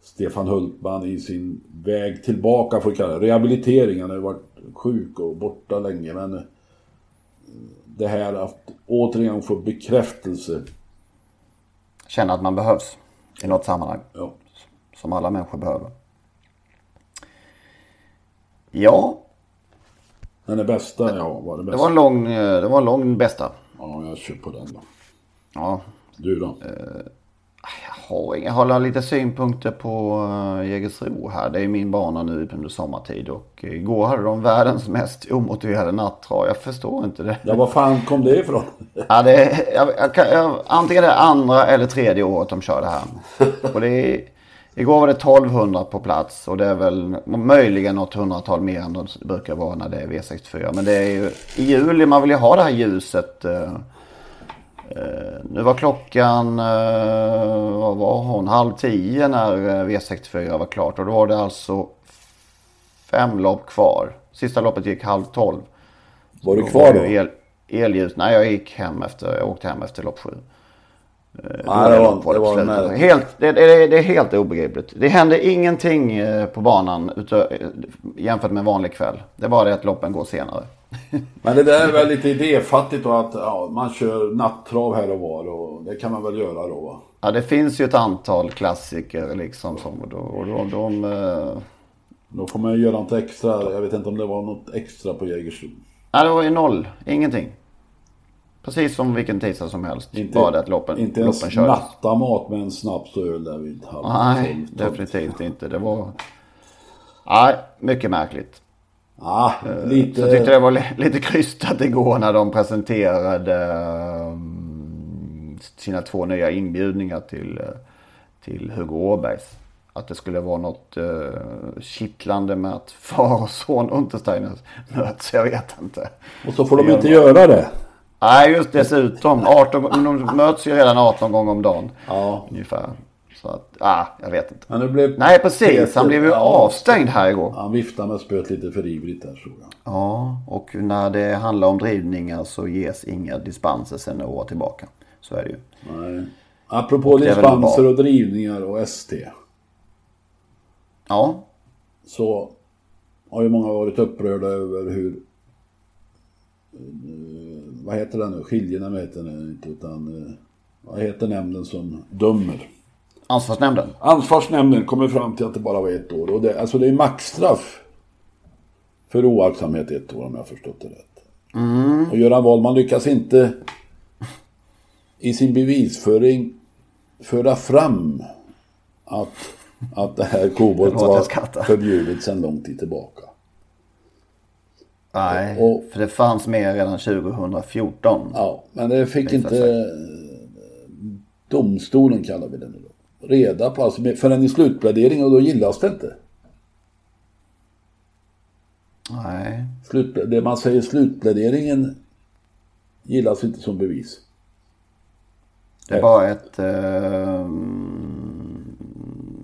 Stefan 0.02 0.48
Hultman 0.48 1.06
i 1.06 1.20
sin 1.20 1.62
väg 1.84 2.24
tillbaka, 2.24 2.82
får 2.82 2.90
vi 2.90 2.96
kalla 2.96 3.20
det. 3.20 3.28
Rehabilitering, 3.28 4.02
han 4.02 4.10
har 4.10 4.18
ju 4.18 4.24
varit 4.24 4.44
sjuk 4.74 5.20
och 5.20 5.36
borta 5.36 5.80
länge. 5.80 6.14
Men 6.14 6.42
det 7.86 8.08
här 8.08 8.34
att 8.34 8.72
återigen 8.88 9.42
få 9.42 9.56
bekräftelse. 9.56 10.62
Känna 12.14 12.34
att 12.34 12.42
man 12.42 12.56
behövs 12.56 12.98
i 13.44 13.48
något 13.48 13.66
sammanhang. 13.66 14.00
Ja, 14.14 14.34
Som 14.96 15.14
alla 15.14 15.30
människor 15.30 15.58
behöver. 15.58 15.92
Ja, 18.72 19.18
men 20.46 20.58
det 20.58 20.66
bästa, 20.66 21.18
ja, 21.18 21.40
var 21.40 21.58
det 21.58 21.64
det 21.64 21.72
bästa. 21.72 21.78
var 21.82 21.90
en 21.90 21.96
lång, 21.96 22.28
eh, 22.28 22.62
det 22.62 22.68
var 22.68 22.78
en 22.78 22.86
lång 22.86 23.18
bästa. 23.18 23.52
Ja, 23.80 24.06
jag 24.06 24.18
kör 24.18 24.36
på 24.36 24.50
den 24.52 24.68
då. 24.74 24.80
Ja, 25.54 25.82
Du 26.18 26.40
då? 26.40 26.58
Jag 26.62 26.70
har, 28.08 28.36
jag 28.36 28.52
har 28.52 28.80
lite 28.80 29.02
synpunkter 29.02 29.72
på 29.72 30.22
uh, 30.60 30.70
Jägersro 30.70 31.30
här. 31.30 31.50
Det 31.50 31.62
är 31.62 31.68
min 31.68 31.92
bana 31.92 32.24
nu 32.24 32.50
under 32.54 32.70
sommartid. 32.70 33.30
Och 33.30 33.60
igår 33.62 34.06
hade 34.08 34.24
de 34.24 34.42
världens 34.42 34.88
mest 34.88 35.32
omotiverade 35.32 35.92
nattrav. 35.92 36.48
Jag 36.48 36.58
förstår 36.58 37.06
inte 37.06 37.24
det. 37.24 37.38
Ja, 37.44 37.56
var 37.56 37.68
fan 37.68 38.02
kom 38.02 38.24
det 38.24 38.40
ifrån? 38.40 38.64
Ja, 39.10 39.22
det 39.24 39.36
är, 39.36 39.74
jag, 39.74 39.90
jag, 39.98 40.14
kan- 40.14 40.28
jag, 40.32 40.56
antingen 40.68 41.04
det 41.04 41.10
är 41.10 41.18
andra 41.18 41.66
eller 41.66 41.86
tredje 41.86 42.24
året 42.24 42.50
de 42.50 42.62
kör 42.62 42.82
det 42.82 42.88
här. 42.88 43.04
Och 43.74 43.82
det 43.82 43.90
är, 43.90 44.22
igår 44.76 45.00
var 45.00 45.08
det 45.08 45.14
1200 45.14 45.84
på 45.84 46.00
plats. 46.00 46.48
Och 46.48 46.58
det 46.58 46.66
är 46.66 46.76
väl 46.76 47.16
möjligen 47.26 47.96
något 47.96 48.14
hundratal 48.14 48.62
mer 48.62 48.80
än 48.80 48.94
det 48.94 49.26
brukar 49.26 49.56
vara 49.56 49.76
när 49.76 49.90
det 49.90 49.98
är 49.98 50.08
V64. 50.08 50.72
Men 50.74 50.86
det 50.86 50.94
är 50.98 51.12
ju 51.12 51.32
i 51.56 51.64
juli 51.64 52.06
man 52.06 52.22
vill 52.22 52.32
ju 52.32 52.38
ha 52.38 52.56
det 52.56 52.64
här 52.64 52.70
ljuset. 52.70 53.46
Eh, 54.96 55.46
nu 55.50 55.62
var 55.62 55.74
klockan, 55.74 56.60
eh, 56.60 57.78
vad 57.78 57.98
var 57.98 58.24
hon, 58.24 58.48
halv 58.48 58.72
tio 58.72 59.28
när 59.28 59.54
eh, 59.54 59.86
V64 59.86 60.58
var 60.58 60.66
klart. 60.66 61.00
Och 61.00 61.06
då 61.06 61.12
var 61.12 61.28
det 61.28 61.38
alltså 61.38 61.88
fem 63.12 63.40
lopp 63.40 63.66
kvar. 63.66 64.16
Sista 64.32 64.62
loppet 64.62 64.86
gick 64.86 65.04
halv 65.04 65.24
tolv. 65.24 65.62
Var 66.42 66.56
du 66.56 66.64
kvar 66.64 66.82
var 66.82 66.94
då? 66.94 67.06
El, 67.06 67.30
elljus. 67.68 68.14
Nej, 68.16 68.34
jag 68.34 68.52
gick 68.52 68.72
hem 68.72 69.04
efter, 69.04 69.38
jag 69.38 69.50
åkte 69.50 69.68
hem 69.68 69.84
efter 69.84 70.04
lopp 70.04 70.20
sju. 70.20 70.34
Nej, 71.32 71.92
det 71.92 72.00
var, 72.00 72.22
På 72.22 72.34
det 72.34 72.40
var 72.40 72.96
helt, 72.96 73.28
det, 73.38 73.52
det, 73.52 73.88
det 73.88 73.98
är 73.98 74.04
helt 74.04 74.34
obegripligt. 74.34 74.94
Det 74.96 75.08
hände 75.08 75.48
ingenting 75.48 76.22
på 76.54 76.62
banan 76.62 77.12
utö, 77.16 77.48
jämfört 78.18 78.52
med 78.52 78.62
en 78.62 78.66
vanlig 78.66 78.94
kväll. 78.94 79.22
Det 79.36 79.50
bara 79.50 79.64
det 79.64 79.74
att 79.74 79.86
loppen 79.86 80.12
går 80.12 80.26
senare. 80.26 80.64
Men 81.42 81.56
det 81.56 81.64
där 81.64 81.88
är 81.88 81.92
väl 81.92 82.08
lite 82.08 82.30
idéfattigt 82.30 83.04
då 83.04 83.12
att 83.12 83.34
ja, 83.34 83.70
man 83.72 83.90
kör 83.90 84.36
nattrav 84.36 84.96
här 84.96 85.12
och 85.12 85.20
var 85.20 85.48
och 85.48 85.84
det 85.84 85.96
kan 85.96 86.12
man 86.12 86.24
väl 86.24 86.38
göra 86.38 86.68
då 86.68 86.82
va? 86.82 87.00
Ja, 87.22 87.32
det 87.32 87.42
finns 87.42 87.82
ju 87.82 87.86
ett 87.86 87.94
antal 87.94 88.52
klassiker 88.52 89.36
liksom. 89.36 89.78
Som, 89.78 90.02
och 90.02 90.08
då, 90.08 90.18
och 90.18 90.48
då, 90.48 90.68
de, 90.72 91.04
eh, 91.04 91.58
Då 92.28 92.48
får 92.48 92.60
man 92.60 92.74
ju 92.74 92.80
göra 92.80 92.92
något 92.92 93.12
extra. 93.12 93.72
Jag 93.72 93.82
vet 93.82 93.94
inte 93.94 94.10
om 94.10 94.18
det 94.18 94.26
var 94.26 94.42
något 94.42 94.74
extra 94.74 95.14
på 95.14 95.28
Jägersro. 95.28 95.70
Nej, 96.12 96.24
det 96.24 96.30
var 96.30 96.44
ju 96.44 96.50
noll. 96.50 96.88
Ingenting. 97.06 97.52
Precis 98.64 98.96
som 98.96 99.14
vilken 99.14 99.40
tisdag 99.40 99.70
som 99.70 99.84
helst. 99.84 100.12
Bara 100.34 100.52
det 100.52 100.60
att 100.60 100.70
loppen, 100.70 101.00
inte 101.00 101.22
ens 101.22 101.42
loppen 101.42 101.52
kördes. 101.52 101.70
nattamat 101.70 102.50
med 102.50 102.60
en 102.62 102.72
snaps 102.72 103.18
och 103.18 103.28
öl 103.28 103.44
där 103.44 103.58
vid 103.58 103.86
halv 103.86 104.08
Nej, 104.08 104.68
definitivt 104.72 105.42
inte. 105.42 105.68
Det 105.68 105.78
var... 105.78 106.12
Nej, 107.26 107.56
mycket 107.80 108.12
märkligt. 108.12 108.63
Ah, 109.26 109.52
lite... 109.86 110.16
Så 110.16 110.22
jag 110.28 110.32
tyckte 110.32 110.52
det 110.52 110.60
var 110.60 110.72
li- 110.72 110.94
lite 110.98 111.20
krystat 111.20 111.82
igår 111.82 112.20
när 112.20 112.34
de 112.34 112.52
presenterade 112.52 113.74
um, 114.32 115.60
sina 115.78 116.02
två 116.02 116.26
nya 116.26 116.52
inbjudningar 116.52 117.20
till, 117.20 117.58
eh, 117.60 117.66
till 118.46 118.72
Hugo 118.76 118.96
Åbergs. 118.96 119.44
Att 119.94 120.08
det 120.08 120.16
skulle 120.16 120.40
vara 120.40 120.58
något 120.58 120.98
uh, 120.98 121.30
kittlande 121.82 122.56
med 122.56 122.74
att 122.74 122.92
far 123.00 123.42
och 123.44 123.50
son 123.50 123.90
Untersteiner 123.90 124.52
möts. 124.96 125.34
Jag 125.34 125.44
vet 125.44 125.76
inte. 125.82 126.10
Och 126.48 126.54
så 126.54 126.66
får 126.66 126.78
de 126.78 126.90
inte 126.90 127.08
göra 127.08 127.48
det. 127.48 127.68
Nej, 128.22 128.52
just 128.52 128.72
dessutom. 128.72 129.44
18, 129.48 129.82
gång- 129.84 129.92
de 130.28 130.38
möts 130.38 130.68
ju 130.68 130.76
redan 130.76 130.98
18 130.98 131.32
gånger 131.32 131.52
om 131.52 131.62
dagen. 131.62 131.92
Ja. 132.08 132.48
Ungefär. 132.52 132.90
Så 133.44 133.50
att, 133.50 133.76
ah, 133.80 134.06
jag 134.22 134.32
vet 134.32 134.52
inte. 134.52 134.66
Men 134.70 134.80
nu 134.80 134.90
blev 134.90 135.20
Nej, 135.20 135.40
precis. 135.40 135.96
Han 135.96 136.08
blev 136.08 136.24
ju 136.24 136.34
avstängd 136.34 137.10
här 137.10 137.30
igår. 137.30 137.52
Han 137.52 137.72
viftade 137.72 138.08
med 138.08 138.20
spöet 138.22 138.50
lite 138.50 138.72
för 138.72 138.88
ivrigt 138.88 139.22
där 139.22 139.34
tror 139.36 139.54
jag. 139.62 139.70
Ja, 139.84 140.38
och 140.48 140.76
när 140.76 141.10
det 141.10 141.36
handlar 141.36 141.68
om 141.68 141.78
drivningar 141.78 142.44
så 142.44 142.68
ges 142.68 143.04
inga 143.04 143.38
dispenser 143.38 143.98
sedan 143.98 144.18
några 144.18 144.32
år 144.32 144.46
tillbaka. 144.46 144.88
Så 145.22 145.36
är 145.36 145.44
det 145.44 145.50
ju. 145.50 145.58
Nej. 145.98 146.26
Apropå 146.68 147.18
det 147.18 147.26
väl 147.26 147.36
dispenser 147.36 147.86
och 147.88 147.96
drivningar 147.96 148.62
och 148.62 148.80
ST. 148.80 149.28
Ja, 151.08 151.44
Så 152.06 152.52
har 153.30 153.44
ju 153.44 153.50
många 153.50 153.68
varit 153.74 154.00
upprörda 154.00 154.48
över 154.48 154.92
hur... 154.92 155.16
eh, 156.74 156.80
Vad 157.86 157.96
heter 157.96 158.18
det 158.20 158.30
nu? 158.30 158.44
Skiljenämnd 158.44 158.98
heter 159.00 159.24
det 159.24 159.32
inte 159.32 159.70
utan... 159.70 160.26
eh, 160.28 160.32
Vad 160.82 161.00
heter 161.02 161.28
nämnden 161.28 161.66
som 161.66 162.04
dömer? 162.10 162.70
Ansvarsnämnden. 163.28 163.90
Ansvarsnämnden 164.00 164.86
kommer 164.86 165.08
fram 165.08 165.36
till 165.36 165.46
att 165.46 165.54
det 165.54 165.60
bara 165.60 165.82
var 165.82 165.90
ett 165.90 166.12
år. 166.12 166.30
Och 166.30 166.42
det, 166.42 166.60
alltså 166.60 166.78
det 166.78 166.88
är 166.88 166.94
maxstraff 166.94 167.82
för 169.10 169.26
oaktsamhet 169.26 169.92
ett 169.92 170.14
år 170.14 170.26
om 170.26 170.36
jag 170.36 170.48
förstått 170.48 170.82
det 170.82 170.88
rätt. 170.88 171.24
Och 172.12 172.18
Göran 172.18 172.44
Wahlman 172.44 172.74
lyckas 172.74 173.08
inte 173.08 173.54
i 175.20 175.34
sin 175.34 175.54
bevisföring 175.54 176.54
föra 177.20 177.56
fram 177.56 178.24
att, 179.06 179.30
att 179.96 180.16
det 180.16 180.24
här 180.24 180.50
kobolt 180.50 180.94
var 181.02 181.64
förbjudet 181.64 182.24
sedan 182.24 182.42
lång 182.42 182.62
tid 182.62 182.80
tillbaka. 182.80 183.22
Nej, 185.14 185.58
Och- 185.62 185.84
för 185.92 186.00
det 186.00 186.08
fanns 186.08 186.48
med 186.48 186.76
redan 186.76 187.00
2014. 187.00 188.32
Ja, 188.34 188.64
men 188.72 188.90
det 188.90 189.06
fick 189.06 189.34
inte 189.34 189.86
domstolen 191.48 192.24
kallar 192.24 192.48
vi 192.48 192.58
nu 192.58 192.74
då. 192.84 192.93
Reda 193.28 193.70
på, 193.70 193.84
alltså 193.84 194.04
förrän 194.16 194.44
i 194.44 194.50
slutpläderingen 194.50 195.26
och 195.26 195.32
då 195.32 195.40
gillas 195.40 195.80
det 195.80 195.88
inte. 195.88 196.16
Nej, 199.12 199.66
Slut, 199.90 200.16
det 200.32 200.42
man 200.42 200.58
säger 200.58 200.82
slutpläderingen 200.82 201.96
gillas 203.04 203.44
inte 203.44 203.60
som 203.60 203.78
bevis. 203.78 204.20
det 205.90 206.02
var 206.02 206.28
ett 206.28 206.60
eh, 206.60 207.48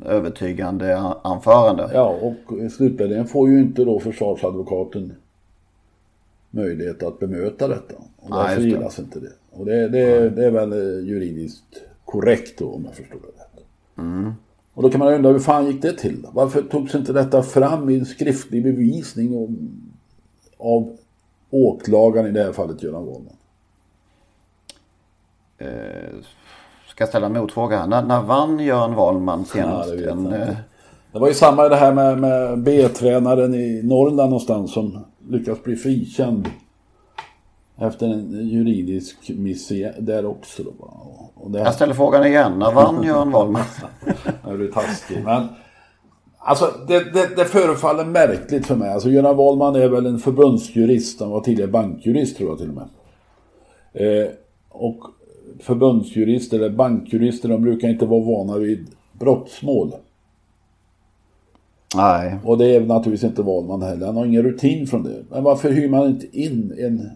övertygande 0.06 0.98
anförande. 1.24 1.89
Ja, 1.94 2.10
och 2.22 2.72
slutpläderingen 2.72 3.28
får 3.28 3.50
ju 3.50 3.60
inte 3.60 3.86
då 3.86 4.00
försvarsadvokaten 4.00 5.13
möjlighet 6.52 7.04
att 7.04 7.20
bemöta 7.20 7.68
detta. 7.68 7.96
Och 8.18 8.30
Nej, 8.30 8.39
därför 8.39 8.62
just 8.62 8.63
det. 8.63 8.68
gillas 8.78 9.00
inte 9.00 9.20
det. 9.20 9.32
Och 9.52 9.65
det, 9.65 9.89
det, 9.89 10.30
det 10.30 10.46
är 10.46 10.52
väl 10.52 10.72
eh, 10.74 11.08
juridiskt 11.08 11.84
korrekt 12.06 12.60
då 12.60 12.72
om 12.72 12.86
jag 12.86 12.96
förstår 12.96 13.20
det. 13.20 13.44
Mm. 14.00 14.34
Och 14.74 14.84
då 14.84 14.90
kan 14.90 15.00
man 15.00 15.14
undra 15.14 15.32
hur 15.32 15.40
fan 15.40 15.68
gick 15.68 15.82
det 15.82 15.94
till? 15.94 16.22
då? 16.22 16.30
Varför 16.34 16.62
togs 16.62 16.96
inte 16.96 17.14
detta 17.14 17.44
fram 17.44 17.90
i 17.90 18.00
en 18.00 18.06
skriftlig 18.06 18.64
bevisning 18.64 19.38
och, 19.38 19.50
av 20.58 20.98
åklagaren 21.50 22.28
i 22.28 22.32
det 22.32 22.44
här 22.44 22.52
fallet 22.52 22.84
Göran 22.84 23.06
Wahlman? 23.06 23.34
Ska 26.88 27.02
jag 27.04 27.10
ställa 27.10 27.26
en 27.26 27.34
motfråga? 27.34 27.86
När, 27.86 28.04
när 28.04 28.22
vann 28.22 28.60
Göran 28.60 28.96
Wahlman 28.96 29.46
senast? 29.46 29.90
Ja, 29.90 29.96
det 29.96 30.12
en, 30.12 30.34
eh, 30.34 30.56
Det 31.12 31.20
var 31.20 31.28
ju 31.28 31.34
samma 31.34 31.66
i 31.66 31.70
det 31.70 31.76
här 31.76 31.94
med, 31.94 32.20
med 32.20 32.60
B-tränaren 32.60 33.56
i 33.56 33.82
Norrland 33.84 34.30
någonstans 34.30 34.74
som 34.74 35.06
lyckas 35.30 35.64
bli 35.64 35.76
frikänd. 35.76 36.50
Efter 37.82 38.08
en 38.08 38.50
juridisk 38.50 39.30
miss 39.30 39.72
där 40.00 40.26
också. 40.26 40.63
Då. 40.63 40.72
Och 41.36 41.52
det 41.52 41.60
jag 41.60 41.74
ställer 41.74 41.94
frågan 41.94 42.26
igen. 42.26 42.60
När 42.60 42.72
vann 42.72 43.04
Göran 43.08 43.32
Wahlman? 43.32 43.62
Du 44.44 44.68
är 44.68 44.72
taskig. 44.72 45.24
Men 45.24 45.48
alltså 46.38 46.74
det, 46.88 47.13
det, 47.13 47.36
det 47.36 47.46
förefaller 47.46 48.06
märkligt 48.06 48.65
för 48.65 48.76
mig. 48.76 48.89
Alltså 48.89 49.10
Göran 49.10 49.38
Wahlman 49.38 49.76
är 49.76 49.89
väl 49.89 50.06
en 50.06 50.20
förbundsjurist. 50.20 51.20
Han 51.20 51.30
var 51.30 51.42
tidigare 51.42 51.72
bankjurist 51.72 52.38
tror 52.38 52.50
jag 52.50 52.58
till 52.58 52.70
och 52.70 52.76
med. 52.76 52.89
Eh, 53.94 54.30
och 54.70 55.04
förbundsjurister 55.60 56.58
eller 56.58 56.70
bankjurister 56.70 57.50
de 57.50 57.62
brukar 57.62 57.89
inte 57.89 58.06
vara 58.06 58.24
vana 58.24 58.58
vid 58.58 58.88
brottsmål. 59.13 59.94
Nej, 61.96 62.38
Och 62.44 62.58
det 62.58 62.76
är 62.76 62.82
naturligtvis 62.82 63.30
inte 63.30 63.42
Wahlman 63.42 63.82
heller. 63.82 64.06
Han 64.06 64.18
har 64.18 64.26
ingen 64.26 64.44
rutin 64.44 64.88
från 64.88 65.04
det. 65.04 65.24
Men 65.30 65.44
varför 65.44 65.72
hyr 65.72 65.89
man 65.89 66.08
inte 66.08 66.39
in 66.39 66.76
en 66.78 67.10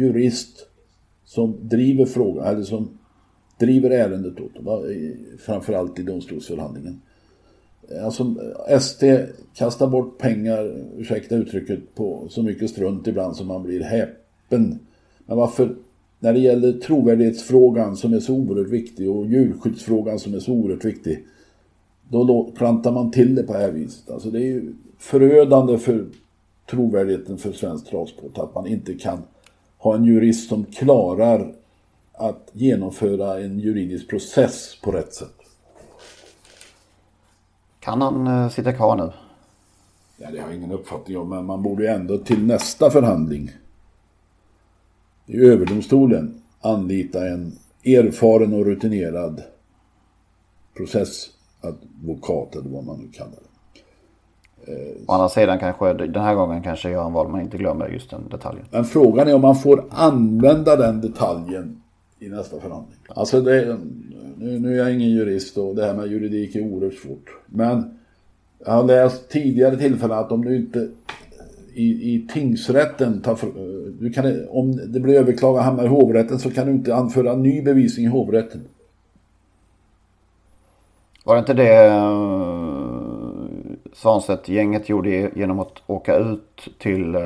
jurist 0.00 0.66
som 1.24 1.56
driver 1.68 2.04
frågan, 2.04 2.46
eller 2.46 2.62
som 2.62 2.88
driver 3.58 3.90
ärendet 3.90 4.40
åt 4.40 4.54
dem, 4.54 4.92
framförallt 5.38 5.98
i 5.98 6.02
domstolsförhandlingen. 6.02 7.00
Eh, 7.88 8.04
alltså 8.04 8.34
ST 8.68 9.26
kastar 9.54 9.86
bort 9.86 10.18
pengar, 10.18 10.86
ursäkta 10.96 11.36
uttrycket, 11.36 11.94
på 11.94 12.26
så 12.30 12.42
mycket 12.42 12.70
strunt 12.70 13.06
ibland 13.06 13.36
som 13.36 13.46
man 13.46 13.62
blir 13.62 13.80
häpen. 13.80 14.78
Men 15.26 15.36
varför, 15.36 15.76
när 16.18 16.32
det 16.32 16.38
gäller 16.38 16.72
trovärdighetsfrågan 16.72 17.96
som 17.96 18.12
är 18.12 18.20
så 18.20 18.34
oerhört 18.34 18.68
viktig 18.68 19.10
och 19.10 19.26
djurskyddsfrågan 19.26 20.18
som 20.18 20.34
är 20.34 20.40
så 20.40 20.52
oerhört 20.52 20.84
viktig, 20.84 21.26
då 22.08 22.52
klantar 22.56 22.92
man 22.92 23.10
till 23.10 23.34
det 23.34 23.42
på 23.42 23.52
det 23.52 23.58
här 23.58 23.72
viset. 23.72 24.10
Alltså 24.10 24.30
det 24.30 24.38
är 24.38 24.46
ju 24.46 24.72
förödande 24.98 25.78
för 25.78 26.06
trovärdigheten 26.70 27.38
för 27.38 27.52
svensk 27.52 27.86
travsport 27.86 28.38
att 28.38 28.54
man 28.54 28.66
inte 28.66 28.94
kan 28.94 29.22
ha 29.80 29.94
en 29.94 30.04
jurist 30.04 30.48
som 30.48 30.64
klarar 30.64 31.54
att 32.12 32.50
genomföra 32.52 33.40
en 33.40 33.58
juridisk 33.58 34.08
process 34.08 34.80
på 34.82 34.92
rätt 34.92 35.14
sätt. 35.14 35.34
kan 37.80 38.02
han 38.02 38.26
eh, 38.26 38.48
sitta 38.48 38.72
kvar 38.72 38.96
nu? 38.96 39.12
Ja, 40.16 40.30
det 40.30 40.38
har 40.38 40.48
jag 40.48 40.56
ingen 40.56 40.72
uppfattning 40.72 41.18
om, 41.18 41.28
men 41.28 41.44
man 41.44 41.62
borde 41.62 41.82
ju 41.82 41.88
ändå 41.88 42.18
till 42.18 42.46
nästa 42.46 42.90
förhandling 42.90 43.50
i 45.26 45.36
överdomstolen 45.36 46.42
anlita 46.60 47.28
en 47.28 47.58
erfaren 47.84 48.54
och 48.54 48.64
rutinerad 48.64 49.42
processadvokat 50.76 52.54
eller 52.54 52.70
vad 52.70 52.84
man 52.84 52.98
nu 52.98 53.08
kallar 53.12 53.30
det. 53.30 53.49
Å 55.06 55.12
andra 55.12 55.28
sidan 55.28 55.58
kanske 55.58 55.92
den 55.92 56.22
här 56.22 56.34
gången 56.34 56.62
kanske 56.62 56.90
Göran 56.90 57.12
Wahlman 57.12 57.40
inte 57.40 57.56
glömmer 57.58 57.88
just 57.88 58.10
den 58.10 58.28
detaljen. 58.30 58.64
Men 58.70 58.84
frågan 58.84 59.28
är 59.28 59.34
om 59.34 59.40
man 59.40 59.56
får 59.56 59.84
använda 59.90 60.76
den 60.76 61.00
detaljen 61.00 61.82
i 62.18 62.28
nästa 62.28 62.60
förhandling. 62.60 62.98
Alltså 63.08 63.40
det, 63.40 63.78
nu, 64.36 64.58
nu 64.58 64.74
är 64.74 64.78
jag 64.78 64.94
ingen 64.94 65.10
jurist 65.10 65.58
och 65.58 65.74
det 65.74 65.86
här 65.86 65.94
med 65.94 66.06
juridik 66.06 66.56
är 66.56 66.60
oerhört 66.60 66.94
svårt. 66.94 67.36
Men 67.46 67.98
jag 68.64 68.72
har 68.72 68.84
läst 68.84 69.28
tidigare 69.28 69.76
tillfällen 69.76 70.18
att 70.18 70.32
om 70.32 70.44
du 70.44 70.56
inte 70.56 70.88
i, 71.74 72.14
i 72.14 72.26
tingsrätten 72.32 73.20
tar, 73.20 73.38
du 74.00 74.12
kan, 74.12 74.48
om 74.48 74.92
det 74.92 75.00
blir 75.00 75.14
överklagat 75.14 75.64
hamnar 75.64 75.84
i 75.84 75.88
hovrätten 75.88 76.38
så 76.38 76.50
kan 76.50 76.66
du 76.66 76.72
inte 76.72 76.94
anföra 76.94 77.36
ny 77.36 77.62
bevisning 77.62 78.06
i 78.06 78.08
hovrätten. 78.08 78.60
Var 81.24 81.34
det 81.34 81.38
inte 81.38 81.54
det 81.54 81.86
eh, 81.86 82.49
Svanstedt-gänget 83.92 84.88
gjorde 84.88 85.30
genom 85.34 85.60
att 85.60 85.82
åka 85.86 86.16
ut 86.16 86.68
till, 86.78 87.14
eh, 87.14 87.22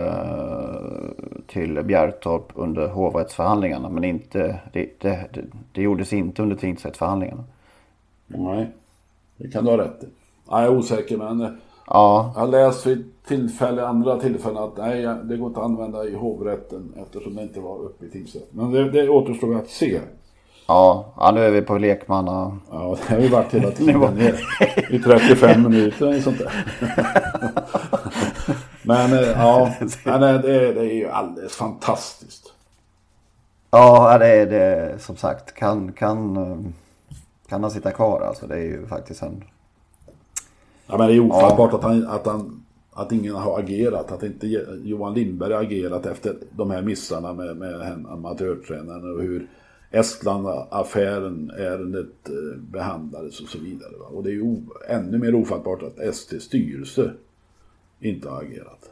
till 1.46 1.83
Bjärtorp 1.83 2.53
under 2.55 2.88
hovrättsförhandlingarna. 2.88 3.88
Men 3.88 4.05
inte, 4.05 4.61
det, 4.72 5.00
det, 5.00 5.29
det, 5.72 5.83
gjordes 5.83 6.12
inte 6.12 6.42
under 6.42 6.57
tingsrättsförhandlingarna. 6.57 7.44
Nej, 8.27 8.68
det 9.37 9.48
kan 9.48 9.64
du 9.64 9.70
ha 9.70 9.79
rätt 9.79 10.05
i. 10.05 10.07
Ja, 10.48 10.62
jag 10.62 10.72
är 10.72 10.79
osäker 10.79 11.16
men 11.16 11.40
eh, 11.40 11.50
Ja, 11.87 12.33
Jag 12.35 12.40
har 12.40 12.48
läst 12.48 12.87
vid 12.87 13.05
tillfälle, 13.27 13.87
andra 13.87 14.20
tillfällen 14.20 14.62
att 14.62 14.77
nej, 14.77 15.03
det 15.03 15.37
går 15.37 15.48
inte 15.48 15.61
att 15.61 15.66
använda 15.66 16.05
i 16.05 16.14
hovrätten 16.14 16.93
eftersom 16.97 17.34
det 17.34 17.43
inte 17.43 17.61
var 17.61 17.78
uppe 17.78 18.07
i 18.07 18.11
tingsrätten. 18.11 18.49
Men 18.51 18.70
det, 18.70 18.91
det 18.91 19.09
återstår 19.09 19.57
att 19.57 19.68
se. 19.68 20.01
Ja, 20.66 21.12
ja, 21.16 21.32
nu 21.34 21.40
är 21.40 21.50
vi 21.50 21.62
på 21.62 21.78
lekmanna. 21.78 22.58
Ja, 22.70 22.96
det 23.08 23.14
har 23.14 23.20
vi 23.20 23.28
varit 23.28 23.54
hela 23.54 23.70
tiden. 23.70 24.18
I 24.90 24.98
35 24.98 25.62
minuter 25.62 26.06
eller 26.06 26.20
sånt 26.20 26.38
där. 26.38 26.52
Men 28.86 29.12
eh, 29.12 29.20
ja, 29.20 29.74
men 30.04 30.20
det, 30.20 30.72
det 30.72 30.80
är 30.80 30.94
ju 30.94 31.08
alldeles 31.08 31.56
fantastiskt. 31.56 32.52
Ja, 33.70 34.18
det 34.18 34.26
är 34.26 34.46
det 34.46 34.98
som 34.98 35.16
sagt. 35.16 35.54
Kan, 35.54 35.92
kan, 35.92 36.36
eh, 36.36 36.56
kan 37.48 37.62
han 37.62 37.70
sitta 37.70 37.90
kvar 37.90 38.20
alltså? 38.20 38.46
Det 38.46 38.54
är 38.54 38.64
ju 38.64 38.86
faktiskt 38.86 39.22
en... 39.22 39.44
Ja, 40.86 40.98
men 40.98 41.06
det 41.06 41.14
är 41.14 41.20
ofattbart 41.20 41.74
att, 41.74 41.82
han, 41.82 42.06
att, 42.06 42.26
han, 42.26 42.64
att 42.92 43.12
ingen 43.12 43.34
har 43.34 43.58
agerat. 43.58 44.12
Att 44.12 44.22
inte 44.22 44.46
Johan 44.82 45.14
Lindberg 45.14 45.52
har 45.52 45.62
agerat 45.62 46.06
efter 46.06 46.36
de 46.50 46.70
här 46.70 46.82
missarna 46.82 47.32
med, 47.32 47.56
med 47.56 48.04
amatörtränaren 48.08 49.14
och 49.14 49.22
hur 49.22 49.46
Estland-affären, 49.95 51.51
ärendet 51.51 52.28
eh, 52.28 52.61
behandlades 52.61 53.40
och 53.40 53.49
så 53.49 53.59
vidare. 53.59 53.92
Va? 54.01 54.07
Och 54.07 54.22
det 54.22 54.30
är 54.30 54.34
ju 54.34 54.57
ännu 54.88 55.18
mer 55.18 55.34
ofattbart 55.34 55.82
att 55.82 56.14
STs 56.14 56.45
styrelse 56.45 57.12
inte 58.01 58.28
har 58.28 58.42
agerat. 58.42 58.90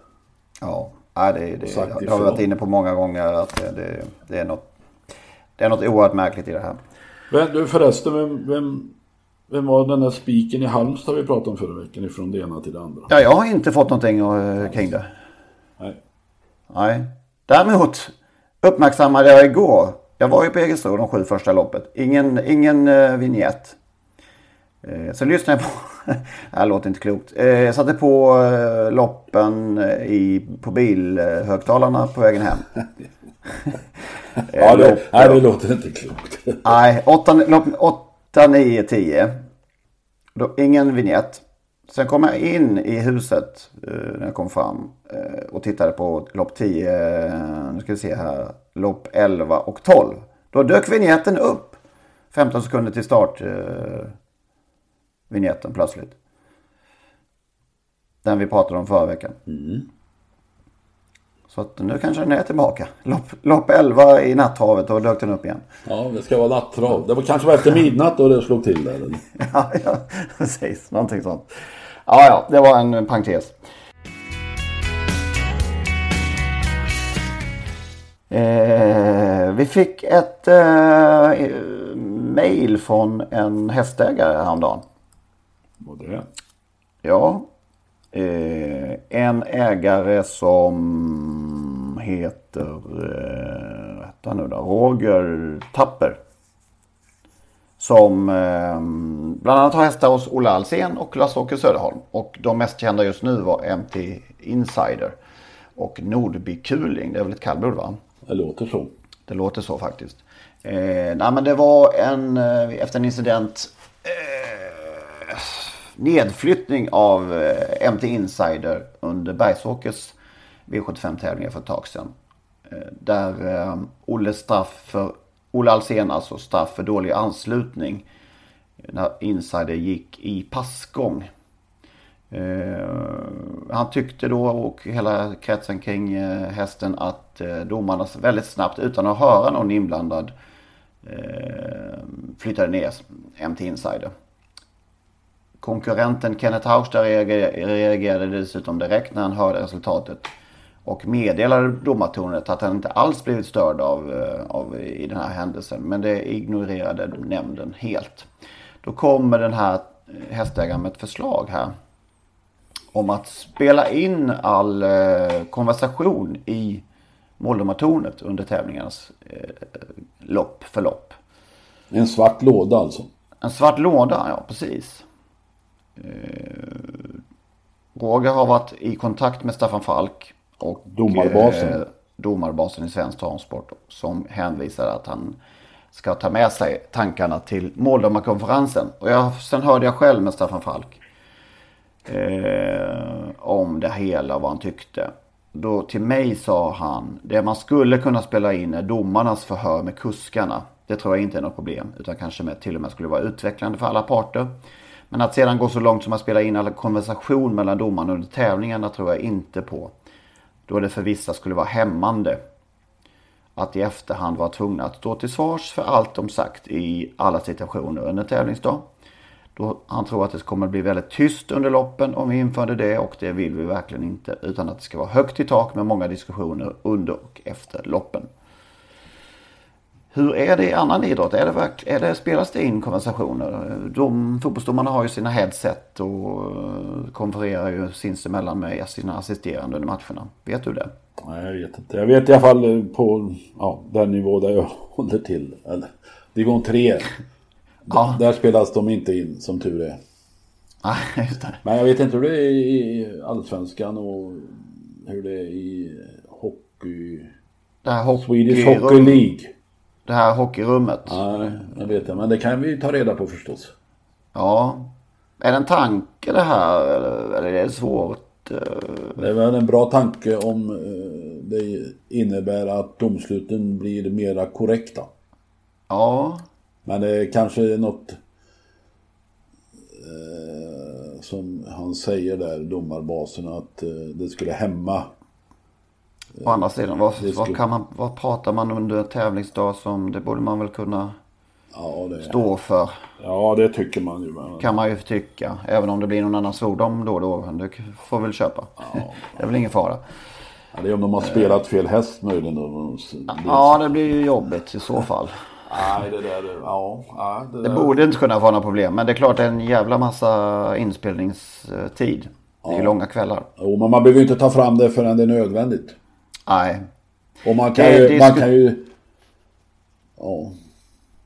Ja, 0.61 0.93
nej, 1.15 1.33
det, 1.33 1.41
det, 1.41 1.75
det, 2.01 2.11
har 2.11 2.19
vi 2.19 2.25
varit 2.25 2.41
inne 2.41 2.57
på 2.57 2.67
många 2.67 2.95
gånger 2.95 3.33
att 3.33 3.57
det, 3.57 3.73
det, 3.77 4.05
det 4.29 4.39
är 4.39 4.45
något 4.45 4.69
det 5.57 5.65
är 5.65 5.69
något 5.69 5.83
oerhört 5.83 6.15
märkligt 6.15 6.49
i 6.49 6.53
det 6.53 6.61
här. 6.61 6.77
Men 7.33 7.53
du 7.53 7.67
förresten, 7.67 8.15
vem, 8.15 8.47
vem, 8.47 8.91
vem 9.47 9.67
var 9.67 9.87
den 9.87 10.01
där 10.01 10.11
spiken 10.11 10.63
i 10.63 10.67
Halmstad 10.67 11.15
vi 11.15 11.27
pratade 11.27 11.51
om 11.51 11.57
förra 11.57 11.81
veckan 11.81 12.05
ifrån 12.05 12.31
det 12.31 12.39
ena 12.39 12.61
till 12.61 12.73
det 12.73 12.81
andra? 12.81 13.03
Ja, 13.09 13.21
jag 13.21 13.31
har 13.31 13.45
inte 13.45 13.73
fått 13.73 13.91
någonting 13.91 14.19
eh, 14.19 14.71
kring 14.71 14.91
det. 14.91 15.05
Nej. 15.79 16.03
Nej. 16.75 17.05
Däremot 17.47 18.11
uppmärksammade 18.61 19.29
jag 19.29 19.45
igår. 19.45 20.02
Jag 20.23 20.29
var 20.29 20.45
ju 20.45 20.51
på 20.51 20.59
Jägersro 20.59 20.97
de 20.97 21.09
sju 21.09 21.25
första 21.25 21.53
loppet. 21.53 21.91
Ingen, 21.95 22.41
ingen 22.47 22.89
uh, 22.89 23.17
vignett. 23.17 23.77
Uh, 24.89 25.13
så 25.13 25.25
lyssnade 25.25 25.63
jag 25.63 25.71
på... 25.71 26.13
det 26.51 26.59
här 26.59 26.67
låter 26.67 26.89
inte 26.89 27.01
klokt. 27.01 27.33
Uh, 27.39 27.47
jag 27.47 27.75
satte 27.75 27.95
på 27.95 28.37
uh, 28.37 28.93
loppen 28.93 29.79
i, 30.07 30.49
på 30.61 30.71
bilhögtalarna 30.71 32.07
på 32.07 32.21
vägen 32.21 32.43
hem. 32.43 32.59
ja, 34.53 34.77
det, 34.77 34.99
nej, 35.13 35.29
det 35.29 35.41
låter 35.41 35.73
inte 35.73 35.91
klokt. 35.91 36.39
nej, 36.65 37.03
8, 37.05 38.47
9, 38.49 38.83
10. 38.83 39.35
Då, 40.35 40.55
ingen 40.57 40.95
vignett. 40.95 41.41
Sen 41.95 42.07
kom 42.07 42.23
jag 42.23 42.39
in 42.39 42.79
i 42.79 42.99
huset 42.99 43.71
eh, 43.83 44.19
när 44.19 44.27
jag 44.27 44.35
kom 44.35 44.51
fram 44.51 44.91
eh, 45.11 45.45
och 45.51 45.63
tittade 45.63 45.93
på 45.93 46.29
lopp 46.33 46.55
10, 46.55 47.27
eh, 47.27 47.73
nu 47.73 47.81
ska 47.81 47.93
vi 47.93 47.99
se 47.99 48.15
här, 48.15 48.55
lopp 48.75 49.09
11 49.13 49.59
och 49.59 49.83
12. 49.83 50.17
Då 50.51 50.63
dök 50.63 50.93
vignetten 50.93 51.39
upp 51.39 51.77
15 52.31 52.63
sekunder 52.63 52.93
till 52.93 53.05
start. 53.05 53.41
Eh, 53.41 54.07
vignetten 55.29 55.73
plötsligt. 55.73 56.13
Den 58.23 58.39
vi 58.39 58.47
pratade 58.47 58.81
om 58.81 58.87
förra 58.87 59.07
veckan. 59.07 59.33
Mm. 59.47 59.81
Så 61.49 61.61
att 61.61 61.79
nu 61.79 61.99
kanske 61.99 62.23
den 62.23 62.33
är 62.33 62.43
tillbaka. 62.43 62.89
Lopp, 63.03 63.33
lopp 63.43 63.71
11 63.71 64.23
i 64.23 64.35
natthavet 64.35 64.91
och 64.91 65.03
dök 65.03 65.21
den 65.21 65.31
upp 65.31 65.45
igen. 65.45 65.61
Ja, 65.89 66.11
det 66.15 66.23
ska 66.23 66.39
vara 66.39 66.49
nattrav. 66.49 67.07
Det 67.07 67.15
var 67.15 67.23
kanske 67.23 67.47
var 67.47 67.55
efter 67.55 67.75
midnatt 67.75 68.19
då 68.19 68.29
det 68.29 68.43
slog 68.43 68.65
till 68.65 68.85
där. 68.85 68.95
eller? 68.95 69.19
ja, 69.53 69.73
ja, 69.85 69.97
precis. 70.39 70.91
Någonting 70.91 71.23
sånt. 71.23 71.53
Ja, 72.07 72.27
ja, 72.27 72.47
det 72.51 72.61
var 72.61 72.79
en 72.79 73.07
parentes. 73.07 73.53
Eh, 78.29 79.53
vi 79.53 79.67
fick 79.67 80.03
ett 80.03 80.49
eh, 80.49 81.33
mail 82.35 82.79
från 82.79 83.21
en 83.31 83.71
hästägare 83.71 84.45
häromdagen. 84.45 84.81
Var 85.79 85.97
det? 85.97 86.23
Ja. 87.03 87.43
Eh, 88.11 88.99
en 89.09 89.43
ägare 89.43 90.23
som 90.25 92.01
heter, 92.03 92.71
eh, 92.71 94.07
vad 94.23 94.37
nu 94.37 94.49
då? 94.49 94.57
Roger 94.57 95.61
Tapper. 95.75 96.17
Som 97.83 98.29
eh, 98.29 98.81
bland 99.43 99.61
annat 99.61 99.75
har 99.75 99.85
hästar 99.85 100.09
hos 100.09 100.29
Olle 100.29 100.51
Alsen 100.51 100.99
och 100.99 101.17
Lasse-Åke 101.17 101.57
Söderholm. 101.57 101.99
Och 102.11 102.39
de 102.41 102.59
mest 102.59 102.81
kända 102.81 103.05
just 103.05 103.23
nu 103.23 103.41
var 103.41 103.77
MT 103.77 104.23
Insider 104.39 105.15
och 105.77 106.03
Nordby 106.03 106.57
Kuling. 106.57 107.13
Det 107.13 107.19
är 107.19 107.25
väl 107.25 107.33
ett 107.33 107.41
kallblod 107.41 107.75
va? 107.75 107.95
Det 108.21 108.35
låter 108.35 108.67
så. 108.67 108.87
Det 109.25 109.35
låter 109.35 109.63
så 109.63 109.79
faktiskt. 109.79 110.17
Eh, 110.63 110.75
nej 111.17 111.33
men 111.33 111.45
det 111.45 111.55
var 111.55 111.95
en, 111.95 112.37
eh, 112.37 112.75
efter 112.75 112.99
en 112.99 113.05
incident, 113.05 113.69
eh, 114.03 115.39
nedflyttning 115.97 116.89
av 116.93 117.43
eh, 117.43 117.93
MT 117.93 118.05
Insider 118.05 118.87
under 119.01 119.33
Bergsåkers 119.33 120.13
V75-tävlingar 120.67 121.51
för 121.51 121.61
ett 121.61 121.67
tag 121.67 121.89
sedan. 121.89 122.15
Eh, 122.71 122.79
där 123.01 123.55
eh, 123.55 123.77
Olle 124.07 124.33
straff 124.33 124.83
för, 124.85 125.13
Olle 125.53 125.71
Alsen 125.71 126.11
alltså 126.11 126.39
straff 126.39 126.75
för 126.75 126.83
dålig 126.83 127.11
anslutning. 127.11 128.05
När 128.77 129.11
Insider 129.21 129.75
gick 129.75 130.19
i 130.21 130.43
passgång. 130.43 131.31
Eh, 132.31 132.89
han 133.71 133.91
tyckte 133.91 134.29
då 134.29 134.47
och 134.47 134.81
hela 134.85 135.35
kretsen 135.35 135.79
kring 135.79 136.15
eh, 136.15 136.49
hästen 136.49 136.99
att 136.99 137.41
eh, 137.41 137.61
domarna 137.61 138.07
väldigt 138.21 138.45
snabbt 138.45 138.79
utan 138.79 139.07
att 139.07 139.19
höra 139.19 139.51
någon 139.51 139.71
inblandad 139.71 140.33
eh, 141.07 141.99
flyttade 142.39 142.69
ner 142.69 142.95
MT 143.49 143.61
Insider. 143.61 144.11
Konkurrenten 145.61 146.39
Kenneth 146.39 146.69
Haugstad 146.69 147.03
reagerade, 147.03 147.67
reagerade 147.67 148.27
dessutom 148.27 148.79
direkt 148.79 149.15
när 149.15 149.23
han 149.23 149.33
hörde 149.33 149.63
resultatet. 149.63 150.27
Och 150.85 151.07
meddelade 151.07 151.69
domartornet 151.69 152.49
att 152.49 152.63
han 152.63 152.77
inte 152.77 152.89
alls 152.89 153.25
blivit 153.25 153.47
störd 153.47 153.81
av, 153.81 154.13
eh, 154.13 154.47
av 154.49 154.81
i 154.81 155.07
den 155.07 155.19
här 155.19 155.29
händelsen. 155.29 155.83
Men 155.83 156.01
det 156.01 156.35
ignorerade 156.35 157.07
nämnden 157.07 157.75
helt. 157.79 158.27
Då 158.81 158.93
kommer 158.93 159.39
den 159.39 159.53
här 159.53 159.81
hästägaren 160.31 160.83
med 160.83 160.93
ett 160.93 161.01
förslag 161.01 161.47
här 161.51 161.71
om 162.93 163.11
att 163.11 163.27
spela 163.27 163.89
in 163.91 164.31
all 164.43 164.83
eh, 164.83 165.45
konversation 165.51 166.37
i 166.47 166.83
måldomartornet 167.39 168.23
under 168.23 168.45
tävlingarnas 168.45 169.11
eh, 169.21 169.51
lopp 170.19 170.65
för 170.65 170.83
lopp. 170.83 171.15
En 171.89 172.07
svart 172.07 172.43
låda 172.43 172.77
alltså. 172.77 173.03
En 173.41 173.51
svart 173.51 173.79
låda, 173.79 174.27
ja 174.29 174.45
precis. 174.49 175.05
Eh, 175.97 176.03
Roger 177.95 178.31
har 178.31 178.47
varit 178.47 178.73
i 178.79 178.97
kontakt 178.97 179.45
med 179.45 179.55
Staffan 179.55 179.81
Falk 179.81 180.35
och 180.63 180.83
Domarbasen. 180.85 181.73
Eh, 181.73 181.87
domarbasen 182.17 182.85
i 182.85 182.89
svensk 182.89 183.19
transport 183.19 183.73
som 183.89 184.27
hänvisar 184.31 184.87
att 184.87 185.07
han 185.07 185.37
ska 185.91 186.15
ta 186.15 186.31
med 186.31 186.53
sig 186.53 186.87
tankarna 186.91 187.39
till 187.39 187.73
måldomarkonferensen. 187.75 188.87
Och 188.99 189.11
jag, 189.11 189.35
sen 189.35 189.63
hörde 189.63 189.87
jag 189.87 189.95
själv 189.95 190.23
med 190.23 190.35
Staffan 190.35 190.61
Falk 190.61 191.01
eh, 192.05 193.31
om 193.39 193.81
det 193.81 193.91
hela, 193.91 194.37
och 194.37 194.43
vad 194.43 194.51
han 194.51 194.59
tyckte. 194.59 195.11
Då 195.53 195.83
till 195.83 196.01
mig 196.01 196.35
sa 196.35 196.73
han, 196.73 197.19
det 197.23 197.43
man 197.43 197.57
skulle 197.57 197.99
kunna 197.99 198.23
spela 198.23 198.53
in 198.53 198.75
är 198.75 198.83
domarnas 198.83 199.45
förhör 199.45 199.83
med 199.83 199.99
kuskarna. 199.99 200.63
Det 200.87 200.97
tror 200.97 201.17
jag 201.17 201.23
inte 201.23 201.39
är 201.39 201.43
något 201.43 201.55
problem, 201.55 201.93
utan 201.99 202.17
kanske 202.17 202.43
med, 202.43 202.61
till 202.61 202.75
och 202.75 202.81
med 202.81 202.91
skulle 202.91 203.09
vara 203.09 203.21
utvecklande 203.21 203.79
för 203.79 203.87
alla 203.87 204.03
parter. 204.03 204.47
Men 205.09 205.21
att 205.21 205.35
sedan 205.35 205.59
gå 205.59 205.69
så 205.69 205.81
långt 205.81 206.05
som 206.05 206.13
att 206.13 206.21
spela 206.21 206.43
in 206.43 206.57
alla 206.57 206.71
konversation 206.71 207.55
mellan 207.55 207.79
domarna 207.79 208.13
under 208.13 208.29
tävlingarna 208.29 208.89
tror 208.89 209.09
jag 209.09 209.19
inte 209.19 209.63
på. 209.63 209.91
Då 210.67 210.81
det 210.81 210.89
för 210.89 211.03
vissa 211.03 211.35
skulle 211.35 211.55
vara 211.55 211.67
hämmande. 211.67 212.39
Att 213.55 213.77
i 213.77 213.83
efterhand 213.83 214.37
vara 214.37 214.49
tvungna 214.49 214.85
att 214.85 214.97
stå 214.97 215.15
till 215.15 215.33
svars 215.33 215.73
för 215.73 215.83
allt 215.83 216.15
de 216.15 216.29
sagt 216.29 216.69
i 216.69 217.13
alla 217.17 217.41
situationer 217.41 218.03
under 218.03 218.25
tävlingsdag. 218.25 218.83
Då 219.55 219.81
han 219.87 220.05
tror 220.05 220.25
att 220.25 220.33
det 220.33 220.45
kommer 220.45 220.67
bli 220.67 220.81
väldigt 220.81 221.11
tyst 221.11 221.51
under 221.51 221.71
loppen 221.71 222.15
om 222.15 222.29
vi 222.29 222.39
införde 222.39 222.75
det 222.75 222.99
och 222.99 223.17
det 223.21 223.33
vill 223.33 223.55
vi 223.55 223.65
verkligen 223.65 224.05
inte. 224.05 224.39
Utan 224.43 224.69
att 224.69 224.77
det 224.77 224.83
ska 224.83 224.99
vara 224.99 225.09
högt 225.09 225.41
i 225.41 225.45
tak 225.45 225.75
med 225.75 225.87
många 225.87 226.09
diskussioner 226.09 226.75
under 226.83 227.13
och 227.13 227.41
efter 227.45 227.83
loppen. 227.85 228.29
Hur 230.15 230.35
är 230.37 230.57
det 230.57 230.65
i 230.69 230.73
annan 230.73 231.05
idrott? 231.05 231.35
Är 231.35 231.47
det, 231.47 231.53
verk, 231.53 231.85
är 231.87 232.01
det, 232.01 232.15
spelas 232.15 232.51
det 232.51 232.63
in 232.63 232.81
konversationer? 232.81 233.79
De, 233.95 234.41
fotbollsdomarna 234.43 234.91
har 234.91 235.03
ju 235.03 235.09
sina 235.09 235.31
headset 235.31 236.01
och 236.01 236.53
konfererar 237.13 237.71
ju 237.71 237.93
sinsemellan 237.93 238.59
med 238.61 238.89
sina 238.89 239.19
assisterande 239.19 239.77
under 239.77 239.87
matcherna. 239.87 240.29
Vet 240.45 240.65
du 240.65 240.73
det? 240.73 240.89
Nej, 241.27 241.45
jag 241.45 241.53
vet 241.69 241.79
inte. 241.79 241.97
Jag 241.97 242.07
vet 242.07 242.29
i 242.29 242.33
alla 242.33 242.41
fall 242.41 242.85
på 242.95 243.35
ja, 243.59 243.83
den 243.93 244.11
nivå 244.11 244.41
där 244.41 244.51
jag 244.51 244.63
håller 244.91 245.19
till. 245.19 245.55
Eller 245.65 245.89
nivå 246.35 246.61
3. 246.67 246.95
Ja. 247.85 248.17
Där 248.19 248.33
spelas 248.33 248.73
de 248.73 248.89
inte 248.89 249.13
in 249.13 249.41
som 249.41 249.61
tur 249.61 249.83
är. 249.83 249.97
Nej, 250.85 251.27
just 251.29 251.41
det. 251.41 251.55
Men 251.63 251.77
jag 251.77 251.85
vet 251.85 252.01
inte 252.01 252.17
hur 252.17 252.23
det 252.29 252.37
är 252.43 252.51
i 252.51 253.21
Allsvenskan 253.25 253.99
och 253.99 254.33
hur 255.07 255.23
det 255.23 255.31
är 255.31 255.45
i 255.45 255.99
hockey... 256.29 257.21
Det 257.83 257.91
här 257.91 258.17
Swedish 258.19 258.67
hockeyrum- 258.67 258.81
Hockey 258.81 259.01
League. 259.01 259.39
Det 260.05 260.13
här 260.13 260.35
hockeyrummet. 260.35 261.01
Nej, 261.11 261.51
jag 261.79 261.87
vet 261.87 262.07
det. 262.07 262.15
Men 262.15 262.29
det 262.29 262.39
kan 262.39 262.61
vi 262.61 262.81
ta 262.81 262.93
reda 262.93 263.15
på 263.15 263.27
förstås. 263.27 263.73
Ja. 264.33 264.85
Är 265.41 265.51
det 265.51 265.57
en 265.57 265.65
tanke 265.67 266.33
det 266.33 266.43
här 266.43 266.87
eller 266.87 267.39
eller 267.39 267.53
är 267.53 267.65
det 267.65 267.71
svårt? 267.71 268.51
eh? 268.51 268.57
Det 269.17 269.29
är 269.29 269.33
väl 269.33 269.55
en 269.55 269.67
bra 269.67 269.91
tanke 269.91 270.37
om 270.37 270.71
eh, 270.71 271.45
det 271.45 271.85
innebär 272.09 272.67
att 272.67 272.99
domsluten 272.99 273.79
blir 273.79 274.11
mera 274.11 274.47
korrekta. 274.47 275.03
Ja. 275.89 276.39
Men 276.85 277.01
det 277.01 277.09
är 277.17 277.33
kanske 277.33 277.75
är 277.75 277.79
något 277.79 278.13
eh, 280.03 281.21
som 281.21 281.65
han 281.69 281.95
säger 281.95 282.37
där, 282.37 282.59
domarbasen, 282.59 283.49
att 283.49 283.83
det 284.15 284.29
skulle 284.29 284.53
hämma. 284.53 285.03
Å 286.45 286.51
andra 286.51 286.69
sidan, 286.69 286.99
vad, 286.99 287.15
vad, 287.37 287.57
kan 287.57 287.71
man, 287.71 287.87
vad 287.97 288.17
pratar 288.17 288.53
man 288.53 288.71
under 288.71 288.97
en 288.97 289.09
tävlingsdag 289.09 289.77
som 289.77 290.13
det 290.13 290.21
borde 290.21 290.41
man 290.41 290.59
väl 290.59 290.69
kunna 290.69 291.11
Ja, 291.75 292.07
det, 292.11 292.23
stå 292.23 292.57
för. 292.57 292.91
ja, 293.23 293.55
det 293.57 293.69
tycker 293.69 294.01
man 294.01 294.23
ju. 294.23 294.33
Men, 294.33 294.59
Kan 294.59 294.75
man 294.75 294.91
ju 294.91 294.97
tycka. 294.97 295.59
Även 295.69 295.91
om 295.91 296.01
det 296.01 296.07
blir 296.07 296.23
någon 296.23 296.35
annan 296.35 296.53
svordom 296.53 297.05
då 297.05 297.15
och 297.15 297.21
då. 297.21 297.45
Det 297.53 297.69
får 298.05 298.21
väl 298.21 298.33
köpa. 298.33 298.65
Det 299.37 299.43
är 299.43 299.47
väl 299.47 299.57
ingen 299.57 299.71
fara. 299.71 299.97
Ja, 300.73 300.79
det 300.83 300.89
är 300.89 300.95
om 300.95 301.01
de 301.01 301.15
har 301.15 301.21
spelat 301.21 301.67
fel 301.67 301.87
häst 301.87 302.23
möjligen. 302.23 302.55
Då. 302.55 302.97
Ja, 303.47 303.79
det 303.79 303.89
blir 303.89 304.15
ju 304.15 304.25
jobbigt 304.25 304.75
i 304.75 304.81
så 304.81 305.03
fall. 305.03 305.29
Nej, 306.01 306.11
det 306.11 306.21
där, 306.21 306.61
ja, 306.63 307.05
ja, 307.09 307.47
det, 307.53 307.63
Det 307.63 307.71
borde 307.71 308.05
inte 308.05 308.19
kunna 308.19 308.39
vara 308.39 308.51
några 308.51 308.63
problem. 308.63 308.95
Men 308.95 309.07
det 309.07 309.13
är 309.13 309.15
klart 309.15 309.37
det 309.37 309.43
är 309.43 309.49
en 309.49 309.61
jävla 309.61 309.99
massa 309.99 310.77
inspelningstid. 310.77 312.29
Det 312.65 312.71
är 312.71 312.77
ju 312.79 312.83
långa 312.83 313.07
kvällar. 313.07 313.43
Jo, 313.57 313.77
men 313.77 313.91
man 313.91 314.03
behöver 314.03 314.21
ju 314.21 314.27
inte 314.29 314.39
ta 314.39 314.51
fram 314.51 314.79
det 314.79 314.91
förrän 314.91 315.17
det 315.17 315.23
är 315.23 315.27
nödvändigt. 315.27 315.95
Nej. 316.49 316.81
Och 317.47 317.57
man 317.57 317.73
kan 317.73 317.85
Det- 317.85 317.99
ju, 317.99 318.09
det 318.09 318.19
man 318.19 318.35
kan 318.35 318.53
ju... 318.53 318.85
Ja. 320.19 320.51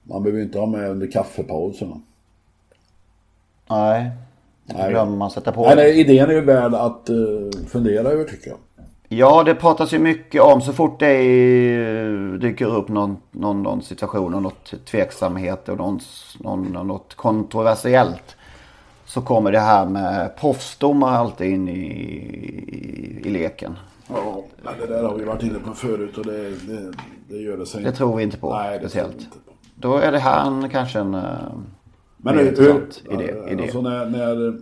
Man 0.03 0.23
behöver 0.23 0.43
inte 0.43 0.59
ha 0.59 0.67
med 0.67 0.91
under 0.91 1.07
kaffepauserna. 1.11 2.01
Nej. 3.71 4.11
Nej. 4.65 4.91
Glömmer 4.91 5.17
man 5.17 5.31
sätta 5.31 5.53
på 5.53 5.67
Nej, 5.67 5.77
nej, 5.77 6.01
idén 6.01 6.31
är 6.31 6.35
ju 6.35 6.41
värd 6.41 6.75
att 6.75 7.09
eh, 7.09 7.17
fundera 7.69 8.09
över 8.09 8.25
tycker 8.25 8.49
jag. 8.51 8.59
Ja, 9.09 9.43
det 9.45 9.55
pratas 9.55 9.93
ju 9.93 9.99
mycket 9.99 10.43
om 10.43 10.61
så 10.61 10.73
fort 10.73 11.01
det 11.01 11.07
är, 11.11 12.39
dyker 12.39 12.67
upp 12.77 12.89
någon, 12.89 13.17
någon, 13.31 13.63
någon 13.63 13.83
situation 13.83 14.35
och 14.35 14.43
något 14.43 14.75
tveksamhet 14.87 15.69
och 15.69 15.77
någon, 15.77 16.01
någon, 16.39 16.63
något 16.87 17.15
kontroversiellt. 17.15 18.37
Så 19.05 19.21
kommer 19.23 19.53
det 19.53 19.61
här 19.61 19.87
med 19.87 20.37
proffsdomar 20.37 21.13
alltid 21.13 21.51
in 21.53 21.69
i, 21.69 21.73
i, 21.73 23.21
i 23.25 23.31
leken. 23.31 23.77
Ja, 24.09 24.45
men 24.63 24.75
det 24.81 24.87
där 24.87 25.03
har 25.03 25.15
vi 25.19 25.25
varit 25.25 25.43
inne 25.43 25.59
på 25.59 25.73
förut 25.75 26.19
och 26.19 26.25
det, 26.27 26.51
det, 26.51 26.93
det 27.29 27.37
gör 27.37 27.57
det 27.57 27.67
sig 27.67 27.83
Det 27.85 27.93
tror 27.93 28.17
vi 28.17 28.23
inte 28.23 28.39
på 28.39 28.53
Nej, 28.53 28.73
det 28.79 28.89
speciellt. 28.89 29.13
inte 29.13 29.27
på. 29.27 29.53
Då 29.75 29.97
är 29.97 30.13
det 30.13 30.19
här 30.19 30.47
en, 30.47 30.69
kanske 30.69 30.99
en 30.99 31.15
eh, 31.15 31.23
Men 32.17 32.37
mer 32.37 32.45
hur, 32.45 32.85
idé. 33.13 33.35
idé. 33.51 33.63
Alltså 33.63 33.81
när, 33.81 34.07
när 34.07 34.61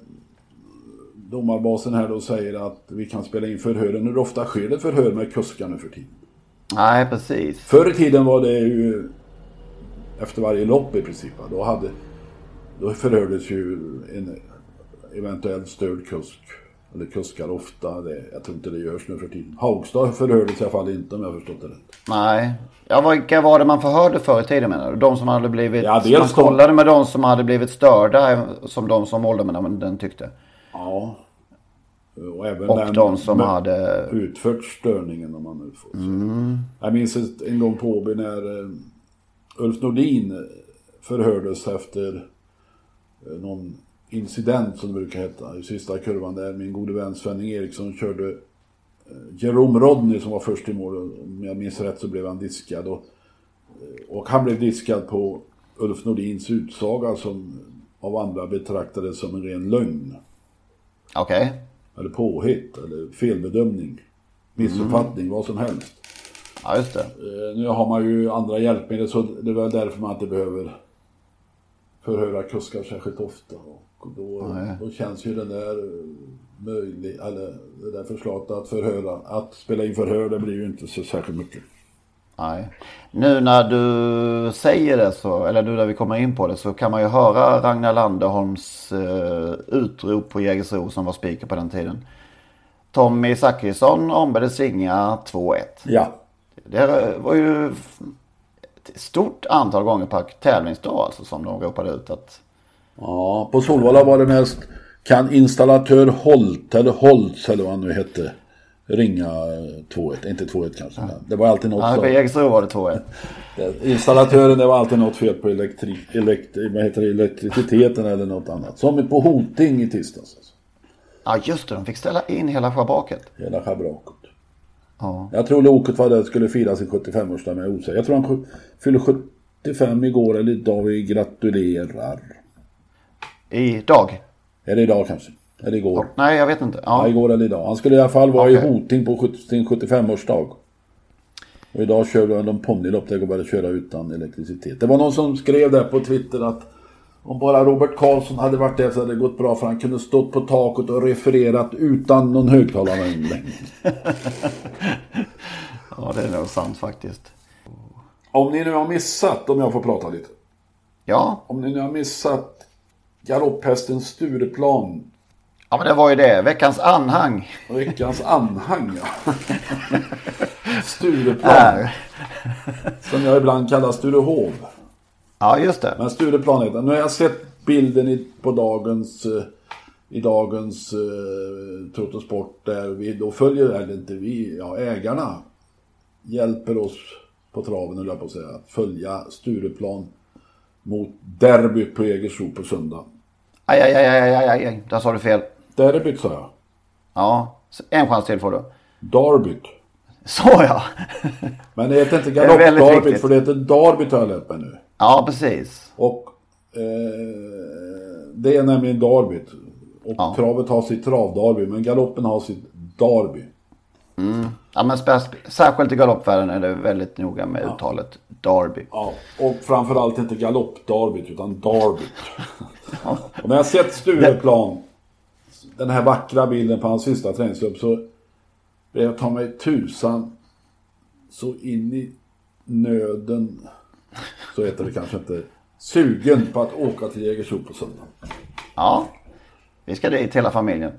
domarbasen 1.14 1.94
här 1.94 2.08
då 2.08 2.20
säger 2.20 2.66
att 2.66 2.82
vi 2.88 3.06
kan 3.06 3.24
spela 3.24 3.46
in 3.46 3.58
förhören. 3.58 4.06
Hur 4.06 4.18
ofta 4.18 4.44
sker 4.44 4.68
det 4.68 4.78
förhör 4.78 5.12
med 5.12 5.32
kuskar 5.34 5.68
nu 5.68 5.78
för 5.78 5.88
tiden? 5.88 6.08
Nej, 6.74 7.06
precis. 7.10 7.60
Förr 7.60 7.90
i 7.90 7.94
tiden 7.94 8.24
var 8.24 8.40
det 8.40 8.58
ju 8.58 9.08
efter 10.20 10.42
varje 10.42 10.64
lopp 10.64 10.94
i 10.94 11.02
princip. 11.02 11.32
Då, 11.50 11.62
hade, 11.64 11.88
då 12.80 12.90
förhördes 12.90 13.50
ju 13.50 13.72
en 14.14 14.40
eventuellt 15.14 15.68
störd 15.68 16.06
kusk. 16.06 16.40
Eller 16.94 17.06
kuskar 17.06 17.50
ofta. 17.50 18.00
Det, 18.00 18.24
jag 18.32 18.44
tror 18.44 18.56
inte 18.56 18.70
det 18.70 18.78
görs 18.78 19.08
nu 19.08 19.18
för 19.18 19.28
tiden. 19.28 19.56
Haugstad 19.60 20.12
förhördes 20.12 20.60
i 20.60 20.64
alla 20.64 20.70
fall 20.70 20.90
inte 20.90 21.14
om 21.14 21.22
jag 21.22 21.34
förstått 21.34 21.60
det 21.60 21.66
rätt. 21.66 21.96
Nej. 22.08 22.52
Ja, 22.88 23.10
vilka 23.10 23.40
var 23.40 23.58
det 23.58 23.64
man 23.64 23.80
förhörde 23.82 24.18
förr 24.20 24.40
i 24.40 24.44
tiden 24.44 24.70
menar 24.70 24.90
du? 24.92 24.96
De 24.98 25.16
som 25.16 25.28
hade 25.28 25.48
blivit... 25.48 25.84
Ja, 25.84 26.00
dels 26.04 26.18
man 26.18 26.28
de- 26.28 26.34
kollade 26.50 26.72
med 26.72 26.86
de 26.86 27.04
som 27.06 27.24
hade 27.24 27.44
blivit 27.44 27.70
störda 27.70 28.46
som 28.62 28.88
de 28.88 29.06
som 29.06 29.24
åldermännen 29.26 29.98
tyckte. 29.98 30.30
Ja. 30.72 31.16
Och 32.36 32.46
även 32.46 32.68
Och 32.70 32.78
den 32.78 32.92
de 32.94 33.16
som 33.16 33.40
hade... 33.40 34.08
utfört 34.12 34.64
störningen 34.64 35.34
om 35.34 35.42
man 35.42 35.58
nu 35.58 35.70
får 35.76 35.90
säga. 35.98 36.58
Jag 36.80 36.92
minns 36.94 37.16
en 37.46 37.58
gång 37.58 37.76
på 37.76 37.98
Åby 37.98 38.14
när 38.14 38.58
eh, 38.60 38.68
Ulf 39.58 39.82
Nordin 39.82 40.30
eh, 40.32 40.38
förhördes 41.00 41.66
efter 41.66 42.28
eh, 43.26 43.32
någon 43.40 43.76
incident 44.10 44.78
som 44.78 44.88
det 44.88 44.94
brukar 44.94 45.20
heta 45.20 45.58
i 45.58 45.62
sista 45.62 45.98
kurvan 45.98 46.34
där 46.34 46.52
min 46.52 46.72
gode 46.72 46.92
vän 46.92 47.14
Svenning 47.14 47.50
Eriksson 47.50 47.92
körde 47.96 48.30
eh, 48.30 48.36
Jerome 49.36 49.78
Rodney 49.78 50.20
som 50.20 50.30
var 50.30 50.40
först 50.40 50.68
i 50.68 50.72
mål. 50.72 50.96
Om 50.96 51.44
jag 51.44 51.56
minns 51.56 51.80
rätt 51.80 51.98
så 52.00 52.08
blev 52.08 52.26
han 52.26 52.38
diskad. 52.38 52.86
Och, 52.88 53.02
eh, 53.80 54.16
och 54.16 54.28
han 54.28 54.44
blev 54.44 54.60
diskad 54.60 55.08
på 55.08 55.40
Ulf 55.76 56.04
Nordins 56.04 56.50
utsaga 56.50 57.16
som 57.16 57.60
av 58.00 58.16
andra 58.16 58.46
betraktades 58.46 59.18
som 59.18 59.34
en 59.34 59.42
ren 59.42 59.70
lögn. 59.70 60.16
Okej. 61.14 61.52
Eller 61.98 62.10
påhitt, 62.10 62.78
eller 62.78 63.12
felbedömning, 63.12 64.00
missuppfattning, 64.54 65.28
vad 65.30 65.44
som 65.44 65.58
helst. 65.58 65.92
Ja, 66.62 66.76
just 66.76 66.94
det. 66.94 67.00
Eh, 67.00 67.56
Nu 67.56 67.66
har 67.66 67.88
man 67.88 68.04
ju 68.04 68.30
andra 68.30 68.58
hjälpmedel 68.58 69.08
så 69.08 69.22
det 69.22 69.50
är 69.50 69.54
väl 69.54 69.70
därför 69.70 70.00
man 70.00 70.12
inte 70.14 70.26
behöver 70.26 70.76
förhöra 72.02 72.42
kuskar 72.42 72.82
särskilt 72.82 73.20
ofta. 73.20 73.56
Och 74.04 74.10
då, 74.16 74.56
då 74.80 74.90
känns 74.90 75.26
ju 75.26 75.34
den 75.34 75.48
där 75.48 75.76
möjlig, 76.58 77.14
eller 77.14 77.58
det 77.82 77.90
där 77.92 78.04
förslaget 78.04 78.50
att 78.50 78.68
förhöra, 78.68 79.38
att 79.38 79.54
spela 79.54 79.84
in 79.84 79.94
förhör, 79.94 80.28
det 80.28 80.38
blir 80.38 80.54
ju 80.54 80.64
inte 80.64 80.86
så 80.86 81.04
särskilt 81.04 81.38
mycket. 81.38 81.62
Nej. 82.36 82.68
Nu 83.10 83.40
när 83.40 83.64
du 83.64 84.52
säger 84.52 84.96
det 84.96 85.12
så, 85.12 85.46
eller 85.46 85.62
nu 85.62 85.70
när 85.70 85.86
vi 85.86 85.94
kommer 85.94 86.16
in 86.16 86.36
på 86.36 86.46
det 86.46 86.56
så 86.56 86.72
kan 86.72 86.90
man 86.90 87.00
ju 87.00 87.06
höra 87.06 87.62
Ragnar 87.62 87.92
Landerholms 87.92 88.92
eh, 88.92 89.54
utrop 89.68 90.28
på 90.28 90.40
Jägersro 90.40 90.90
som 90.90 91.04
var 91.04 91.12
speaker 91.12 91.46
på 91.46 91.54
den 91.54 91.70
tiden. 91.70 92.06
Tommy 92.92 93.36
Zachrisson 93.36 94.10
ombedde 94.10 94.50
svinga 94.50 95.18
2-1. 95.26 95.58
Ja. 95.84 96.12
Det 96.64 97.14
var 97.18 97.34
ju 97.34 97.66
ett 97.68 99.00
stort 99.00 99.46
antal 99.46 99.84
gånger 99.84 100.06
per 100.06 100.22
tävlingsdag 100.22 101.04
alltså 101.06 101.24
som 101.24 101.44
de 101.44 101.60
ropade 101.60 101.90
ut 101.90 102.10
att 102.10 102.40
Ja, 103.00 103.48
på 103.52 103.60
Solvalla 103.60 104.04
var 104.04 104.18
det 104.18 104.26
mest 104.26 104.58
kan 105.02 105.32
installatör 105.32 106.06
Holt, 106.06 106.74
eller 106.74 106.90
Holtz 106.90 107.48
eller 107.48 107.64
vad 107.64 107.72
han 107.72 107.80
nu 107.80 107.92
hette, 107.92 108.32
ringa 108.86 109.24
eh, 109.24 109.94
2-1, 109.94 110.28
inte 110.28 110.44
2-1 110.44 110.74
kanske. 110.78 111.00
men 111.00 111.10
Det 111.28 111.36
var 111.36 111.48
alltid 111.48 111.70
något 111.70 111.82
Ja, 111.82 111.96
på. 112.00 112.06
Jägersro 112.08 112.48
var 112.48 112.62
det 112.62 112.68
2-1. 112.68 113.00
Installatören, 113.84 114.58
det 114.58 114.66
var 114.66 114.78
alltid 114.78 114.98
något 114.98 115.16
fel 115.16 115.34
på 115.34 115.48
elektri, 115.48 115.98
elektri, 116.12 116.68
vad 116.68 116.82
heter 116.84 117.02
det, 117.02 117.10
elektriciteten 117.10 118.06
eller 118.06 118.26
något 118.26 118.48
annat. 118.48 118.78
Som 118.78 119.08
på 119.08 119.20
Hoting 119.20 119.82
i 119.82 119.90
tisdags. 119.90 120.36
Alltså. 120.36 120.52
Ja 121.24 121.38
just 121.44 121.68
det, 121.68 121.74
de 121.74 121.84
fick 121.84 121.96
ställa 121.96 122.22
in 122.26 122.48
hela 122.48 122.72
schabraket. 122.72 123.22
Hela 123.36 123.62
schabraket. 123.62 124.14
Ja. 124.98 125.30
Jag 125.32 125.46
tror 125.46 125.62
Loket 125.62 125.98
var 125.98 126.10
där 126.10 126.22
skulle 126.22 126.48
fira 126.48 126.76
sin 126.76 126.88
75-årsdag 126.90 127.54
med 127.54 127.68
osäker. 127.68 127.94
Jag 127.96 128.06
tror 128.06 128.16
han 128.16 128.46
fyllde 128.84 129.00
75 129.64 130.04
igår 130.04 130.38
eller 130.38 130.52
idag. 130.52 130.82
Vi 130.82 131.02
gratulerar. 131.02 132.20
Idag? 133.54 134.22
Är 134.64 134.76
det 134.76 134.82
idag 134.82 135.06
kanske? 135.06 135.32
Eller 135.62 135.76
igår? 135.78 136.06
Nej 136.16 136.36
jag 136.36 136.46
vet 136.46 136.60
inte. 136.60 136.80
Ja, 136.84 137.02
Ja. 137.04 137.08
igår 137.08 137.32
eller 137.32 137.44
idag. 137.44 137.66
Han 137.66 137.76
skulle 137.76 137.96
i 137.96 138.00
alla 138.00 138.08
fall 138.08 138.30
vara 138.32 138.50
i 138.50 138.56
Okej. 138.58 138.70
Hoting 138.70 139.04
på 139.04 139.16
70 139.16 139.36
sin 139.38 139.66
75-årsdag. 139.66 140.46
Och 141.72 141.80
idag 141.80 142.06
körde 142.08 142.42
de 142.42 142.62
ponnylopp 142.62 143.08
där 143.08 143.14
det 143.14 143.20
går 143.20 143.26
bara 143.26 143.40
att 143.40 143.50
köra 143.50 143.68
utan 143.68 144.10
elektricitet. 144.12 144.80
Det 144.80 144.86
var 144.86 144.98
någon 144.98 145.12
som 145.12 145.36
skrev 145.36 145.70
där 145.70 145.84
på 145.84 146.00
Twitter 146.00 146.40
att 146.48 146.60
om 147.22 147.38
bara 147.38 147.64
Robert 147.64 147.96
Karlsson 147.96 148.38
hade 148.38 148.56
varit 148.56 148.76
där 148.76 148.90
så 148.90 149.00
hade 149.00 149.14
det 149.14 149.20
gått 149.20 149.38
bra 149.38 149.54
för 149.54 149.66
han 149.66 149.78
kunde 149.80 149.98
stått 149.98 150.32
på 150.32 150.40
taket 150.40 150.90
och 150.90 151.02
refererat 151.02 151.74
utan 151.74 152.32
någon 152.32 152.48
högtalaranläggning. 152.48 153.42
ja 155.96 156.12
det 156.14 156.22
är 156.22 156.30
nog 156.38 156.46
sant 156.46 156.78
faktiskt. 156.78 157.32
Om 158.32 158.52
ni 158.52 158.64
nu 158.64 158.72
har 158.72 158.88
missat, 158.88 159.50
om 159.50 159.60
jag 159.60 159.72
får 159.72 159.80
prata 159.80 160.08
lite. 160.08 160.28
Ja, 161.04 161.44
Om 161.46 161.60
ni 161.60 161.72
nu 161.74 161.80
har 161.80 161.90
missat 161.90 162.53
galopphästen 163.26 164.00
Stureplan. 164.00 165.10
ja 165.70 165.76
men 165.76 165.86
det 165.86 165.94
var 165.94 166.10
ju 166.10 166.16
det. 166.16 166.42
Veckans 166.42 166.78
anhang. 166.78 167.48
Veckans 167.70 168.20
anhang 168.20 168.98
ja. 169.02 169.32
Stureplan. 170.84 171.52
Är. 171.52 171.96
Som 173.10 173.22
jag 173.22 173.36
ibland 173.36 173.68
kallar 173.68 173.92
Sturehov. 173.92 174.52
Ja 175.38 175.58
just 175.58 175.80
det. 175.80 175.94
Men 175.98 176.10
Stureplan 176.10 176.62
heter. 176.62 176.82
Nu 176.82 176.90
har 176.90 176.98
jag 176.98 177.10
sett 177.10 177.64
bilden 177.66 178.08
i, 178.08 178.26
på 178.42 178.52
dagens, 178.52 179.26
eh, 179.26 179.42
i 180.08 180.20
dagens 180.20 180.92
eh, 180.92 181.92
Trottosport 181.94 182.60
där 182.64 182.88
vi 182.88 183.12
då 183.12 183.30
följer, 183.30 183.68
eller 183.68 183.94
inte 183.94 184.14
vi, 184.14 184.56
ja 184.58 184.78
ägarna 184.78 185.42
hjälper 186.22 186.78
oss 186.78 186.96
på 187.52 187.62
traven, 187.62 187.96
höll 187.96 188.06
jag 188.06 188.18
på 188.18 188.24
att 188.24 188.30
säga, 188.30 188.48
att 188.48 188.68
följa 188.68 189.24
Stureplan 189.30 190.06
mot 190.82 191.10
derbyt 191.38 191.94
på 191.94 192.04
Jägersro 192.04 192.50
på 192.50 192.62
söndag. 192.62 193.04
Aj, 193.66 193.80
aj, 193.82 193.94
aj, 193.94 194.06
aj, 194.06 194.20
aj, 194.20 194.48
aj, 194.48 194.66
aj. 194.66 194.82
Där 194.90 195.00
sa 195.00 195.12
du 195.12 195.18
fel. 195.18 195.42
Derbyt 195.76 196.20
sa 196.20 196.28
jag. 196.32 196.50
Ja, 197.14 197.56
en 197.90 198.06
chans 198.08 198.24
till 198.24 198.40
får 198.40 198.50
du. 198.50 198.62
Derbyt. 199.00 199.62
Så 200.24 200.48
ja. 200.48 200.82
Men 201.74 201.90
det 201.90 201.96
heter 201.96 202.16
inte 202.18 202.30
galoppderbyt 202.30 203.20
för 203.20 203.28
det 203.28 203.34
heter 203.34 203.54
derbyt 203.54 204.12
har 204.12 204.18
jag 204.18 204.28
lärt 204.28 204.48
mig 204.48 204.58
nu. 204.58 204.78
Ja, 204.98 205.22
precis. 205.26 205.92
Och 205.96 206.24
eh, 206.72 206.80
det 208.34 208.56
är 208.56 208.62
nämligen 208.62 209.00
derbyt. 209.00 209.48
Och 210.04 210.14
Ja. 210.18 210.34
travet 210.36 210.68
har 210.68 210.82
sitt 210.82 211.04
travderby 211.04 211.66
men 211.66 211.82
galoppen 211.82 212.24
har 212.24 212.40
sitt 212.40 212.64
derby. 212.98 213.44
Ja, 214.74 214.82
men 214.82 214.98
särskilt 215.48 215.92
i 215.92 215.96
galoppvärlden 215.96 216.50
är 216.50 216.60
det 216.60 216.74
väldigt 216.74 217.18
noga 217.18 217.46
med 217.46 217.62
uttalet 217.64 218.18
Derby. 218.28 218.86
Ja, 218.90 219.12
och 219.40 219.54
framförallt 219.62 220.18
inte 220.18 220.34
galoppderbyt 220.34 221.30
utan 221.30 221.60
och 223.42 223.48
när 223.48 223.56
jag 223.56 223.66
sett 223.66 223.94
Stureplan, 223.94 224.82
den 225.76 225.90
här 225.90 226.02
vackra 226.02 226.46
bilden 226.46 226.80
på 226.80 226.88
hans 226.88 227.02
sista 227.04 227.32
träningslopp 227.32 227.76
så 227.76 228.06
blev 228.92 229.04
jag 229.04 229.18
ta 229.18 229.30
mig 229.30 229.58
tusan 229.58 230.36
så 231.30 231.54
in 231.54 231.92
i 231.92 232.10
nöden, 232.64 233.68
så 234.56 234.64
heter 234.64 234.84
det 234.84 234.92
kanske 234.92 235.16
inte, 235.16 235.42
sugen 235.78 236.46
på 236.52 236.62
att 236.62 236.74
åka 236.74 237.08
till 237.08 237.22
Jägersro 237.22 237.58
på 237.58 237.74
söndag. 237.74 238.02
Ja, 238.74 239.08
vi 239.84 239.96
ska 239.96 240.10
dit 240.10 240.36
hela 240.36 240.50
familjen. 240.50 240.92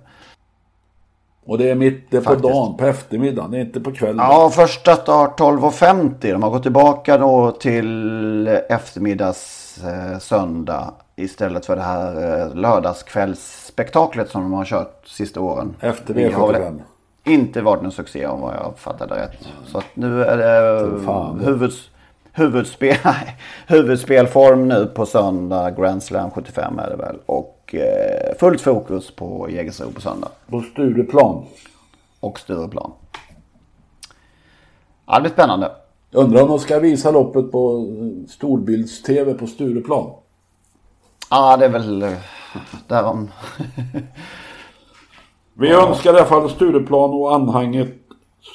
Och 1.45 1.57
det 1.57 1.69
är 1.69 1.75
mitt 1.75 2.11
det 2.11 2.17
är 2.17 2.21
på 2.21 2.25
Faktiskt. 2.25 2.53
dagen, 2.53 2.77
på 2.77 2.85
eftermiddagen. 2.85 3.51
Det 3.51 3.57
är 3.57 3.61
inte 3.61 3.79
på 3.79 3.91
kvällen. 3.91 4.17
Ja, 4.17 4.49
första 4.49 4.95
start 4.95 5.39
12.50. 5.39 6.15
De 6.19 6.43
har 6.43 6.49
gått 6.49 6.63
tillbaka 6.63 7.17
då 7.17 7.51
till 7.51 8.47
eftermiddags 8.47 9.77
eh, 9.83 10.19
söndag 10.19 10.93
istället 11.15 11.65
för 11.65 11.75
det 11.75 11.81
här 11.81 12.41
eh, 12.41 12.55
lördagskvällsspektaklet 12.55 14.29
som 14.29 14.41
de 14.41 14.53
har 14.53 14.65
kört 14.65 15.07
sista 15.07 15.41
åren. 15.41 15.75
Efter 15.79 16.13
Det 16.13 16.31
har 16.31 16.53
väl 16.53 16.61
V75. 16.61 16.79
inte 17.23 17.61
varit 17.61 17.81
någon 17.83 17.91
succé 17.91 18.27
om 18.27 18.41
vad 18.41 18.53
jag 18.55 18.73
fattade 18.79 19.15
rätt. 19.15 19.47
Så 19.65 19.77
att 19.77 19.85
nu 19.93 20.23
är 20.23 20.37
det 20.37 21.45
huvuds, 21.45 21.89
huvudspel, 22.31 22.97
huvudspelform 23.67 24.67
nu 24.67 24.85
på 24.85 25.05
söndag. 25.05 25.71
Grand 25.71 26.03
Slam 26.03 26.31
75 26.31 26.79
är 26.79 26.89
det 26.89 26.95
väl. 26.95 27.19
Och 27.25 27.75
eh, 27.75 28.37
fullt 28.39 28.61
fokus 28.61 29.15
på 29.15 29.47
Jägersro 29.49 29.91
på 29.91 30.01
söndag. 30.01 30.29
På 30.49 30.61
Stureplan. 30.61 31.45
Och 32.19 32.39
Stureplan. 32.39 32.91
Ja, 35.07 35.15
det 35.15 35.21
blir 35.21 35.31
spännande. 35.31 35.71
Undrar 36.11 36.41
om 36.41 36.47
de 36.49 36.59
ska 36.59 36.79
visa 36.79 37.11
loppet 37.11 37.51
på 37.51 37.87
eh, 37.99 38.29
storbilds-tv 38.29 39.33
på 39.33 39.47
Stureplan. 39.47 40.09
Ja, 41.35 41.57
det 41.57 41.65
är 41.65 41.69
väl 41.69 42.01
eh, 42.01 42.17
därom. 42.87 43.31
Vi 45.53 45.71
önskar 45.71 46.13
i 46.13 46.17
alla 46.17 46.25
fall 46.25 46.49
Stureplan 46.49 47.09
och 47.09 47.35
anhanget 47.35 47.93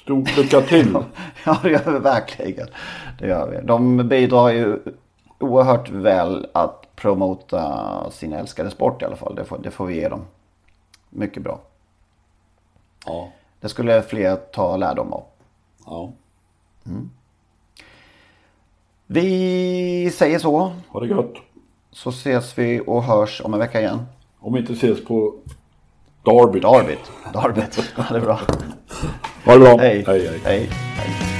stort 0.02 0.36
lycka 0.36 0.60
till. 0.60 0.96
ja, 1.44 1.58
det 1.62 1.70
gör 1.70 1.92
vi 1.92 1.98
verkligen. 1.98 2.68
Det 3.18 3.26
gör 3.26 3.50
vi. 3.50 3.66
De 3.66 4.08
bidrar 4.08 4.48
ju 4.48 4.78
oerhört 5.38 5.90
väl 5.90 6.46
att 6.52 6.96
promota 6.96 8.10
sin 8.10 8.32
älskade 8.32 8.70
sport 8.70 9.02
i 9.02 9.04
alla 9.04 9.16
fall. 9.16 9.34
Det 9.34 9.44
får, 9.44 9.58
det 9.58 9.70
får 9.70 9.86
vi 9.86 9.94
ge 9.94 10.08
dem. 10.08 10.24
Mycket 11.10 11.42
bra. 11.42 11.60
ja. 13.06 13.28
Det 13.60 13.68
skulle 13.68 14.02
fler 14.02 14.36
ta 14.36 14.76
lärdom 14.76 15.12
av. 15.12 15.24
ja. 15.86 16.12
Vi 19.06 20.10
säger 20.10 20.38
så. 20.38 20.72
Ha 20.88 21.00
det 21.00 21.06
gött. 21.06 21.34
Så 21.92 22.10
ses 22.10 22.58
vi 22.58 22.80
och 22.86 23.04
hörs 23.04 23.40
om 23.44 23.54
en 23.54 23.60
vecka 23.60 23.80
igen. 23.80 24.06
Om 24.40 24.52
vi 24.52 24.60
inte 24.60 24.72
ses 24.72 25.04
på 25.04 25.34
Darby. 26.24 26.60
Darbyt. 26.60 27.10
Darbyt. 27.32 27.92
Ja, 27.96 28.04
det 28.10 28.16
är 28.16 28.20
bra. 28.20 28.40
Ha 29.44 29.52
det 29.52 29.58
bra. 29.58 29.76
Hej. 29.76 30.04
hej, 30.06 30.40
hej. 30.44 30.70
Hej. 30.96 31.39